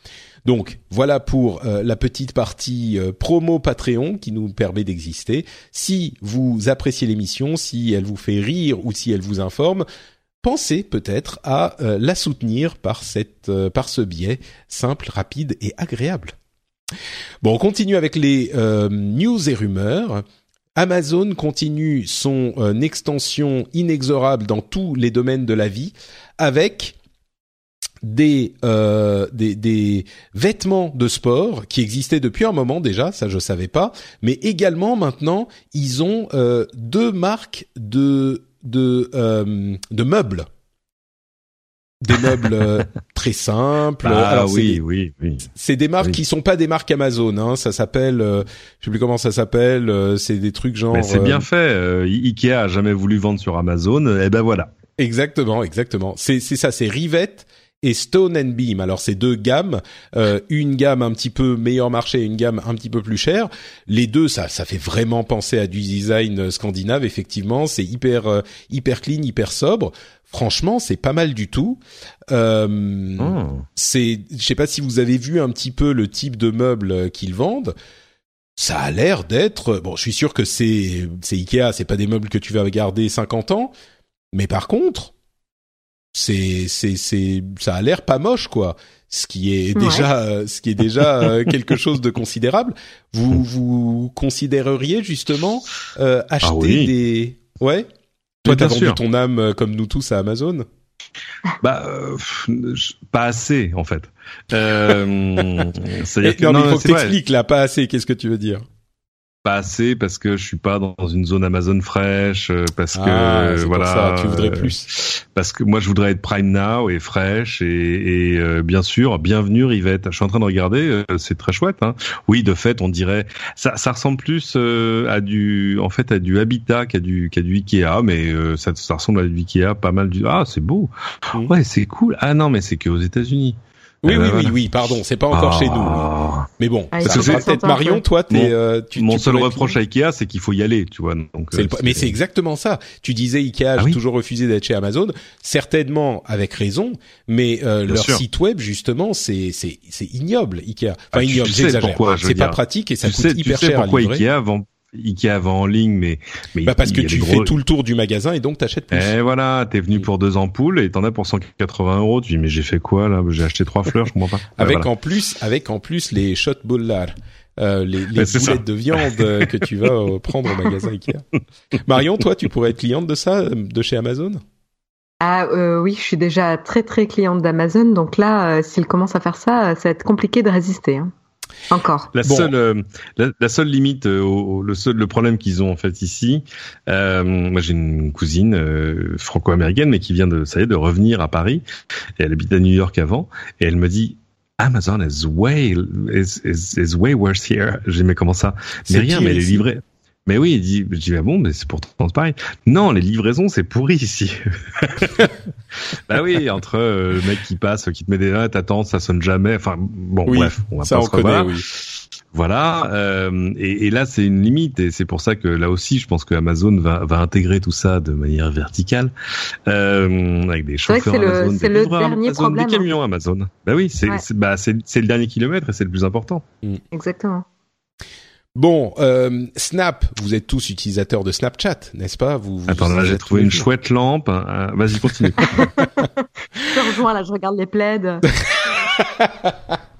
[0.44, 5.44] Donc voilà pour euh, la petite partie euh, promo Patreon qui nous permet d'exister.
[5.70, 9.84] Si vous appréciez l'émission, si elle vous fait rire ou si elle vous informe,
[10.42, 16.32] pensez peut-être à euh, la soutenir par cette par ce biais simple, rapide et agréable.
[17.42, 18.52] Bon, on continue avec les
[18.90, 20.22] news et rumeurs.
[20.74, 25.94] Amazon continue son extension inexorable dans tous les domaines de la vie
[26.36, 26.96] avec
[28.02, 33.38] des, euh, des, des vêtements de sport qui existaient depuis un moment déjà, ça je
[33.38, 33.92] savais pas,
[34.22, 40.46] mais également maintenant ils ont euh, deux marques de de euh, de meubles
[42.02, 42.82] des meubles euh,
[43.14, 44.08] très simples.
[44.08, 45.38] Ah Alors, oui, oui, oui.
[45.54, 47.36] C'est des marques qui sont pas des marques Amazon.
[47.38, 47.56] Hein.
[47.56, 48.42] Ça s'appelle, euh,
[48.80, 49.88] je sais plus comment ça s'appelle.
[49.88, 50.94] Euh, c'est des trucs genre.
[50.94, 52.02] Mais c'est bien fait.
[52.04, 54.06] Ikea a jamais voulu vendre sur Amazon.
[54.06, 54.74] Et eh ben voilà.
[54.98, 56.14] Exactement, exactement.
[56.16, 56.70] C'est c'est ça.
[56.70, 57.46] C'est Rivette
[57.82, 58.80] et Stone and Beam.
[58.80, 59.80] Alors c'est deux gammes,
[60.16, 63.16] euh, une gamme un petit peu meilleur marché, et une gamme un petit peu plus
[63.16, 63.48] chère.
[63.86, 67.04] Les deux, ça, ça fait vraiment penser à du design scandinave.
[67.04, 69.92] Effectivement, c'est hyper, euh, hyper clean, hyper sobre.
[70.24, 71.78] Franchement, c'est pas mal du tout.
[72.30, 73.60] Euh, oh.
[73.74, 77.10] C'est, je sais pas si vous avez vu un petit peu le type de meubles
[77.10, 77.74] qu'ils vendent.
[78.56, 79.96] Ça a l'air d'être bon.
[79.96, 83.08] Je suis sûr que c'est c'est Ikea, c'est pas des meubles que tu vas garder
[83.08, 83.72] 50 ans.
[84.32, 85.14] Mais par contre,
[86.12, 88.76] c'est c'est c'est ça a l'air pas moche quoi.
[89.08, 92.74] Ce qui est déjà ce qui est déjà euh, quelque chose de considérable.
[93.12, 95.62] Vous vous considéreriez justement
[96.00, 97.86] euh, acheter ah des ouais.
[98.44, 100.64] Toi t'as vendu ton âme euh, comme nous tous à Amazon.
[101.62, 102.16] Bah, euh,
[103.10, 104.02] pas assez en fait.
[104.52, 107.86] Euh, non, mais il faut que t'expliques là, pas assez.
[107.86, 108.60] Qu'est-ce que tu veux dire?
[109.42, 113.02] Pas assez parce que je suis pas dans une zone Amazon fraîche euh, parce que
[113.08, 115.26] ah, voilà ça, tu voudrais plus.
[115.34, 119.18] parce que moi je voudrais être Prime Now et fraîche et, et euh, bien sûr
[119.18, 120.06] bienvenue Rivette.
[120.10, 121.96] Je suis en train de regarder euh, c'est très chouette hein.
[122.28, 126.38] oui de fait on dirait ça, ça ressemble plus à du en fait à du
[126.38, 130.08] Habitat qu'à du qu'à du Ikea mais ça, ça ressemble à du Ikea pas mal
[130.08, 130.88] du ah c'est beau.
[131.34, 131.46] Mmh.
[131.46, 132.16] ouais c'est cool.
[132.20, 133.56] Ah non mais c'est que aux États-Unis
[134.04, 135.74] oui, oui, oui, oui, pardon, c'est pas encore chez nous.
[135.76, 136.48] Ah.
[136.58, 138.36] Mais bon, ah, parce que peut-être Marion, toi, t'es.
[138.36, 141.14] Mon, euh, tu, mon seul reproche à Ikea, c'est qu'il faut y aller, tu vois.
[141.14, 142.80] Donc, euh, mais c'est exactement ça.
[143.02, 145.06] Tu disais Ikea, ah j'ai toujours refusé d'être chez Amazon,
[145.40, 146.92] certainement avec raison,
[147.28, 150.94] mais euh, leur site web justement, c'est c'est c'est ignoble Ikea.
[151.12, 151.96] Enfin ignoble, j'exagère.
[152.18, 154.14] C'est pas pratique et ça coûte hyper cher à livrer.
[154.14, 156.18] Ikea vend Ikea vend en ligne, mais,
[156.54, 158.98] mais bah parce que tu fais tout le tour du magasin et donc t'achètes plus.
[158.98, 162.20] Et voilà, t'es venu pour deux ampoules et t'en as pour 180 euros.
[162.20, 163.22] Tu dis mais j'ai fait quoi là?
[163.28, 164.42] J'ai acheté trois fleurs, je comprends pas.
[164.58, 167.08] avec en plus, avec en plus les shot bollard.
[167.60, 171.18] Euh, les, les boulettes de viande euh, que tu vas euh, prendre au magasin Ikea.
[171.86, 174.32] Marion, toi, tu pourrais être cliente de ça, de chez Amazon?
[175.20, 179.20] Ah euh, oui, je suis déjà très très cliente d'Amazon, donc là, s'il commence à
[179.20, 180.96] faire ça, ça va être compliqué de résister.
[180.96, 181.12] Hein.
[181.70, 182.10] Encore.
[182.14, 182.82] La seule, euh,
[183.16, 186.44] la, seule limite, euh, le seul, le problème qu'ils ont en fait ici.
[186.88, 191.20] Euh, moi, j'ai une cousine franco-américaine, mais qui vient de, ça y est, de revenir
[191.20, 191.62] à Paris.
[192.18, 193.28] Et elle habite à New York avant,
[193.60, 194.16] et elle me dit.
[194.58, 195.74] Amazon is way
[196.12, 197.78] is, is, is way worse here.
[197.86, 198.54] J'ai mais comment ça?
[198.90, 199.80] Mais rien, mais les livrets.
[200.26, 202.34] Mais oui, il dit, je dis, ah bon, mais c'est pourtant pareil.
[202.66, 204.32] Non, les livraisons, c'est pourri ici.
[206.08, 209.00] bah oui, entre euh, le mec qui passe, qui te met des notes, attends, ça
[209.00, 209.56] sonne jamais.
[209.56, 211.60] Enfin, bon, bref, on va ça pas on connaît, oui.
[212.34, 215.98] Voilà, euh, et, et, là c'est une limite, et c'est pour ça que là aussi,
[215.98, 219.10] je pense que Amazon va, va intégrer tout ça de manière verticale,
[219.68, 223.48] euh, avec des chauffeurs Amazon, c'est le dernier Amazon, problème, des camions Amazon.
[223.66, 226.42] Bah oui, c'est bah, c'est le dernier kilomètre et c'est le plus important.
[226.90, 227.44] Exactement.
[228.54, 232.36] Bon, euh, Snap, vous êtes tous utilisateurs de Snapchat, n'est-ce pas?
[232.36, 234.28] Vous, vous, Attends, là j'ai trouvé une chouette lampe.
[234.28, 234.72] Hein.
[234.74, 235.32] Vas-y, continue.
[235.38, 238.20] je te rejoins là, je regarde les plaids.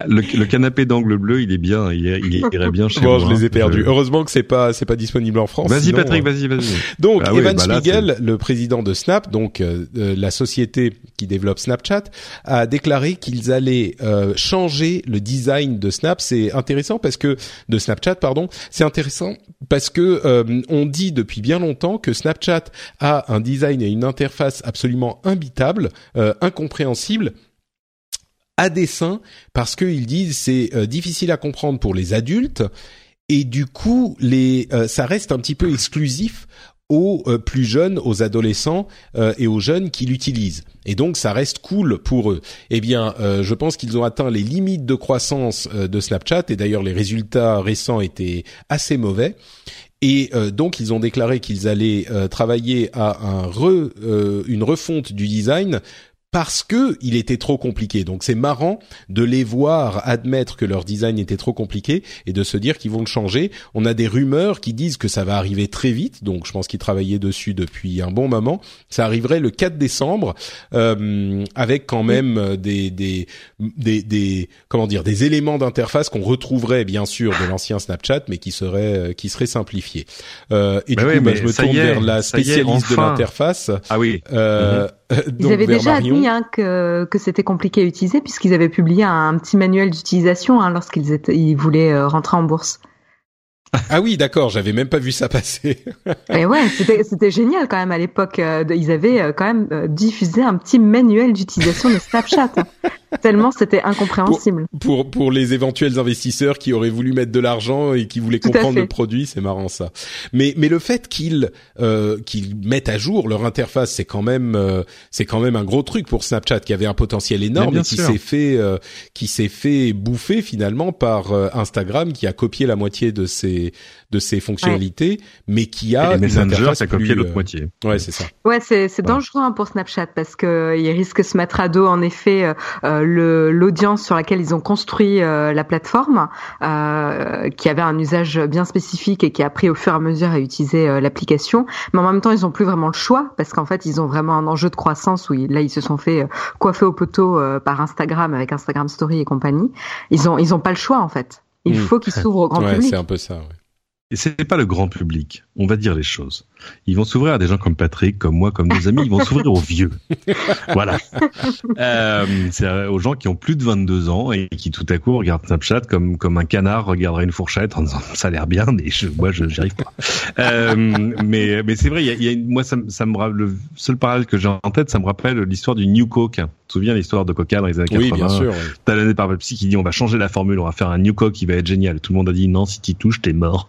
[0.07, 3.29] le, canapé d'angle bleu, il est bien, il, il irait bien chez bon, moi.
[3.29, 3.85] je les ai perdus.
[3.87, 5.71] Heureusement que c'est pas c'est pas disponible en France.
[5.71, 6.77] Vas-y Patrick, vas-y, vas-y.
[6.99, 11.27] Donc ah Evan bah Spiegel, le président de Snap, donc euh, euh, la société qui
[11.27, 12.05] développe Snapchat,
[12.45, 16.21] a déclaré qu'ils allaient euh, changer le design de Snap.
[16.21, 17.37] C'est intéressant parce que
[17.69, 19.35] de Snapchat, pardon, c'est intéressant
[19.69, 20.21] parce que
[20.69, 22.65] on dit depuis bien longtemps que Snapchat
[23.01, 25.91] a un design et une interface absolument imbitable,
[26.41, 27.33] incompréhensible
[28.57, 29.21] à dessein
[29.53, 32.63] parce qu'ils disent c'est euh, difficile à comprendre pour les adultes
[33.29, 36.47] et du coup les euh, ça reste un petit peu exclusif
[36.89, 38.87] aux euh, plus jeunes, aux adolescents
[39.39, 40.65] et aux jeunes qui l'utilisent.
[40.85, 42.43] Et donc ça reste cool pour eux.
[42.69, 46.83] Eh bien, je pense qu'ils ont atteint les limites de croissance de Snapchat et d'ailleurs
[46.83, 49.37] les résultats récents étaient assez mauvais.
[50.03, 53.51] Et donc ils ont déclaré qu'ils allaient travailler à un
[54.47, 55.81] une refonte du design
[56.33, 58.03] parce que il était trop compliqué.
[58.05, 62.43] Donc c'est marrant de les voir admettre que leur design était trop compliqué et de
[62.43, 63.53] se dire qu'ils vont le changer.
[63.75, 66.67] On a des rumeurs qui disent que ça va arriver très vite, donc je pense
[66.67, 68.61] qu'ils travaillaient dessus depuis un bon moment.
[68.89, 70.35] Ça arriverait le 4 décembre
[70.73, 73.29] euh, avec quand même des, des,
[73.61, 78.39] des des comment dire des éléments d'interface qu'on retrouverait bien sûr de l'ancien Snapchat, mais
[78.39, 80.07] qui seraient qui seraient simplifiés.
[80.51, 83.71] Euh, et du coup, bah, je me tourne vers la spécialiste de l'interface.
[83.91, 84.23] Ah oui.
[84.33, 84.89] Euh,
[85.39, 89.37] Ils avaient déjà admis hein, que, que c'était compliqué à utiliser puisqu'ils avaient publié un,
[89.39, 92.81] petit manuel d'utilisation hein, lorsqu'ils ils voulaient euh, rentrer en bourse.
[93.89, 95.83] Ah oui, d'accord, j'avais même pas vu ça passer.
[96.29, 98.39] Et ouais, c'était génial quand même à l'époque.
[98.39, 102.53] Euh, ils avaient euh, quand même diffusé un petit manuel d'utilisation de Snapchat.
[103.21, 104.67] Tellement c'était incompréhensible.
[104.81, 108.79] Pour, pour, les éventuels investisseurs qui auraient voulu mettre de l'argent et qui voulaient comprendre
[108.79, 109.91] le produit, c'est marrant ça.
[110.33, 114.55] Mais mais le fait qu'ils euh, qu'ils mettent à jour leur interface, c'est quand même
[114.55, 117.83] euh, c'est quand même un gros truc pour Snapchat qui avait un potentiel énorme et
[117.83, 118.79] qui s'est fait euh,
[119.15, 123.73] qui s'est fait bouffer finalement par euh, Instagram qui a copié la moitié de ses
[124.11, 127.69] de ses fonctionnalités, mais qui a et les Messenger, ça a copié l'autre moitié.
[127.85, 128.25] Ouais, c'est ça.
[128.45, 131.69] Ouais, c'est c'est dangereux hein, pour Snapchat parce que il risque de se mettre à
[131.69, 132.55] dos en effet
[133.05, 136.29] l'audience sur laquelle ils ont construit euh, la plateforme,
[136.63, 139.99] euh, qui avait un usage bien spécifique et qui a appris au fur et à
[139.99, 141.67] mesure à utiliser euh, l'application.
[141.93, 144.07] Mais en même temps, ils ont plus vraiment le choix parce qu'en fait, ils ont
[144.07, 146.27] vraiment un enjeu de croissance où là, ils se sont fait
[146.59, 149.71] coiffer au poteau par Instagram avec Instagram Story et compagnie.
[150.11, 151.43] Ils ont ils ont pas le choix en fait.
[151.65, 151.85] Il hmm.
[151.85, 152.91] faut qu'ils s'ouvrent au grand ouais, public.
[152.91, 153.35] C'est un peu ça.
[153.35, 153.62] Ouais.
[154.13, 155.43] Et c'est pas le grand public.
[155.57, 156.47] On va dire les choses.
[156.87, 159.05] Ils vont s'ouvrir à des gens comme Patrick, comme moi, comme nos amis.
[159.07, 159.91] Ils vont s'ouvrir aux vieux.
[160.75, 160.99] voilà.
[161.79, 165.17] Euh, c'est aux gens qui ont plus de 22 ans et qui tout à coup
[165.17, 168.67] regardent Snapchat comme comme un canard regarderait une fourchette en disant ça a l'air bien,
[168.67, 169.93] mais je, moi je n'y arrive pas.
[170.39, 170.77] Euh,
[171.25, 172.05] mais mais c'est vrai.
[172.05, 174.99] Il y a, moi ça, ça me le seul parallèle que j'ai en tête, ça
[174.99, 176.35] me rappelle l'histoire du New Coke.
[176.35, 178.53] Tu te souviens l'histoire de Coca dans les années 80 Oui, bien sûr.
[178.85, 181.15] Talonné par Pepsi qui dit on va changer la formule, on va faire un New
[181.15, 182.01] Coke qui va être génial.
[182.01, 183.69] Tout le monde a dit non, si tu touches, t'es mort.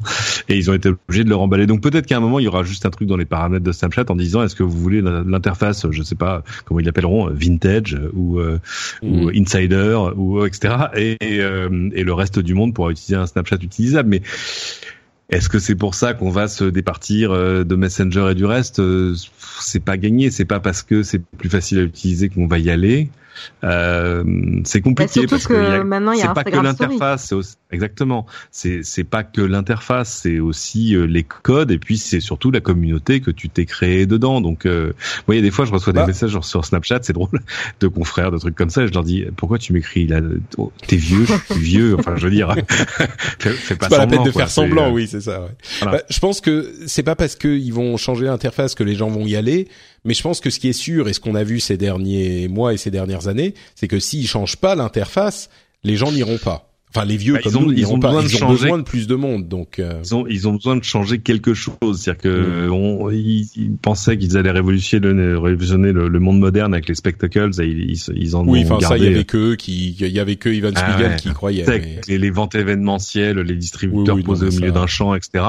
[0.50, 1.66] Et ils ont été obligés de le remballer.
[1.66, 3.72] Donc peut-être qu'à un moment il y aura juste un truc dans les paramètres de
[3.72, 8.00] Snapchat en disant est-ce que vous voulez l'interface, je sais pas comment ils l'appelleront, vintage
[8.14, 8.60] ou, euh,
[9.02, 9.32] ou mm.
[9.36, 10.76] insider ou etc.
[10.96, 14.10] Et, euh, et, le reste du monde pourra utiliser un Snapchat utilisable.
[14.10, 14.22] Mais
[15.30, 18.82] est-ce que c'est pour ça qu'on va se départir euh, de Messenger et du reste?
[19.60, 20.32] C'est pas gagné.
[20.32, 23.10] C'est pas parce que c'est plus facile à utiliser qu'on va y aller.
[23.64, 24.24] Euh,
[24.66, 27.34] c'est compliqué bah, parce que, que maintenant il y a pas que l'interface,
[27.72, 28.26] exactement.
[28.52, 32.60] C'est c'est pas que l'interface, c'est aussi euh, les codes et puis c'est surtout la
[32.60, 34.42] communauté que tu t'es créé dedans.
[34.42, 36.08] Donc, euh, vous voyez, des fois je reçois des bah.
[36.08, 37.42] messages sur Snapchat, c'est drôle,
[37.80, 38.84] de confrères, de trucs comme ça.
[38.84, 40.20] Et je leur dis pourquoi tu m'écris là
[40.58, 41.96] oh, T'es vieux, je suis vieux.
[41.98, 42.54] Enfin, je veux dire,
[43.40, 44.90] c'est pas, pas la peine de faire semblant.
[44.90, 45.42] Euh, oui, c'est ça.
[45.42, 45.48] Ouais.
[45.82, 49.26] Bah, je pense que c'est pas parce qu'ils vont changer l'interface que les gens vont
[49.26, 49.68] y aller.
[50.06, 52.48] Mais je pense que ce qui est sûr et ce qu'on a vu ces derniers
[52.48, 55.50] mois et ces dernières années, c'est que s'ils changent pas l'interface,
[55.84, 56.73] les gens n'iront pas.
[56.96, 58.78] Enfin, les vieux bah, comme ils ont, nous, ils, ont, besoin, de ils ont besoin
[58.78, 60.00] de plus de monde, donc euh...
[60.04, 62.00] ils ont ils ont besoin de changer quelque chose.
[62.00, 62.72] C'est-à-dire que mm.
[62.72, 67.50] on, ils, pensaient qu'ils allaient révolutionner le, révolutionner le, monde moderne avec les spectacles.
[67.62, 70.36] Et ils, ils en oui, enfin ça, il y avait que qui, il y avait
[70.36, 71.66] que Ivan ah Spiegel qui croyait.
[71.68, 72.18] Mais...
[72.18, 75.46] Les, ventes événementielles, les distributeurs posés au milieu d'un champ, etc.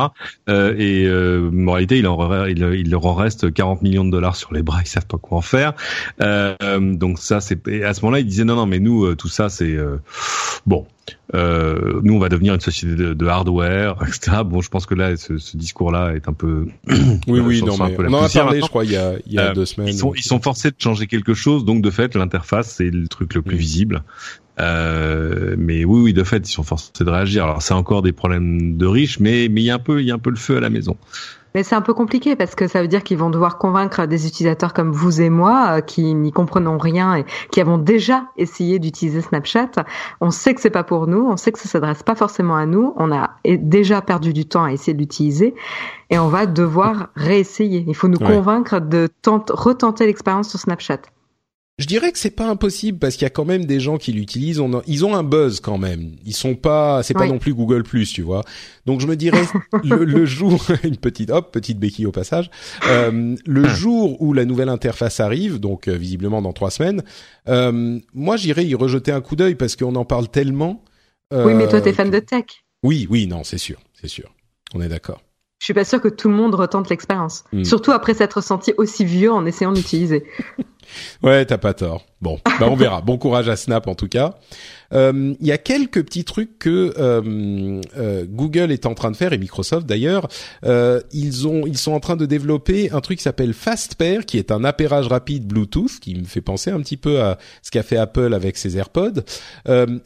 [0.49, 4.11] Euh, et euh, en réalité, il, en, il, il, leur en reste 40 millions de
[4.11, 4.81] dollars sur les bras.
[4.83, 5.75] Ils savent pas quoi en faire.
[6.21, 9.29] Euh, donc ça, c'est à ce moment-là, ils disaient non, non, mais nous, euh, tout
[9.29, 9.97] ça, c'est euh,
[10.67, 10.87] bon
[11.35, 14.39] euh, nous on va devenir une société de, hardware, etc.
[14.45, 16.67] Bon, je pense que là, ce, ce discours-là est un peu.
[16.89, 19.39] oui, oui, non, mais on en a parlé, je crois, il y a, il y
[19.39, 19.89] a euh, deux semaines.
[19.89, 23.09] Ils sont, ils sont forcés de changer quelque chose, donc de fait, l'interface c'est le
[23.09, 24.03] truc le plus visible.
[24.61, 27.45] Euh, mais oui, oui, de fait, ils sont forcés de réagir.
[27.45, 30.07] Alors, c'est encore des problèmes de riches, mais mais il y a un peu, il
[30.07, 30.97] y a un peu le feu à la maison.
[31.55, 34.27] Mais c'est un peu compliqué parce que ça veut dire qu'ils vont devoir convaincre des
[34.27, 38.81] utilisateurs comme vous et moi euh, qui n'y comprenons rien et qui avons déjà essayé
[38.81, 39.71] d'utiliser Snapchat.
[40.21, 42.67] On sait que c'est pas pour nous, on sait que ça s'adresse pas forcément à
[42.67, 45.55] nous, on a déjà perdu du temps à essayer de l'utiliser
[46.11, 47.85] et on va devoir réessayer.
[47.87, 51.03] Il faut nous convaincre de retenter l'expérience sur Snapchat.
[51.79, 54.13] Je dirais que c'est pas impossible parce qu'il y a quand même des gens qui
[54.13, 54.63] l'utilisent.
[54.87, 56.13] ils ont un buzz quand même.
[56.25, 58.45] Ils sont pas, c'est pas non plus Google Plus, tu vois.
[58.87, 59.43] Donc je me dirais
[59.83, 62.49] le, jour, une petite hop, petite béquille au passage,
[62.87, 67.03] euh, le jour où la nouvelle interface arrive, donc euh, visiblement dans trois semaines,
[67.49, 70.85] euh, moi j'irai y rejeter un coup d'œil parce qu'on en parle tellement.
[71.33, 72.45] oui, mais toi t'es fan de tech.
[72.85, 74.33] Oui, oui, non, c'est sûr, c'est sûr.
[74.75, 75.21] On est d'accord.
[75.65, 77.65] Je suis pas sûr que tout le monde retente l'expérience, hmm.
[77.65, 80.25] surtout après s'être senti aussi vieux en essayant d'utiliser.
[81.23, 82.05] Ouais, t'as pas tort.
[82.21, 83.01] Bon, bah on verra.
[83.01, 84.35] Bon courage à Snap en tout cas.
[84.93, 89.17] Euh, il y a quelques petits trucs que euh, euh, Google est en train de
[89.17, 90.29] faire et Microsoft d'ailleurs.
[90.63, 94.53] ils ont, ils sont en train de développer un truc qui s'appelle FastPair, qui est
[94.53, 97.97] un appairage rapide Bluetooth, qui me fait penser un petit peu à ce qu'a fait
[97.97, 99.23] Apple avec ses AirPods,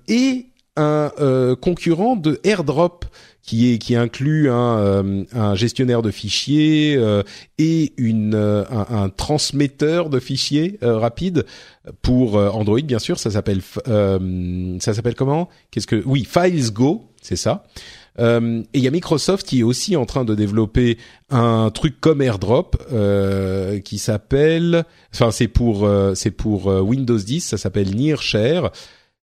[0.07, 0.47] et
[0.79, 3.05] un concurrent de AirDrop
[3.49, 7.23] qui est qui inclut un, euh, gestionnaire de fichiers euh,
[7.57, 11.47] et une euh, un, un, transmetteur de fichiers rapide
[12.03, 13.19] pour Android bien sûr.
[13.19, 15.49] Ça s'appelle ça s'appelle comment?
[15.71, 17.65] Qu'est-ce que oui Files Go c'est ça.
[18.19, 18.25] Et
[18.75, 20.99] il y a Microsoft qui est aussi en train de développer
[21.31, 22.77] un truc comme AirDrop
[23.85, 24.85] qui s'appelle
[25.15, 28.73] enfin c'est pour c'est pour Windows 10 ça s'appelle Nearshare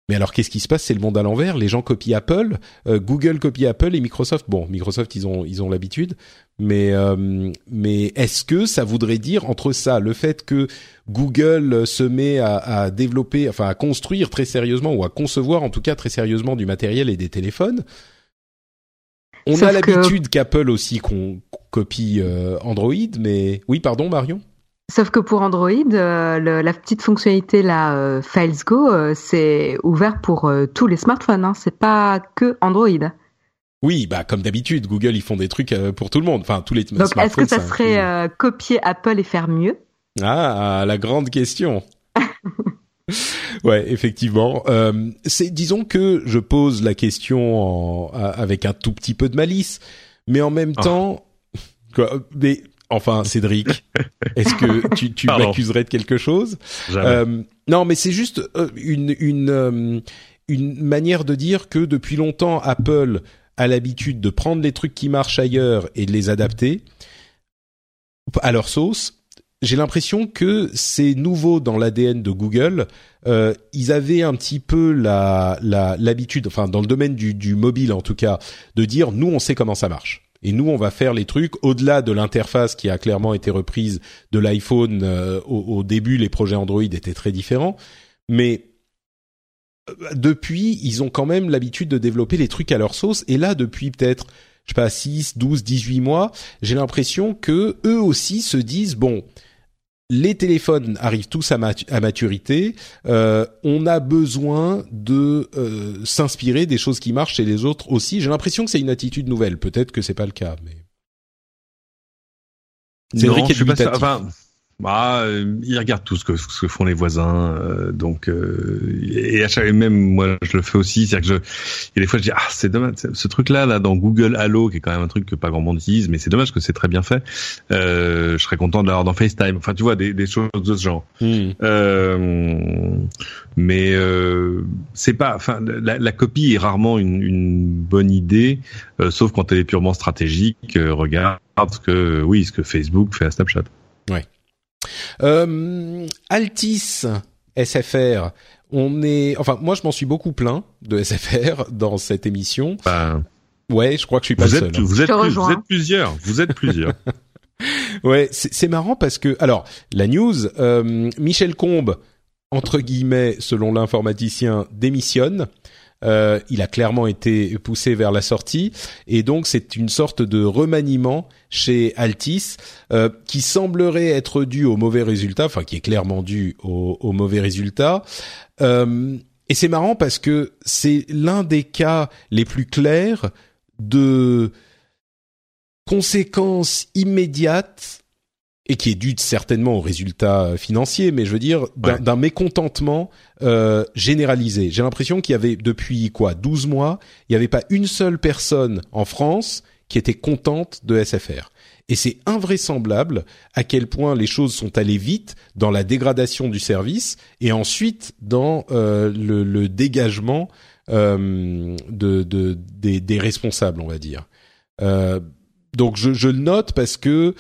[0.09, 0.83] mais alors, qu'est-ce qui se passe?
[0.83, 1.57] C'est le monde à l'envers.
[1.57, 4.45] Les gens copient Apple, euh, Google copie Apple et Microsoft.
[4.49, 6.15] Bon, Microsoft, ils ont ils ont l'habitude.
[6.59, 10.69] Mais euh, mais est-ce que ça voudrait dire entre ça, le fait que
[11.09, 15.71] Google se met à, à, développer, enfin à construire très sérieusement ou à concevoir en
[15.71, 17.83] tout cas très sérieusement du matériel et des téléphones?
[19.47, 21.41] On a l'habitude qu'Apple aussi qu'on
[21.71, 24.41] copie euh, Android, mais oui, pardon, Marion?
[24.93, 30.21] Sauf que pour Android, euh, la petite fonctionnalité là, euh, Files Go, euh, c'est ouvert
[30.21, 31.45] pour tous les smartphones.
[31.45, 33.11] Hein, c'est pas que Android.
[33.83, 36.43] Oui, bah comme d'habitude, Google ils font des trucs pour tout le monde.
[36.43, 39.79] Enfin, tous les Donc, est-ce que ça serait copier Apple et faire mieux?
[40.23, 41.83] Ah, la grande question.
[43.65, 44.65] ouais, effectivement.
[45.25, 49.81] c'est, disons que je pose la question avec un tout petit peu de malice,
[50.29, 50.83] mais en même ah.
[50.83, 51.25] temps,
[52.35, 53.85] mais Enfin, Cédric,
[54.37, 56.59] est-ce que tu, tu m'accuserais de quelque chose?
[56.95, 60.01] Euh, Non, mais c'est juste euh, une une euh,
[60.49, 63.23] une manière de dire que depuis longtemps Apple
[63.57, 66.83] a l'habitude de prendre les trucs qui marchent ailleurs et de les adapter
[68.43, 69.21] à leur sauce.
[69.63, 72.87] J'ai l'impression que c'est nouveau dans l'ADN de Google.
[73.27, 77.93] Euh, ils avaient un petit peu la l'habitude, enfin dans le domaine du, du mobile
[77.93, 78.39] en tout cas,
[78.75, 80.24] de dire nous on sait comment ça marche.
[80.45, 84.01] Et nous, on va faire les trucs au-delà de l'interface qui a clairement été reprise
[84.31, 85.01] de l'iPhone.
[85.03, 87.77] Euh, au, début, les projets Android étaient très différents,
[88.29, 88.67] mais
[89.89, 93.25] euh, depuis, ils ont quand même l'habitude de développer les trucs à leur sauce.
[93.27, 94.27] Et là, depuis peut-être,
[94.67, 96.31] je sais pas, 6, 12, 18 mois,
[96.61, 99.25] j'ai l'impression que eux aussi se disent, bon,
[100.11, 102.77] les téléphones arrivent tous à, maturité.
[103.07, 108.21] Euh, on a besoin de euh, s'inspirer des choses qui marchent chez les autres aussi.
[108.21, 109.59] J'ai l'impression que c'est une attitude nouvelle.
[109.59, 110.77] Peut-être que c'est pas le cas, mais
[113.15, 114.29] c'est vrai qu'il est Enfin,
[114.81, 119.01] bah, euh, ils regardent tout ce que, ce que font les voisins, euh, donc euh,
[119.03, 122.19] et à chaque même moi je le fais aussi, c'est-à-dire que je, et des fois
[122.19, 125.03] je dis ah c'est dommage, ce truc-là là dans Google Allo qui est quand même
[125.03, 127.23] un truc que pas grand monde utilise, mais c'est dommage que c'est très bien fait.
[127.71, 130.75] Euh, je serais content de l'avoir dans FaceTime, enfin tu vois des, des choses de
[130.75, 131.07] ce genre.
[131.21, 131.51] Hmm.
[131.63, 132.97] Euh,
[133.57, 133.95] mais
[134.93, 138.59] c'est pas, enfin la, la, copie est rarement une, une bonne idée,
[139.11, 140.77] sauf quand elle est purement stratégique.
[140.77, 141.39] regarde
[141.71, 143.63] ce que oui ce que Facebook fait à Snapchat.
[144.11, 144.25] Ouais.
[145.23, 147.05] Euh, Altis
[147.57, 148.31] SFR,
[148.71, 152.77] on est, enfin moi je m'en suis beaucoup plaint de SFR dans cette émission.
[152.85, 153.25] Ben,
[153.71, 154.69] ouais, je crois que je suis pas vous seul.
[154.69, 156.95] Êtes, vous, êtes, vous êtes plusieurs, vous êtes plusieurs.
[158.05, 161.97] ouais, c'est marrant parce que alors la news, euh, Michel Combe
[162.55, 165.49] entre guillemets, selon l'informaticien, démissionne.
[166.05, 168.73] Euh, il a clairement été poussé vers la sortie
[169.07, 172.57] et donc c'est une sorte de remaniement chez Altis
[172.93, 177.13] euh, qui semblerait être dû au mauvais résultat, enfin qui est clairement dû au, au
[177.13, 178.03] mauvais résultat.
[178.61, 179.17] Euh,
[179.49, 183.31] et c'est marrant parce que c'est l'un des cas les plus clairs
[183.79, 184.53] de
[185.87, 188.04] conséquences immédiates
[188.67, 193.11] et qui est dû certainement aux résultats euh, financiers, mais je veux dire d'un mécontentement
[193.43, 194.71] euh, généralisé.
[194.71, 198.19] J'ai l'impression qu'il y avait depuis quoi 12 mois, il n'y avait pas une seule
[198.19, 201.51] personne en France qui était contente de SFR.
[201.89, 206.59] Et c'est invraisemblable à quel point les choses sont allées vite dans la dégradation du
[206.59, 210.49] service et ensuite dans euh, le, le, dégagement
[210.89, 214.27] euh, de, de des, des, responsables, on va dire.
[214.81, 215.21] Euh,
[215.77, 217.35] donc je, je le note parce que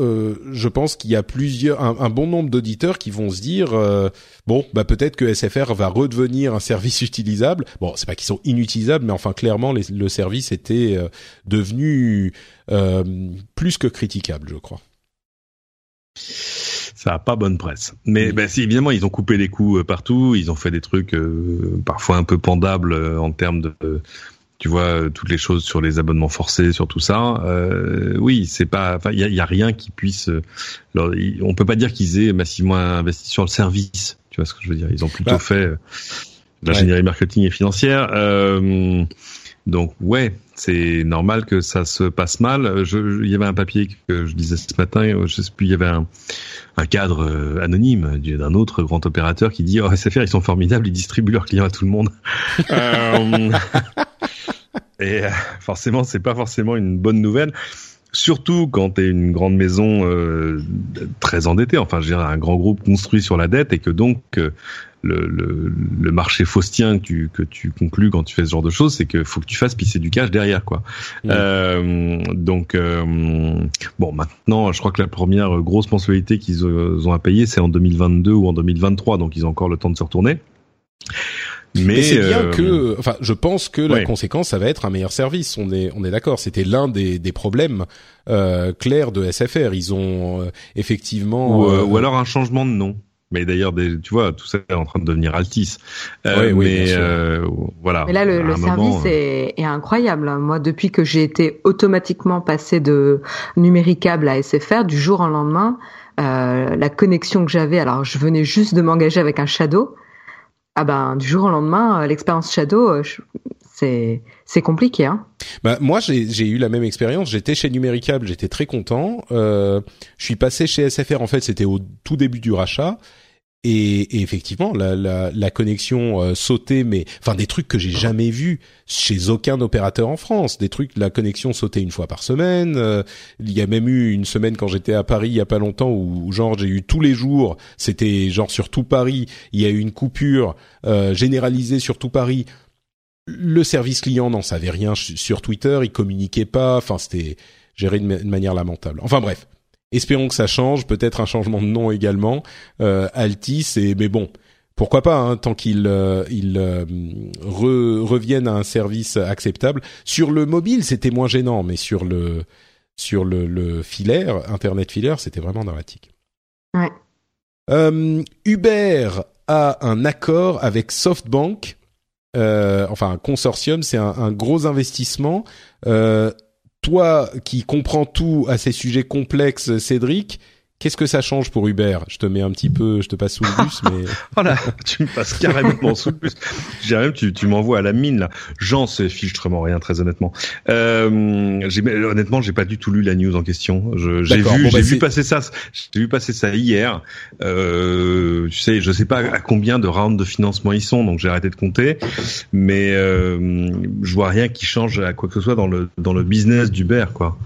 [0.00, 3.74] euh, je pense qu'il y a plusieurs, un, bon nombre d'auditeurs qui vont se dire
[3.74, 4.08] euh,
[4.44, 7.64] bon, bah peut-être que SFR va redevenir un service utilisable.
[7.80, 11.08] Bon, c'est pas qu'ils sont inutilisables, mais enfin clairement le service était euh,
[11.46, 12.32] devenu
[13.54, 14.80] plus que critiquable, je crois.
[16.16, 17.94] Ça a pas bonne presse.
[18.06, 20.34] Mais ben, si, évidemment, ils ont coupé les coûts partout.
[20.34, 21.14] Ils ont fait des trucs
[21.84, 24.00] parfois un peu pendables en termes de
[24.58, 27.42] tu vois euh, toutes les choses sur les abonnements forcés, sur tout ça.
[27.44, 30.28] Euh, oui, c'est pas, enfin, il y a, rien qui puisse.
[30.28, 30.42] Euh,
[31.42, 34.18] on peut pas dire qu'ils aient massivement investi sur le service.
[34.30, 34.88] Tu vois ce que je veux dire?
[34.90, 35.70] Ils ont plutôt bah, fait
[36.62, 38.08] l'ingénierie marketing et financière.
[39.66, 42.84] donc ouais, c'est normal que ça se passe mal.
[42.92, 45.74] il y avait un papier que je disais ce matin, je sais plus, il y
[45.74, 46.06] avait un,
[46.76, 50.92] un cadre anonyme d'un autre grand opérateur qui dit oh SFR ils sont formidables, ils
[50.92, 52.08] distribuent leurs clients à tout le monde.
[55.00, 55.30] Et euh,
[55.60, 57.52] forcément, c'est pas forcément une bonne nouvelle.
[58.12, 60.62] Surtout quand tu es une grande maison euh,
[61.18, 64.22] très endettée, enfin je dirais un grand groupe construit sur la dette et que donc
[64.38, 64.50] euh,
[65.02, 68.62] le, le, le, marché faustien que tu, que tu conclus quand tu fais ce genre
[68.62, 70.84] de choses, c'est qu'il faut que tu fasses pisser du cash derrière, quoi.
[71.24, 71.28] Mmh.
[71.32, 72.76] Euh, donc
[73.98, 77.68] bon, maintenant, je crois que la première grosse mensualité qu'ils ont à payer, c'est en
[77.68, 80.38] 2022 ou en 2023, donc ils ont encore le temps de se retourner.
[81.74, 84.90] Mais, c'est bien euh, que, enfin, je pense que la conséquence, ça va être un
[84.90, 85.58] meilleur service.
[85.58, 86.38] On est, on est d'accord.
[86.38, 87.84] C'était l'un des, des problèmes
[88.28, 89.74] euh, clairs de SFR.
[89.74, 92.96] Ils ont euh, effectivement ou, ou, alors un changement de nom.
[93.32, 95.78] Mais d'ailleurs, tu vois, tout ça est en train de devenir Altis.
[96.24, 96.94] oui, oui, mais
[97.82, 98.04] voilà.
[98.06, 100.30] Mais là, le, le service est, est, incroyable.
[100.38, 103.22] Moi, depuis que j'ai été automatiquement passé de
[103.56, 105.78] numéricable à SFR, du jour au lendemain,
[106.16, 107.80] la connexion que j'avais.
[107.80, 109.96] Alors, je venais juste de m'engager avec un Shadow
[110.76, 113.02] ah ben du jour au lendemain, euh, l'expérience Shadow, euh,
[114.44, 115.06] c'est compliqué.
[115.06, 115.24] Hein.
[115.62, 117.30] Bah, moi j'ai j'ai eu la même expérience.
[117.30, 119.24] J'étais chez Numéricable, j'étais très content.
[119.30, 119.80] Euh,
[120.18, 121.20] je suis passé chez SFR.
[121.20, 122.98] En fait, c'était au tout début du rachat.
[123.64, 128.30] Et, effectivement, la, la, la connexion euh, sautait, mais enfin des trucs que j'ai jamais
[128.30, 130.58] vus chez aucun opérateur en France.
[130.58, 132.76] Des trucs, la connexion sautait une fois par semaine.
[132.76, 133.02] Euh,
[133.40, 135.58] il y a même eu une semaine quand j'étais à Paris il y a pas
[135.58, 139.66] longtemps où, genre j'ai eu tous les jours, c'était genre sur tout Paris, il y
[139.66, 140.54] a eu une coupure
[140.86, 142.46] euh, généralisée sur tout Paris
[143.26, 147.36] le service client n'en savait rien sur Twitter, il communiquait pas, enfin c'était
[147.74, 149.00] géré de, manière lamentable.
[149.02, 149.46] Enfin bref,
[149.96, 152.42] espérons que ça change, peut-être un changement de nom également.
[152.80, 154.30] Euh, Altis, et mais bon,
[154.76, 156.84] pourquoi pas, hein, tant qu'ils euh, euh,
[158.02, 159.80] reviennent à un service acceptable.
[160.04, 162.44] Sur le mobile, c'était moins gênant, mais sur le
[162.96, 166.10] sur le, le filaire, Internet filaire, c'était vraiment dramatique.
[166.74, 166.90] Ouais.
[168.44, 169.10] Uber
[169.48, 171.76] a un accord avec SoftBank
[172.36, 175.44] enfin un consortium, c'est un, gros investissement.
[176.84, 180.38] Toi qui comprends tout à ces sujets complexes, Cédric,
[180.84, 183.36] Qu'est-ce que ça change pour Uber Je te mets un petit peu, je te passe
[183.36, 184.04] sous le bus, mais
[184.34, 184.54] voilà,
[184.84, 186.34] tu me passes carrément sous le bus.
[186.82, 188.28] J'ai même, tu, tu m'envoies à la mine là.
[188.58, 190.34] J'en sais fichtrement rien, très honnêtement.
[190.68, 193.92] Euh, honnêtement, j'ai pas du tout lu la news en question.
[193.96, 195.40] j'ai vu, j'ai bah, vu passer ça,
[195.72, 197.00] j'ai vu passer ça hier.
[197.40, 201.18] Euh, tu sais, je sais pas à combien de rounds de financement ils sont, donc
[201.18, 201.96] j'ai arrêté de compter.
[202.52, 203.70] Mais euh,
[204.02, 206.70] je vois rien qui change à quoi que ce soit dans le dans le business
[206.70, 207.38] d'Uber, quoi.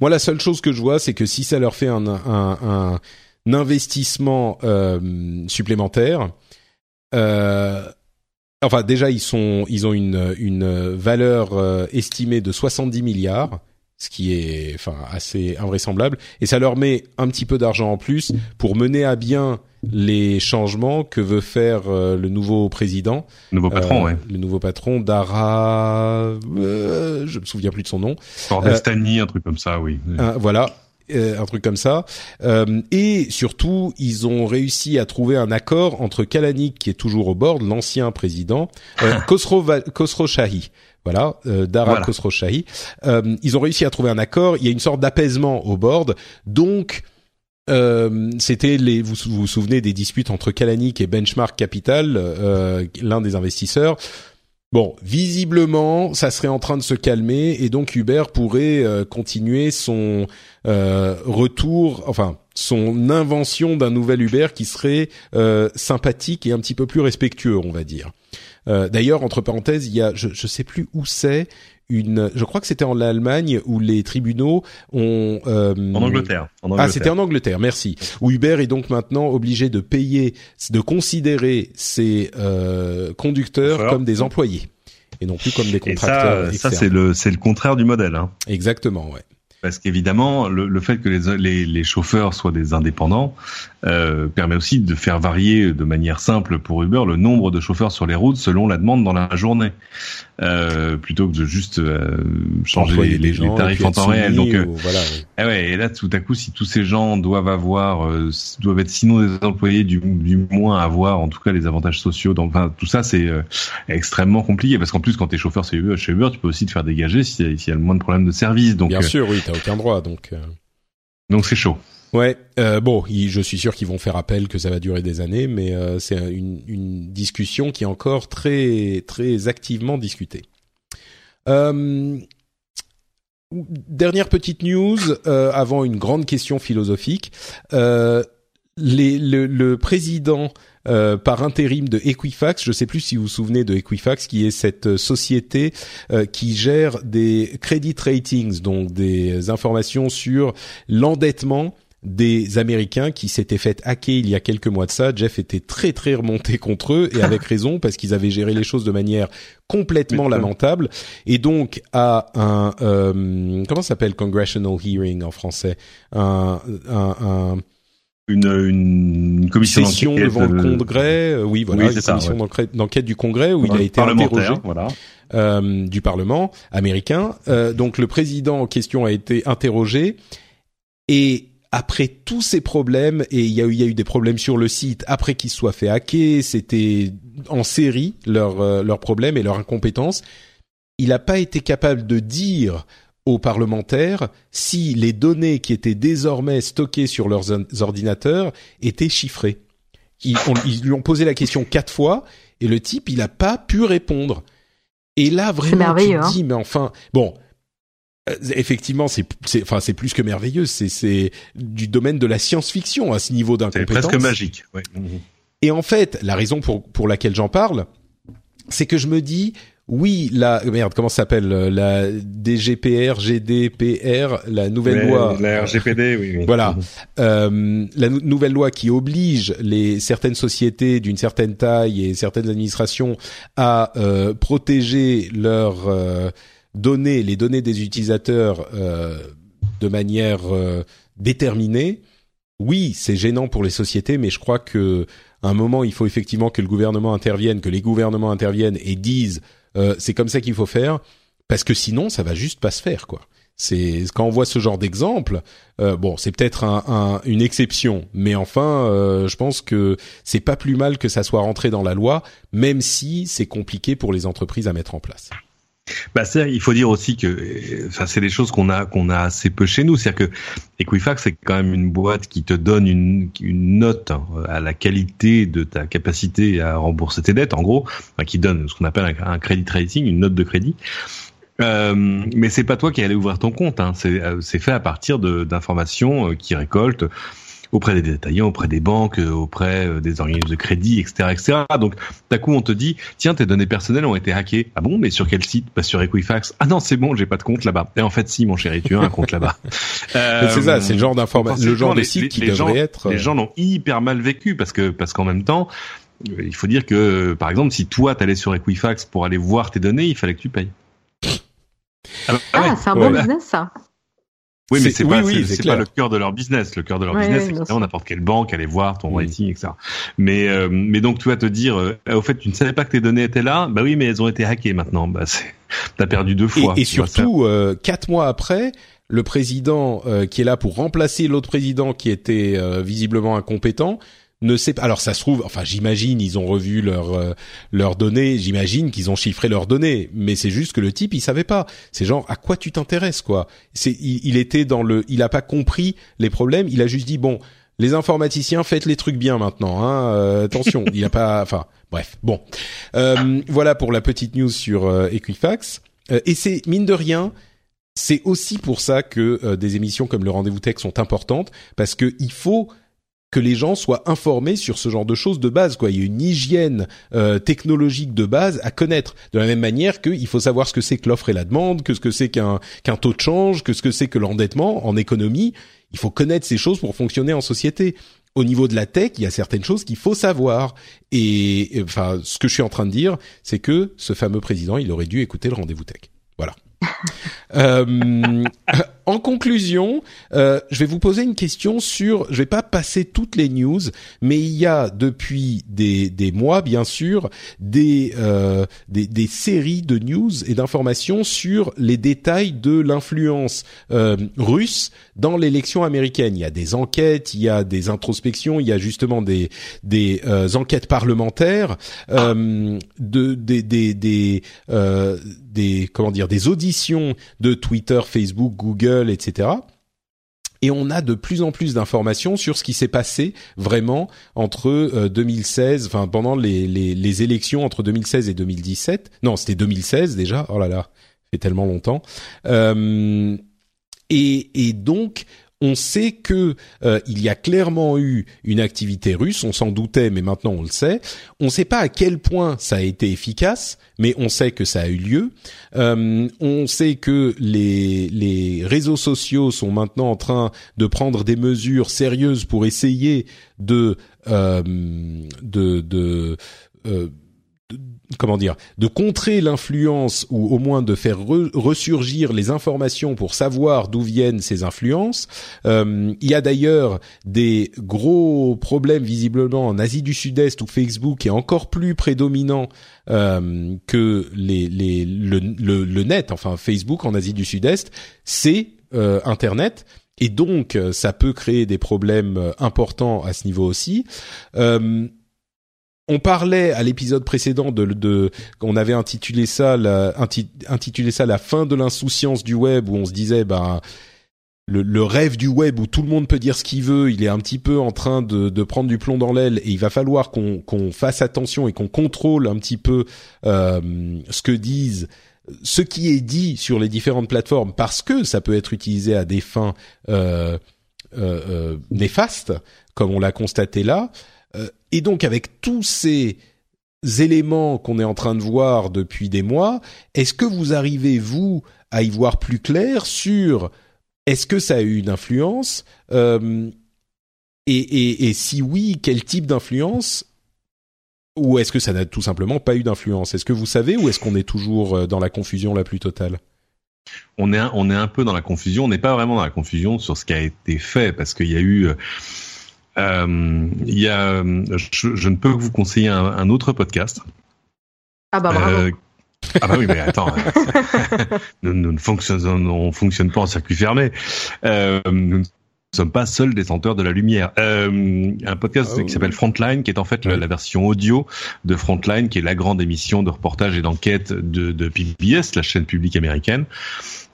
[0.00, 3.00] Moi, la seule chose que je vois, c'est que si ça leur fait un,
[3.46, 6.30] investissement euh, supplémentaire,
[7.14, 7.84] euh,
[8.62, 13.60] enfin déjà ils ont une, une valeur euh, estimée de 70 milliards
[14.00, 17.98] ce qui est enfin assez invraisemblable et ça leur met un petit peu d'argent en
[17.98, 23.70] plus pour mener à bien les changements que veut faire euh, le nouveau président, nouveau
[23.70, 28.16] patron, euh, le nouveau patron Dara, euh, je me souviens plus de son nom.
[28.20, 29.98] Fordestani, un truc comme ça, oui.
[30.36, 30.66] voilà,
[31.14, 32.04] un truc comme ça.
[32.90, 37.34] et surtout, ils ont réussi à trouver un accord entre Kalanick, qui est toujours au
[37.34, 38.68] bord, l'ancien président,
[39.26, 39.64] Khosrow,
[39.94, 40.70] Khosrow Shahi.
[41.04, 42.30] Voilà, Dara voilà.
[42.30, 42.64] Shahi.
[43.42, 44.56] ils ont réussi à trouver un accord.
[44.56, 46.14] Il y a une sorte d'apaisement au board.
[46.46, 47.02] Donc,
[47.70, 53.20] euh, c'était les vous, vous souvenez des disputes entre Kalanick et Benchmark Capital, euh, l'un
[53.20, 53.96] des investisseurs.
[54.72, 59.70] Bon, visiblement, ça serait en train de se calmer et donc Uber pourrait euh, continuer
[59.70, 60.26] son
[60.64, 65.08] retour, enfin son invention d'un nouvel Uber qui serait
[65.74, 68.10] sympathique et un petit peu plus respectueux, on va dire.
[68.66, 71.48] D'ailleurs, entre parenthèses, il y a, je, je sais plus où c'est,
[71.90, 74.62] une, je crois que c'était en Allemagne où les tribunaux
[74.92, 76.48] ont euh, en, Angleterre.
[76.78, 77.58] Ah, c'était en Angleterre.
[77.58, 77.96] Merci.
[78.20, 80.34] Où Uber est donc maintenant obligé de payer,
[80.70, 84.70] de considérer ses euh, conducteurs comme des employés
[85.20, 86.48] et non plus comme des contracteurs.
[86.48, 88.14] Et ça, ça c'est le c'est le contraire du modèle.
[88.14, 88.30] Hein.
[88.46, 89.20] Exactement, ouais.
[89.60, 93.34] Parce qu'évidemment, le, le, fait que les, les, les, chauffeurs soient des indépendants
[93.84, 97.92] euh, permet aussi de faire varier de manière simple pour Uber le nombre de chauffeurs
[97.92, 99.72] sur les routes selon la demande dans la journée,
[100.42, 102.16] euh, plutôt que de juste euh,
[102.64, 104.34] changer les, les, tarifs en temps réel.
[104.34, 105.00] Donc, euh, voilà,
[105.36, 108.30] ah ouais, et là, tout à coup, si tous ces gens doivent avoir, euh,
[108.60, 112.34] doivent être sinon des employés, du, du moins avoir, en tout cas, les avantages sociaux.
[112.34, 113.28] Donc, enfin, tout ça, c'est
[113.88, 116.66] extrêmement compliqué parce qu'en plus, quand t'es chauffeur chez Uber, chez Uber, tu peux aussi
[116.66, 118.76] te faire dégager s'il y, y, a le moins de problèmes de service.
[118.76, 120.30] Donc, bien sûr, oui aucun droit, donc.
[120.32, 120.40] Euh.
[121.28, 121.78] Donc c'est chaud.
[122.12, 125.20] Ouais, euh, bon, je suis sûr qu'ils vont faire appel, que ça va durer des
[125.20, 130.42] années, mais euh, c'est une, une, discussion qui est encore très très activement discutée.
[133.52, 137.32] dernière petite news avant une grande question philosophique.
[138.76, 140.50] Les, le, le, président
[140.88, 142.64] euh, par intérim de Equifax.
[142.64, 145.74] Je ne sais plus si vous vous souvenez de Equifax, qui est cette euh, société
[146.10, 150.54] euh, qui gère des credit ratings, donc des informations sur
[150.88, 155.12] l'endettement des Américains qui s'étaient fait hacker il y a quelques mois de ça.
[155.14, 158.64] Jeff était très très remonté contre eux et avec raison parce qu'ils avaient géré les
[158.64, 159.28] choses de manière
[159.66, 160.88] complètement lamentable
[161.26, 165.76] et donc à un euh, comment s'appelle congressional hearing en français?
[166.12, 167.58] Un, un, un
[168.28, 173.16] une, une commission session devant le euh, Congrès, euh, oui voilà, une commission d'enquête du
[173.16, 174.88] Congrès où il a été interrogé voilà.
[175.34, 177.34] euh, du Parlement américain.
[177.48, 180.16] Euh, donc le président en question a été interrogé
[181.08, 184.04] et après tous ces problèmes et il y a eu il y a eu des
[184.04, 187.12] problèmes sur le site après qu'il soit fait hacker, c'était
[187.48, 190.22] en série leurs leurs problèmes et leur incompétence.
[190.98, 192.86] Il n'a pas été capable de dire
[193.24, 197.50] aux parlementaires si les données qui étaient désormais stockées sur leurs
[197.82, 198.52] ordinateurs
[198.82, 199.58] étaient chiffrées.
[200.22, 200.36] Ils,
[200.82, 202.24] lui ont posé la question quatre fois
[202.60, 204.42] et le type il n'a pas pu répondre.
[205.16, 206.42] Et là vraiment tu te hein.
[206.44, 207.40] mais enfin bon euh,
[208.54, 209.26] effectivement c'est
[209.62, 213.56] enfin c'est plus que merveilleux c'est c'est du domaine de la science-fiction à ce niveau
[213.56, 213.96] d'incompétence.
[213.96, 214.64] C'est presque magique.
[215.62, 217.86] Et en fait la raison pour pour laquelle j'en parle
[218.68, 219.54] c'est que je me dis
[219.90, 225.36] oui, la merde, comment ça s'appelle la DGPR, GDPR, la nouvelle loi.
[225.40, 226.36] La RGPD, oui.
[226.38, 226.44] oui.
[226.46, 226.76] Voilà,
[227.18, 233.16] euh, la nouvelle loi qui oblige les certaines sociétés d'une certaine taille et certaines administrations
[233.56, 236.30] à euh, protéger leurs euh,
[236.74, 239.18] données, les données des utilisateurs euh,
[239.80, 240.40] de manière
[241.16, 242.02] déterminée.
[242.58, 245.06] Oui, c'est gênant pour les sociétés, mais je crois que
[245.42, 248.96] à un moment, il faut effectivement que le gouvernement intervienne, que les gouvernements interviennent et
[248.96, 249.40] disent
[249.76, 250.98] euh, c'est comme ça qu'il faut faire,
[251.48, 253.20] parce que sinon ça va juste pas se faire quoi.
[253.56, 255.42] C'est quand on voit ce genre d'exemple,
[255.82, 260.56] euh, bon, c'est peut-être un, une exception, mais enfin, euh, je pense que c'est pas
[260.56, 262.22] plus mal que ça soit rentré dans la loi,
[262.52, 265.28] même si c'est compliqué pour les entreprises à mettre en place.
[266.14, 269.50] Bah, il faut dire aussi que, enfin, c'est des choses qu'on a qu'on a assez
[269.50, 269.96] peu chez nous.
[269.96, 270.34] C'est-à-dire que
[270.78, 274.72] Equifax, c'est quand même une boîte qui te donne une, une note hein, à la
[274.72, 277.86] qualité de ta capacité à rembourser tes dettes, en gros,
[278.26, 280.76] qui donne ce qu'on appelle un, un credit rating, une note de crédit.
[281.60, 283.80] Euh, mais c'est pas toi qui allais ouvrir ton compte.
[283.80, 283.92] Hein.
[283.94, 287.04] C'est euh, fait à partir d'informations euh, qui récoltent
[287.72, 291.58] auprès des détaillants, auprès des banques, euh, auprès euh, des organismes de crédit, etc., etc.
[291.78, 291.94] Donc,
[292.30, 294.70] d'un coup, on te dit, tiens, tes données personnelles ont été hackées.
[294.74, 295.70] Ah bon, mais sur quel site?
[295.70, 296.54] Pas sur Equifax.
[296.58, 297.90] Ah non, c'est bon, j'ai pas de compte là-bas.
[297.96, 299.56] Et en fait, si, mon chéri, tu as un compte là-bas.
[300.16, 303.10] Euh, c'est ça, c'est le genre d'information, le genre de site qui devrait être.
[303.10, 305.68] Les gens l'ont hyper mal vécu parce que parce qu'en même temps,
[306.26, 309.78] il faut dire que, par exemple, si toi, t'allais sur Equifax pour aller voir tes
[309.78, 310.70] données, il fallait que tu payes.
[312.28, 313.70] Ah, ah c'est un bon business, ça.
[314.70, 316.76] Oui, mais c'est pas, c'est pas le cœur de leur business.
[316.76, 319.68] Le cœur de leur business, c'est n'importe quelle banque aller voir ton rating, etc.
[320.16, 322.84] Mais, euh, mais donc tu vas te dire, euh, au fait, tu ne savais pas
[322.84, 323.68] que tes données étaient là.
[323.68, 325.08] Bah oui, mais elles ont été hackées maintenant.
[325.08, 325.54] Bah c'est,
[325.96, 326.74] t'as perdu deux fois.
[326.76, 328.72] Et, surtout, euh, quatre mois après,
[329.08, 333.98] le président qui est là pour remplacer l'autre président qui était visiblement incompétent
[334.42, 334.82] ne sait pas.
[334.82, 337.34] Alors ça se trouve, enfin j'imagine ils ont revu leurs euh,
[337.72, 341.20] leurs données, j'imagine qu'ils ont chiffré leurs données, mais c'est juste que le type il
[341.20, 341.66] savait pas.
[341.92, 343.48] C'est genre à quoi tu t'intéresses quoi?
[343.74, 346.68] C'est il, était dans le, il a pas compris les problèmes.
[346.68, 347.38] Il a juste dit bon,
[347.78, 349.82] les informaticiens faites les trucs bien maintenant.
[349.82, 352.40] Hein, euh, attention, il a pas, enfin bref, bon.
[352.96, 355.82] Euh, voilà pour la petite news sur Equifax.
[356.10, 357.32] et c'est mine de rien.
[357.96, 362.14] C'est aussi pour ça que des émissions comme le Rendez-vous Tech sont importantes parce que
[362.18, 362.68] il faut
[363.30, 365.76] que les gens soient informés sur ce genre de choses de base.
[365.76, 365.90] Quoi.
[365.90, 369.14] Il y a une hygiène euh, technologique de base à connaître.
[369.32, 371.82] De la même manière qu'il faut savoir ce que c'est que l'offre et la demande,
[371.82, 374.86] que ce que c'est qu'un qu'un taux de change, que ce que c'est que l'endettement
[374.86, 375.54] en économie.
[375.92, 377.96] Il faut connaître ces choses pour fonctionner en société.
[378.36, 380.74] Au niveau de la tech, il y a certaines choses qu'il faut savoir.
[381.10, 384.78] Et enfin, ce que je suis en train de dire, c'est que ce fameux président,
[384.78, 386.02] il aurait dû écouter le rendez-vous tech.
[386.38, 386.54] Voilà.
[387.56, 388.44] euh,
[389.06, 390.02] en conclusion,
[390.32, 392.26] euh, je vais vous poser une question sur.
[392.30, 393.80] Je vais pas passer toutes les news,
[394.20, 399.82] mais il y a depuis des, des mois, bien sûr, des, euh, des, des séries
[399.82, 406.36] de news et d'informations sur les détails de l'influence euh, russe dans l'élection américaine.
[406.36, 409.50] Il y a des enquêtes, il y a des introspections, il y a justement des
[409.82, 411.76] des euh, enquêtes parlementaires,
[412.10, 415.18] euh, de des des des, euh,
[415.50, 419.48] des comment dire des auditions de Twitter, Facebook, Google, etc.
[420.62, 425.08] Et on a de plus en plus d'informations sur ce qui s'est passé vraiment entre
[425.08, 429.10] 2016, euh, enfin pendant les, les, élections entre 2016 et 2017.
[429.22, 430.46] Non, c'était 2016 déjà.
[430.50, 430.90] Oh là là,
[431.32, 432.02] fait tellement longtemps.
[432.46, 433.38] Euh,
[434.10, 435.24] et, et donc
[435.60, 436.54] on sait que
[436.84, 440.62] euh, il y a clairement eu une activité russe, on s'en doutait, mais maintenant on
[440.62, 441.00] le sait.
[441.38, 444.64] On ne sait pas à quel point ça a été efficace, mais on sait que
[444.64, 445.30] ça a eu lieu.
[445.76, 451.90] Euh, on sait que les, réseaux sociaux sont maintenant en train de prendre des mesures
[451.90, 453.26] sérieuses pour essayer
[453.58, 453.96] de
[454.28, 454.62] euh,
[458.18, 463.88] comment dire, de contrer l'influence ou au moins de faire ressurgir les informations pour savoir
[463.88, 465.28] d'où viennent ces influences.
[465.66, 471.24] Euh, il y a d'ailleurs des gros problèmes visiblement en Asie du Sud-Est où Facebook
[471.26, 472.68] est encore plus prédominant
[473.08, 476.32] euh, que le, net.
[476.32, 477.90] Enfin, Facebook en Asie du Sud-Est,
[478.24, 479.86] c'est euh, Internet.
[480.22, 484.04] Et donc, ça peut créer des problèmes importants à ce niveau aussi.
[486.10, 488.30] On parlait à l'épisode précédent de, de
[488.60, 490.14] on avait intitulé ça la,
[490.68, 493.80] intitulé ça la fin de l'insouciance du web où on se disait bah
[494.66, 497.28] le, rêve du web où tout le monde peut dire ce qu'il veut, il est
[497.28, 500.30] un petit peu en train de, prendre du plomb dans l'aile et il va falloir
[500.30, 503.04] qu'on fasse attention et qu'on contrôle un petit peu
[503.46, 505.08] euh, ce que disent
[505.64, 509.24] ce qui est dit sur les différentes plateformes parce que ça peut être utilisé à
[509.24, 509.74] des fins
[510.08, 510.58] euh,
[511.18, 512.52] euh, néfastes
[512.94, 514.12] comme on l'a constaté là.
[514.92, 516.38] Euh, et donc avec tous ces
[517.18, 519.80] éléments qu'on est en train de voir depuis des mois,
[520.14, 523.70] est-ce que vous arrivez vous à y voir plus clair sur
[524.26, 526.70] est-ce que ça a eu une influence euh,
[527.66, 530.24] et, si oui, quel type d'influence
[531.38, 533.32] Ou est-ce que ça n'a tout simplement pas eu d'influence?
[533.32, 536.00] Est-ce que vous savez ou est-ce qu'on est toujours euh, dans la confusion la plus
[536.00, 536.40] totale?
[537.38, 538.86] On est, on est un peu dans la confusion.
[538.86, 541.50] On n'est pas vraiment dans la confusion sur ce qui a été fait parce qu'il
[541.50, 541.90] y a eu...
[542.98, 547.22] Euh, il y a, je, je, ne peux que vous conseiller un, un autre podcast.
[548.32, 548.76] Ah bah bravo.
[548.76, 548.90] Euh,
[549.60, 550.32] ah bah oui, mais attends,
[551.62, 554.12] nous, nous, ne fonctionnons, on fonctionne pas en circuit fermé.
[554.64, 555.44] Euh, nous ne
[555.96, 557.50] sommes pas seuls détenteurs de la lumière.
[557.58, 561.26] Euh, un podcast oh, qui s'appelle Frontline, qui est en fait la, version audio
[561.64, 565.62] de Frontline, qui est la grande émission de reportage et d'enquête de, de PBS, la
[565.62, 566.66] chaîne publique américaine.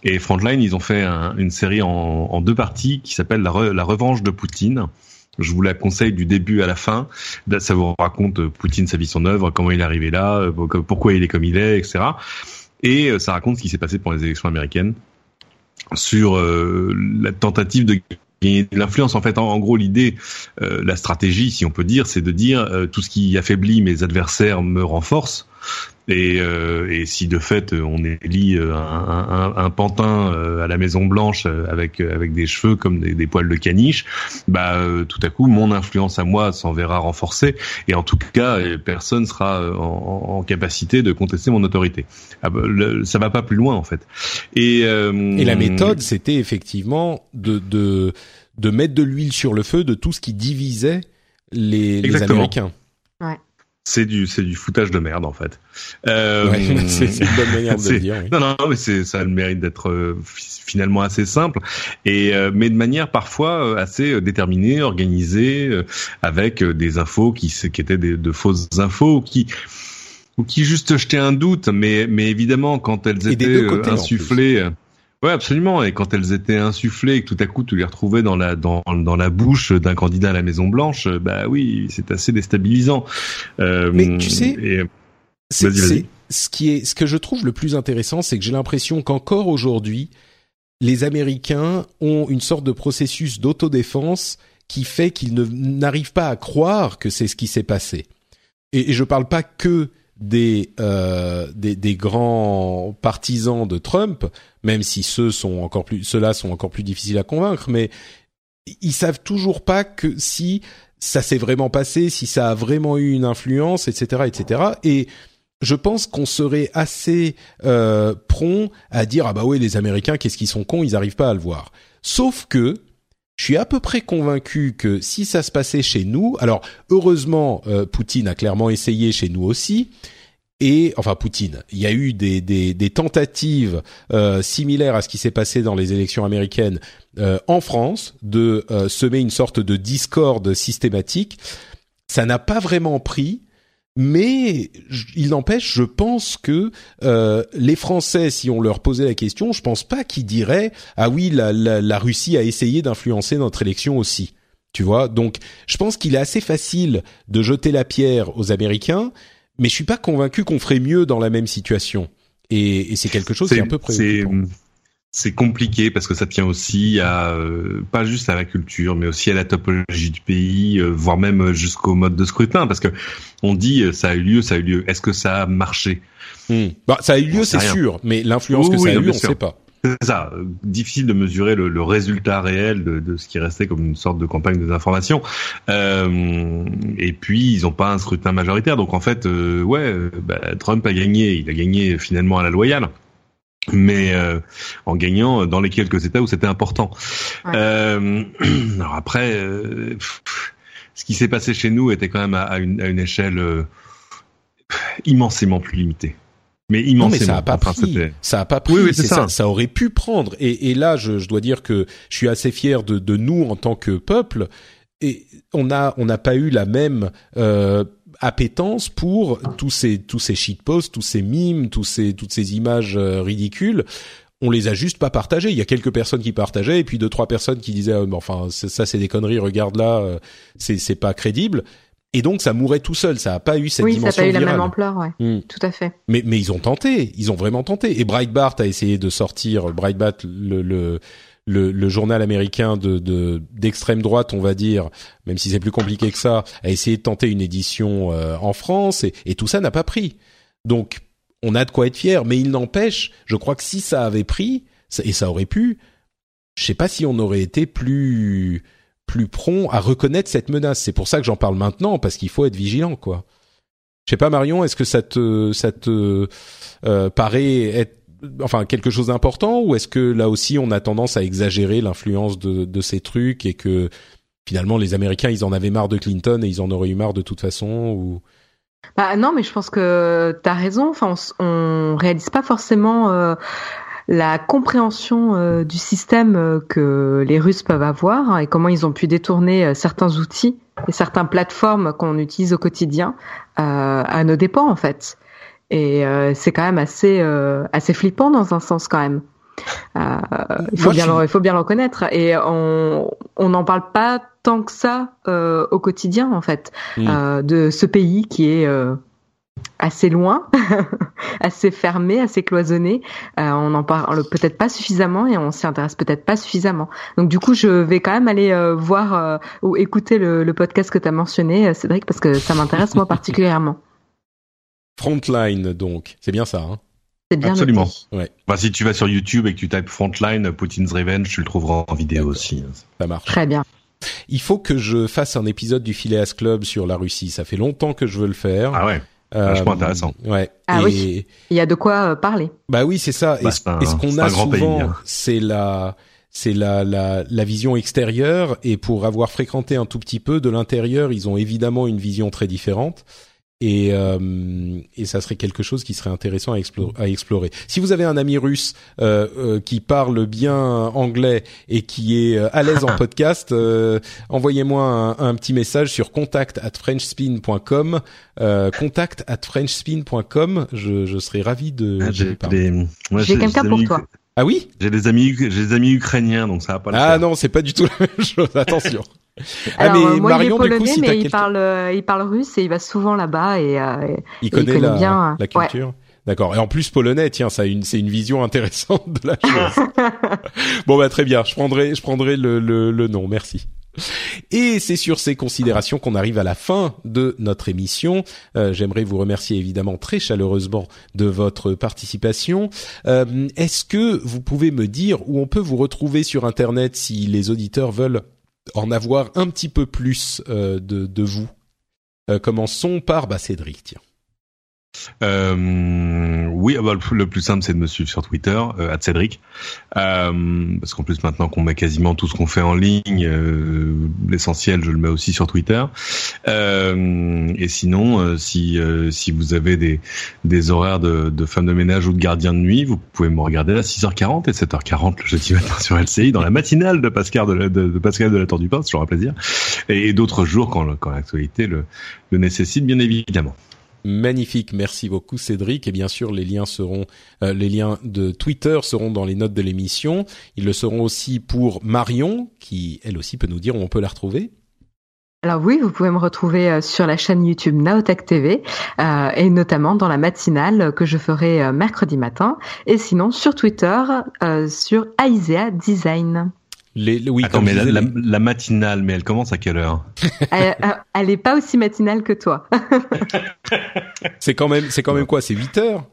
[0.03, 3.53] Et Frontline, ils ont fait un, une série en, en, deux parties qui s'appelle la,
[3.73, 4.87] la revanche de Poutine
[5.39, 7.09] je vous la conseille du début à la fin.
[7.59, 10.53] Ça vous raconte euh, Poutine, sa vie, son œuvre, comment il est arrivé là, euh,
[10.53, 12.01] pourquoi il est comme il est, etc.
[12.83, 14.95] Et euh, ça raconte ce qui s'est passé pendant les élections américaines
[15.95, 18.01] sur la tentative de
[18.43, 19.15] gagner de l'influence.
[19.15, 20.17] En fait, en, gros, l'idée,
[20.59, 24.65] la stratégie, si on peut dire, c'est de dire tout ce qui affaiblit mes adversaires
[24.65, 25.47] me renforce.
[26.09, 30.79] Et, euh, et, si de fait on élit un, un, un pantin euh, à la
[30.79, 34.05] Maison Blanche euh, avec avec des cheveux comme des, des poils de caniche,
[34.47, 34.79] bah
[35.09, 37.57] tout à coup mon influence à moi s'en verra renforcée
[37.89, 42.07] et en tout cas personne sera en, en capacité de contester mon autorité.
[42.43, 42.63] Ah bah,
[43.03, 44.07] ça va pas plus loin en fait.
[44.55, 48.13] Et, et la méthode c'était effectivement de, de
[48.59, 51.01] de mettre de l'huile sur le feu de tout ce qui divisait
[51.53, 52.71] les, les Américains.
[53.89, 55.61] C'est du c'est du foutage de merde en fait.
[56.09, 56.53] Euh,
[56.89, 58.25] c'est une bonne manière de le dire.
[58.33, 61.61] Non non mais c'est ça a le mérite d'être euh, finalement assez simple
[62.05, 65.71] et euh, mais de manière parfois euh, assez déterminée, organisée,
[66.21, 69.47] avec des infos qui qui étaient des, de fausses infos qui
[70.37, 74.69] ou qui juste jetaient un doute, mais mais évidemment quand elles étaient insufflées.
[75.27, 75.83] Ouais, absolument.
[75.83, 78.55] Et quand elles étaient insufflées, et que tout à coup tu les retrouvais dans la
[78.55, 83.05] dans dans la bouche d'un candidat à la Maison Blanche, bah oui, c'est assez déstabilisant.
[83.59, 84.87] Euh, Mais tu sais,
[85.51, 89.03] c'est ce qui est ce que je trouve le plus intéressant, c'est que j'ai l'impression
[89.03, 90.11] qu'encore aujourd'hui,
[90.81, 94.39] les Américains ont une sorte de processus d'autodéfense
[94.69, 98.07] qui fait qu'ils n'arrivent pas à croire que c'est ce qui s'est passé.
[98.73, 104.25] Et, et je parle pas que des, euh, des, des grands partisans de Trump,
[104.63, 107.91] même si ceux sont encore plus ceux-là sont encore plus difficiles à convaincre, mais
[108.81, 110.63] ils savent toujours pas que si
[110.99, 114.63] ça s'est vraiment passé, si ça a vraiment eu une influence, etc., etc.
[114.83, 115.07] Et
[115.61, 120.37] je pense qu'on serait assez euh, prompt à dire ah bah oui les Américains qu'est-ce
[120.37, 121.73] qu'ils sont cons ils arrivent pas à le voir.
[122.03, 122.75] Sauf que
[123.37, 127.63] je suis à peu près convaincu que si ça se passait chez nous, alors heureusement,
[127.67, 129.91] euh, Poutine a clairement essayé chez nous aussi.
[130.59, 135.31] Et enfin Poutine, il y a eu des, tentatives euh, similaires à ce qui s'est
[135.31, 136.81] passé dans les élections américaines
[137.19, 141.39] euh, en France de semer une sorte de discorde systématique.
[142.09, 143.43] Ça n'a pas vraiment pris
[143.97, 144.71] mais
[145.17, 146.71] il n'empêche, je pense que
[147.03, 151.09] euh, les Français, si on leur posait la question, je pense pas qu'ils diraient ah
[151.09, 154.35] oui la, la, la Russie a essayé d'influencer notre élection aussi.
[154.73, 155.37] Tu vois, donc
[155.67, 159.13] je pense qu'il est assez facile de jeter la pierre aux Américains,
[159.59, 162.09] mais je suis pas convaincu qu'on ferait mieux dans la même situation.
[162.51, 164.47] Et, et c'est quelque chose qui est un peu préoccupant
[165.17, 169.07] c'est compliqué parce que ça tient aussi à euh, pas juste à la culture, mais
[169.07, 172.67] aussi à la topologie du pays, euh, voire même jusqu'au mode de scrutin.
[172.67, 172.89] Parce que
[173.43, 174.91] on dit euh, ça a eu lieu, ça a eu lieu.
[174.91, 176.03] Est-ce que ça a marché
[176.51, 176.67] hmm.
[176.87, 179.13] bah, ça a eu lieu, c'est sûr, mais l'influence que ça a eu, on ne
[179.13, 179.59] sait pas.
[179.83, 180.33] C'est ça,
[180.63, 184.19] difficile de mesurer le, le résultat réel de, de, ce qui restait comme une sorte
[184.19, 185.23] de campagne de désinformation.
[185.71, 186.65] Euh,
[186.99, 190.93] et puis ils n'ont pas un scrutin majoritaire, donc en fait, ouais, bah, Trump a
[190.93, 192.91] gagné, il a gagné finalement à la loyale
[193.73, 194.41] mais euh,
[194.85, 196.91] en gagnant dans les quelques États où c'était important.
[197.47, 198.25] Euh,
[198.81, 199.97] alors après, euh,
[200.95, 203.65] ce qui s'est passé chez nous était quand même à, une, à une, échelle euh,
[205.05, 206.17] immensément plus limitée.
[206.69, 207.05] Mais immensément.
[207.05, 207.99] Non, mais ça a pas pris.
[208.23, 208.75] Ça a pas pris.
[208.75, 209.29] Oui, oui, c'est ça.
[209.29, 209.47] ça.
[209.47, 210.35] aurait pu prendre.
[210.41, 213.45] Et, et là, je, je, dois dire que je suis assez fier de, de nous
[213.45, 214.49] en tant que peuple.
[215.01, 217.85] Et on a on n'a pas eu la même euh,
[218.21, 222.97] appétence pour tous ces tous ces shitposts, tous ces mimes, tous ces toutes ces images
[222.97, 223.85] euh, ridicules.
[224.43, 225.51] On les a juste pas partagés.
[225.51, 228.09] Il y a quelques personnes qui partageaient et puis deux trois personnes qui disaient oh,
[228.13, 229.39] enfin ça c'est des conneries.
[229.39, 230.19] Regarde là, euh,
[230.57, 231.65] c'est c'est pas crédible.
[232.13, 234.25] Et donc ça mourait tout seul, ça a pas eu cette oui, dimension ça a
[234.25, 235.11] pas eu la même ampleur, ouais.
[235.19, 235.41] Hmm.
[235.43, 235.93] Tout à fait.
[236.09, 238.01] Mais mais ils ont tenté, ils ont vraiment tenté.
[238.01, 241.01] Et Breitbart a essayé de sortir Breitbart le, le
[241.47, 244.91] le, journal américain de d'extrême droite, on va dire,
[245.27, 249.05] même si c'est plus compliqué que ça, a essayé de tenter une édition en France
[249.05, 250.17] et, et tout ça n'a pas pris.
[250.65, 250.99] Donc
[251.43, 254.25] on a de quoi être fier, mais il n'empêche, je crois que si ça avait
[254.25, 254.65] pris
[255.03, 255.79] et ça aurait pu,
[256.57, 258.63] je sais pas si on aurait été plus
[259.07, 260.81] plus prompt à reconnaître cette menace.
[260.81, 263.25] C'est pour ça que j'en parle maintenant parce qu'il faut être vigilant, quoi.
[264.05, 266.29] Je sais pas Marion, est-ce que ça te ça te
[266.85, 267.96] euh, paraît être
[268.43, 272.39] enfin quelque chose d'important ou est-ce que là aussi on a tendance à exagérer l'influence
[272.39, 273.89] de, ces trucs et que
[274.49, 277.15] finalement les Américains ils en avaient marre de Clinton et ils en auraient eu marre
[277.15, 278.21] de toute façon ou?
[278.97, 283.35] Bah non mais je pense que tu as raison enfin on, réalise pas forcément euh,
[284.09, 288.93] la compréhension euh, du système euh, que les Russes peuvent avoir et comment ils ont
[288.93, 293.15] pu détourner certains outils et certaines plateformes qu'on utilise au quotidien
[293.57, 295.17] à nos dépens en fait.
[295.71, 297.21] Et c'est quand même assez
[297.73, 299.23] assez flippant dans un sens quand même.
[299.97, 302.05] il faut bien, il faut bien le reconnaître.
[302.13, 307.43] Et on on n'en parle pas tant que ça au quotidien en fait mmh.
[307.43, 308.67] de ce pays qui est
[309.79, 310.47] assez loin,
[311.41, 313.03] assez fermé, assez cloisonné.
[313.39, 316.89] Euh, on en parle peut-être pas suffisamment et on s'y intéresse peut-être pas suffisamment.
[317.17, 320.91] Donc du coup, je vais quand même aller euh, voir euh, ou écouter le, podcast
[320.91, 323.77] que tu as mentionné, Cédric, parce que ça m'intéresse moi particulièrement.
[324.99, 326.61] Frontline, donc, c'est bien ça.
[326.63, 326.79] Hein?
[327.31, 327.89] C'est bien Absolument.
[328.13, 328.31] Ouais.
[328.47, 331.47] Bah, si tu vas sur YouTube et que tu tapes Frontline, Putin's Revenge, tu le
[331.47, 332.65] trouveras en vidéo aussi.
[333.01, 333.25] Ça marche.
[333.25, 333.65] Très bien.
[334.29, 337.31] Il faut que je fasse un épisode du Phileas Club sur la Russie.
[337.31, 338.73] Ça fait longtemps que je veux le faire.
[338.75, 339.03] Ah ouais.
[339.33, 340.15] Vachement intéressant.
[340.25, 340.51] Ouais.
[340.69, 341.27] Ah oui.
[341.51, 342.51] Il y a de quoi euh, parler.
[342.69, 343.39] Bah oui, c'est ça.
[343.43, 344.95] et, ce qu'on a souvent, hein.
[345.05, 345.97] c'est la,
[346.31, 348.57] c'est la, la, la vision extérieure.
[348.63, 352.31] Et pour avoir fréquenté un tout petit peu de l'intérieur, ils ont évidemment une vision
[352.31, 353.05] très différente
[353.61, 357.51] et, euh, et ça serait quelque chose qui serait intéressant à, à explorer.
[357.69, 362.37] Si vous avez un ami russe euh, euh, qui parle bien anglais et qui est
[362.39, 368.01] euh, à l'aise en podcast, euh, envoyez-moi un, un, petit message sur contact at frenchspin.com.
[368.79, 370.67] contact at frenchspin.com.
[370.73, 371.99] Je, je serais ravi de.
[372.03, 374.03] Ah, j'ai quelqu'un pour toi.
[374.39, 374.69] Ah oui?
[374.79, 376.91] J'ai des amis, j'ai des amis ukrainiens, donc ça va pas.
[376.91, 378.55] Le ah non, c'est pas du tout la même chose.
[378.55, 379.03] Attention.
[379.79, 382.03] Ah mais moi, Marion, il est polonais, du coup, si mais il parle, euh, il
[382.03, 385.37] parle russe et il va souvent là-bas et, euh, il, connaît il, connaît la, bien,
[385.39, 385.89] la culture.
[385.89, 385.95] Ouais.
[386.27, 386.55] D'accord.
[386.55, 389.87] Et en plus polonais, tiens, ça une, c'est une vision intéressante de la chose.
[390.87, 391.45] bon bah très bien.
[391.45, 393.29] Je prendrai, je prendrai le, le, le nom.
[393.29, 393.69] Merci.
[394.51, 398.25] Et c'est sur ces considérations qu'on arrive à la fin de notre émission.
[398.57, 402.71] Euh, J'aimerais vous remercier évidemment très chaleureusement de votre participation.
[403.07, 407.27] Euh, Est-ce que vous pouvez me dire où on peut vous retrouver sur Internet si
[407.27, 408.23] les auditeurs veulent
[408.75, 411.49] en avoir un petit peu plus euh, de, de, vous
[412.31, 414.01] euh, Commençons par bah, Cédric, tiens.
[415.23, 419.41] Euh, oui, ah bah, le plus simple c'est de me suivre sur Twitter, euh, @cédric,
[419.97, 423.95] euh, parce qu'en plus maintenant qu'on met quasiment tout ce qu'on fait en ligne, euh,
[424.29, 425.85] l'essentiel je le mets aussi sur Twitter.
[426.49, 428.79] Euh, et sinon, euh, si
[429.11, 430.01] si vous avez des
[430.45, 433.41] des horaires de, de femme de ménage ou de gardien de nuit, vous pouvez me
[433.41, 437.47] regarder à 6h40 et 7h40 le jeudi matin sur LCI dans la matinale de Pascal
[437.47, 439.35] de, la, de Pascal de la Tour du Pain, c'est toujours un plaisir.
[439.89, 441.85] Et, d'autres jours quand quand l'actualité le
[442.31, 443.55] le nécessite bien évidemment.
[444.07, 445.89] Magnifique, merci beaucoup Cédric.
[445.89, 447.07] Et bien sûr, les liens seront,
[447.43, 450.27] euh, les liens de Twitter seront dans les notes de l'émission.
[450.55, 453.99] Ils le seront aussi pour Marion, qui elle aussi peut nous dire où on peut
[453.99, 454.53] la retrouver.
[455.43, 458.63] Alors oui, vous pouvez me retrouver euh, sur la chaîne YouTube Naotech TV
[459.01, 464.05] euh, et notamment dans la matinale que je ferai mercredi matin et sinon sur Twitter
[464.69, 466.53] sur Aisea Design.
[466.99, 470.03] Les, oui, Attends, mais la, matinale, mais elle commence à quelle heure
[470.51, 470.77] elle,
[471.15, 472.67] elle est pas aussi matinale que toi.
[474.39, 476.05] c'est quand même, c'est quand même quoi C'est 8 heures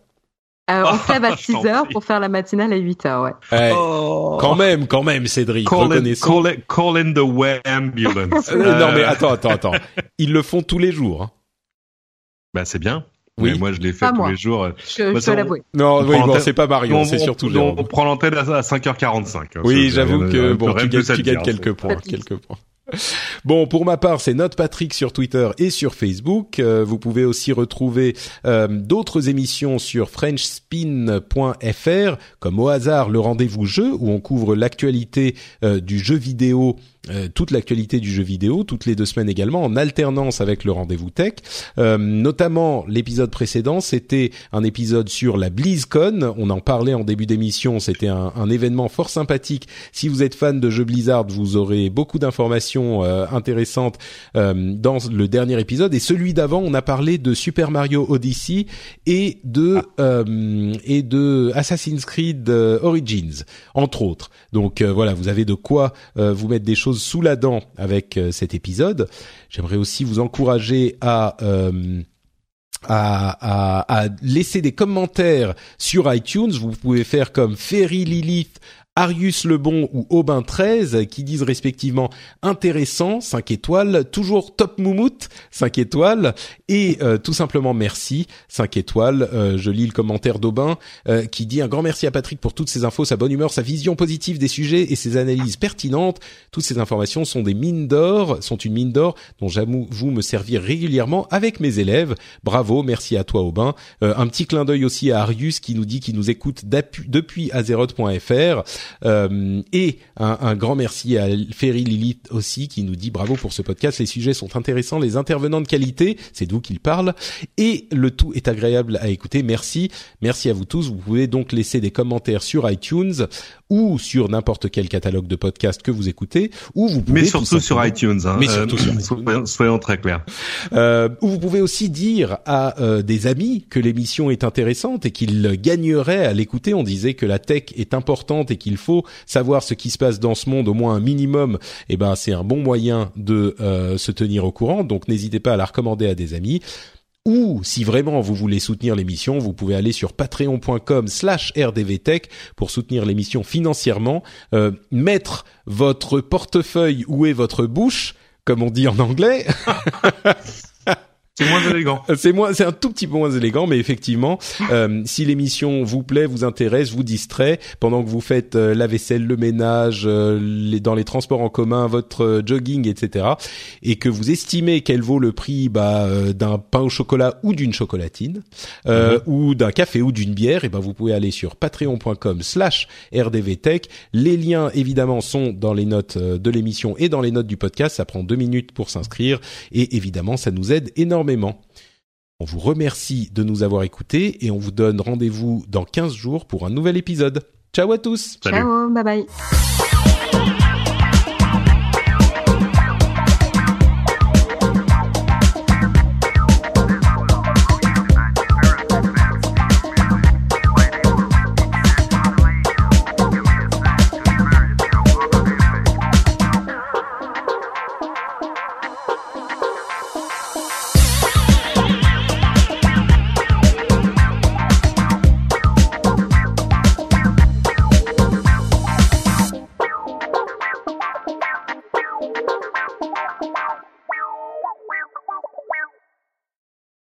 [0.72, 3.32] euh, on se lève à 6 heures pour faire la matinale à 8 heures, ouais.
[3.52, 4.38] Eh, oh.
[4.40, 5.68] Quand même, quand même, Cédric.
[5.70, 8.50] Call, in, call, call in the way ambulance.
[8.52, 9.74] Euh, non, mais attends, attends, attends.
[10.18, 11.30] Ils le font tous les jours.
[12.54, 13.06] Bah, c'est bien.
[13.42, 13.58] Oui.
[13.58, 14.70] moi, je l'ai fait tous les jours.
[14.78, 15.64] Je, bah, je peux l'avouer.
[15.74, 19.38] Non, oui, bon, c'est pas Marion, c'est surtout on, on, prend l'antenne à 5h45.
[19.38, 22.58] Hein, oui, j'avoue que bon, tu, gagnes, tu gagnes quelques points, quelques points.
[23.46, 26.60] Bon, pour ma part, c'est Note Patrick sur Twitter et sur Facebook.
[26.60, 28.16] Euh, vous pouvez aussi retrouver
[28.46, 35.36] euh, d'autres émissions sur frenchspin.fr, comme au hasard le rendez-vous jeu, où on couvre l'actualité
[35.64, 36.76] euh, du jeu vidéo
[37.10, 40.72] euh, toute l'actualité du jeu vidéo, toutes les deux semaines également, en alternance avec le
[40.72, 41.34] rendez-vous tech.
[41.78, 46.34] Euh, notamment, l'épisode précédent, c'était un épisode sur la BlizzCon.
[46.38, 47.82] On en parlait en début d'émission.
[47.82, 49.68] C'était un, un, événement fort sympathique.
[49.92, 53.98] Si vous êtes fan de jeux Blizzard, vous aurez beaucoup d'informations euh, intéressantes
[54.34, 55.94] dans le dernier épisode.
[55.94, 58.68] Et celui d'avant, on a parlé de Super Mario Odyssey
[59.06, 59.82] et de
[60.86, 63.44] et de Assassin's Creed Origins,
[63.74, 64.30] entre autres.
[64.54, 68.32] Donc voilà, vous avez de quoi vous mettre des choses sous la dent avec euh,
[68.32, 69.10] cet épisode.
[69.50, 72.02] J'aimerais aussi vous encourager à euh,
[72.86, 76.52] à, à, laisser des commentaires sur iTunes.
[76.52, 78.60] Vous pouvez faire comme Ferry Lilith
[78.96, 82.12] Arius Lebon ou Aubin 13 qui disent respectivement
[82.44, 86.36] intéressant 5 étoiles, toujours top moumoute 5 étoiles
[86.68, 89.28] et euh, tout simplement merci 5 étoiles.
[89.34, 92.54] Euh, je lis le commentaire d'Aubin euh, qui dit un grand merci à Patrick pour
[92.54, 96.20] toutes ces infos, sa bonne humeur, sa vision positive des sujets et ses analyses pertinentes.
[96.52, 100.22] Toutes ces informations sont des mines d'or, sont une mine d'or dont j'avoue vous me
[100.22, 102.14] servir régulièrement avec mes élèves.
[102.44, 103.74] Bravo, merci à toi Aubin.
[104.02, 108.64] un petit clin d'œil aussi à Arius qui nous dit qu'il nous écoute depuis azeroth.fr.
[109.06, 113.62] Euh, et un, grand merci à Ferry Lilith aussi qui nous dit bravo pour ce
[113.62, 114.00] podcast.
[114.00, 117.14] Les sujets sont intéressants, les intervenants de qualité, c'est d'où qu'ils parlent,
[117.58, 119.44] et le tout est agréable à écouter.
[119.44, 119.90] Merci,
[120.22, 120.90] merci à vous tous.
[120.90, 123.28] Vous pouvez donc laisser des commentaires sur iTunes
[123.74, 127.60] ou sur n'importe quel catalogue de podcasts que vous écoutez, ou vous pouvez mais surtout
[127.60, 128.20] sur iTunes.
[128.26, 129.48] Hein, mais surtout sur iTunes.
[129.48, 130.24] Soyons, très clairs.
[130.74, 135.12] Euh, ou vous pouvez aussi dire à euh, des amis que l'émission est intéressante et
[135.12, 136.76] qu'ils gagneraient à l'écouter.
[136.76, 140.20] On disait que la tech est importante et qu'il faut savoir ce qui se passe
[140.20, 141.58] dans ce monde, au moins un minimum.
[141.90, 144.84] Et eh ben, c'est un bon moyen de euh, se tenir au courant.
[144.84, 146.62] Donc, n'hésitez pas à la recommander à des amis.
[147.26, 152.70] Ou si vraiment vous voulez soutenir l'émission, vous pouvez aller sur patreon.com slash rdvtech pour
[152.70, 154.24] soutenir l'émission financièrement,
[154.54, 159.46] euh, mettre votre portefeuille où est votre bouche, comme on dit en anglais.
[161.36, 162.04] C'est moins élégant.
[162.16, 164.38] C'est moins, c'est un tout petit peu moins élégant, mais effectivement,
[164.72, 168.86] euh, si l'émission vous plaît, vous intéresse, vous distrait pendant que vous faites euh, la
[168.86, 173.26] vaisselle, le ménage, euh, les, dans les transports en commun, votre jogging, etc.,
[173.82, 177.74] et que vous estimez qu'elle vaut le prix bah, d'un pain au chocolat ou d'une
[177.74, 178.44] chocolatine,
[178.86, 179.22] mhm.
[179.26, 183.90] ou d'un café ou d'une bière, et ben vous pouvez aller sur patreon.com/slash rdvtech.
[184.14, 187.96] Les liens évidemment sont dans les notes de l'émission et dans les notes du podcast.
[187.96, 189.42] Ça prend deux minutes pour s'inscrire,
[189.72, 191.23] et évidemment, ça nous aide énormément
[192.40, 196.46] on vous remercie de nous avoir écoutés et on vous donne rendez-vous dans 15 jours
[196.46, 197.44] pour un nouvel épisode.
[197.74, 198.38] Ciao à tous.
[198.44, 199.26] Ciao, bye bye.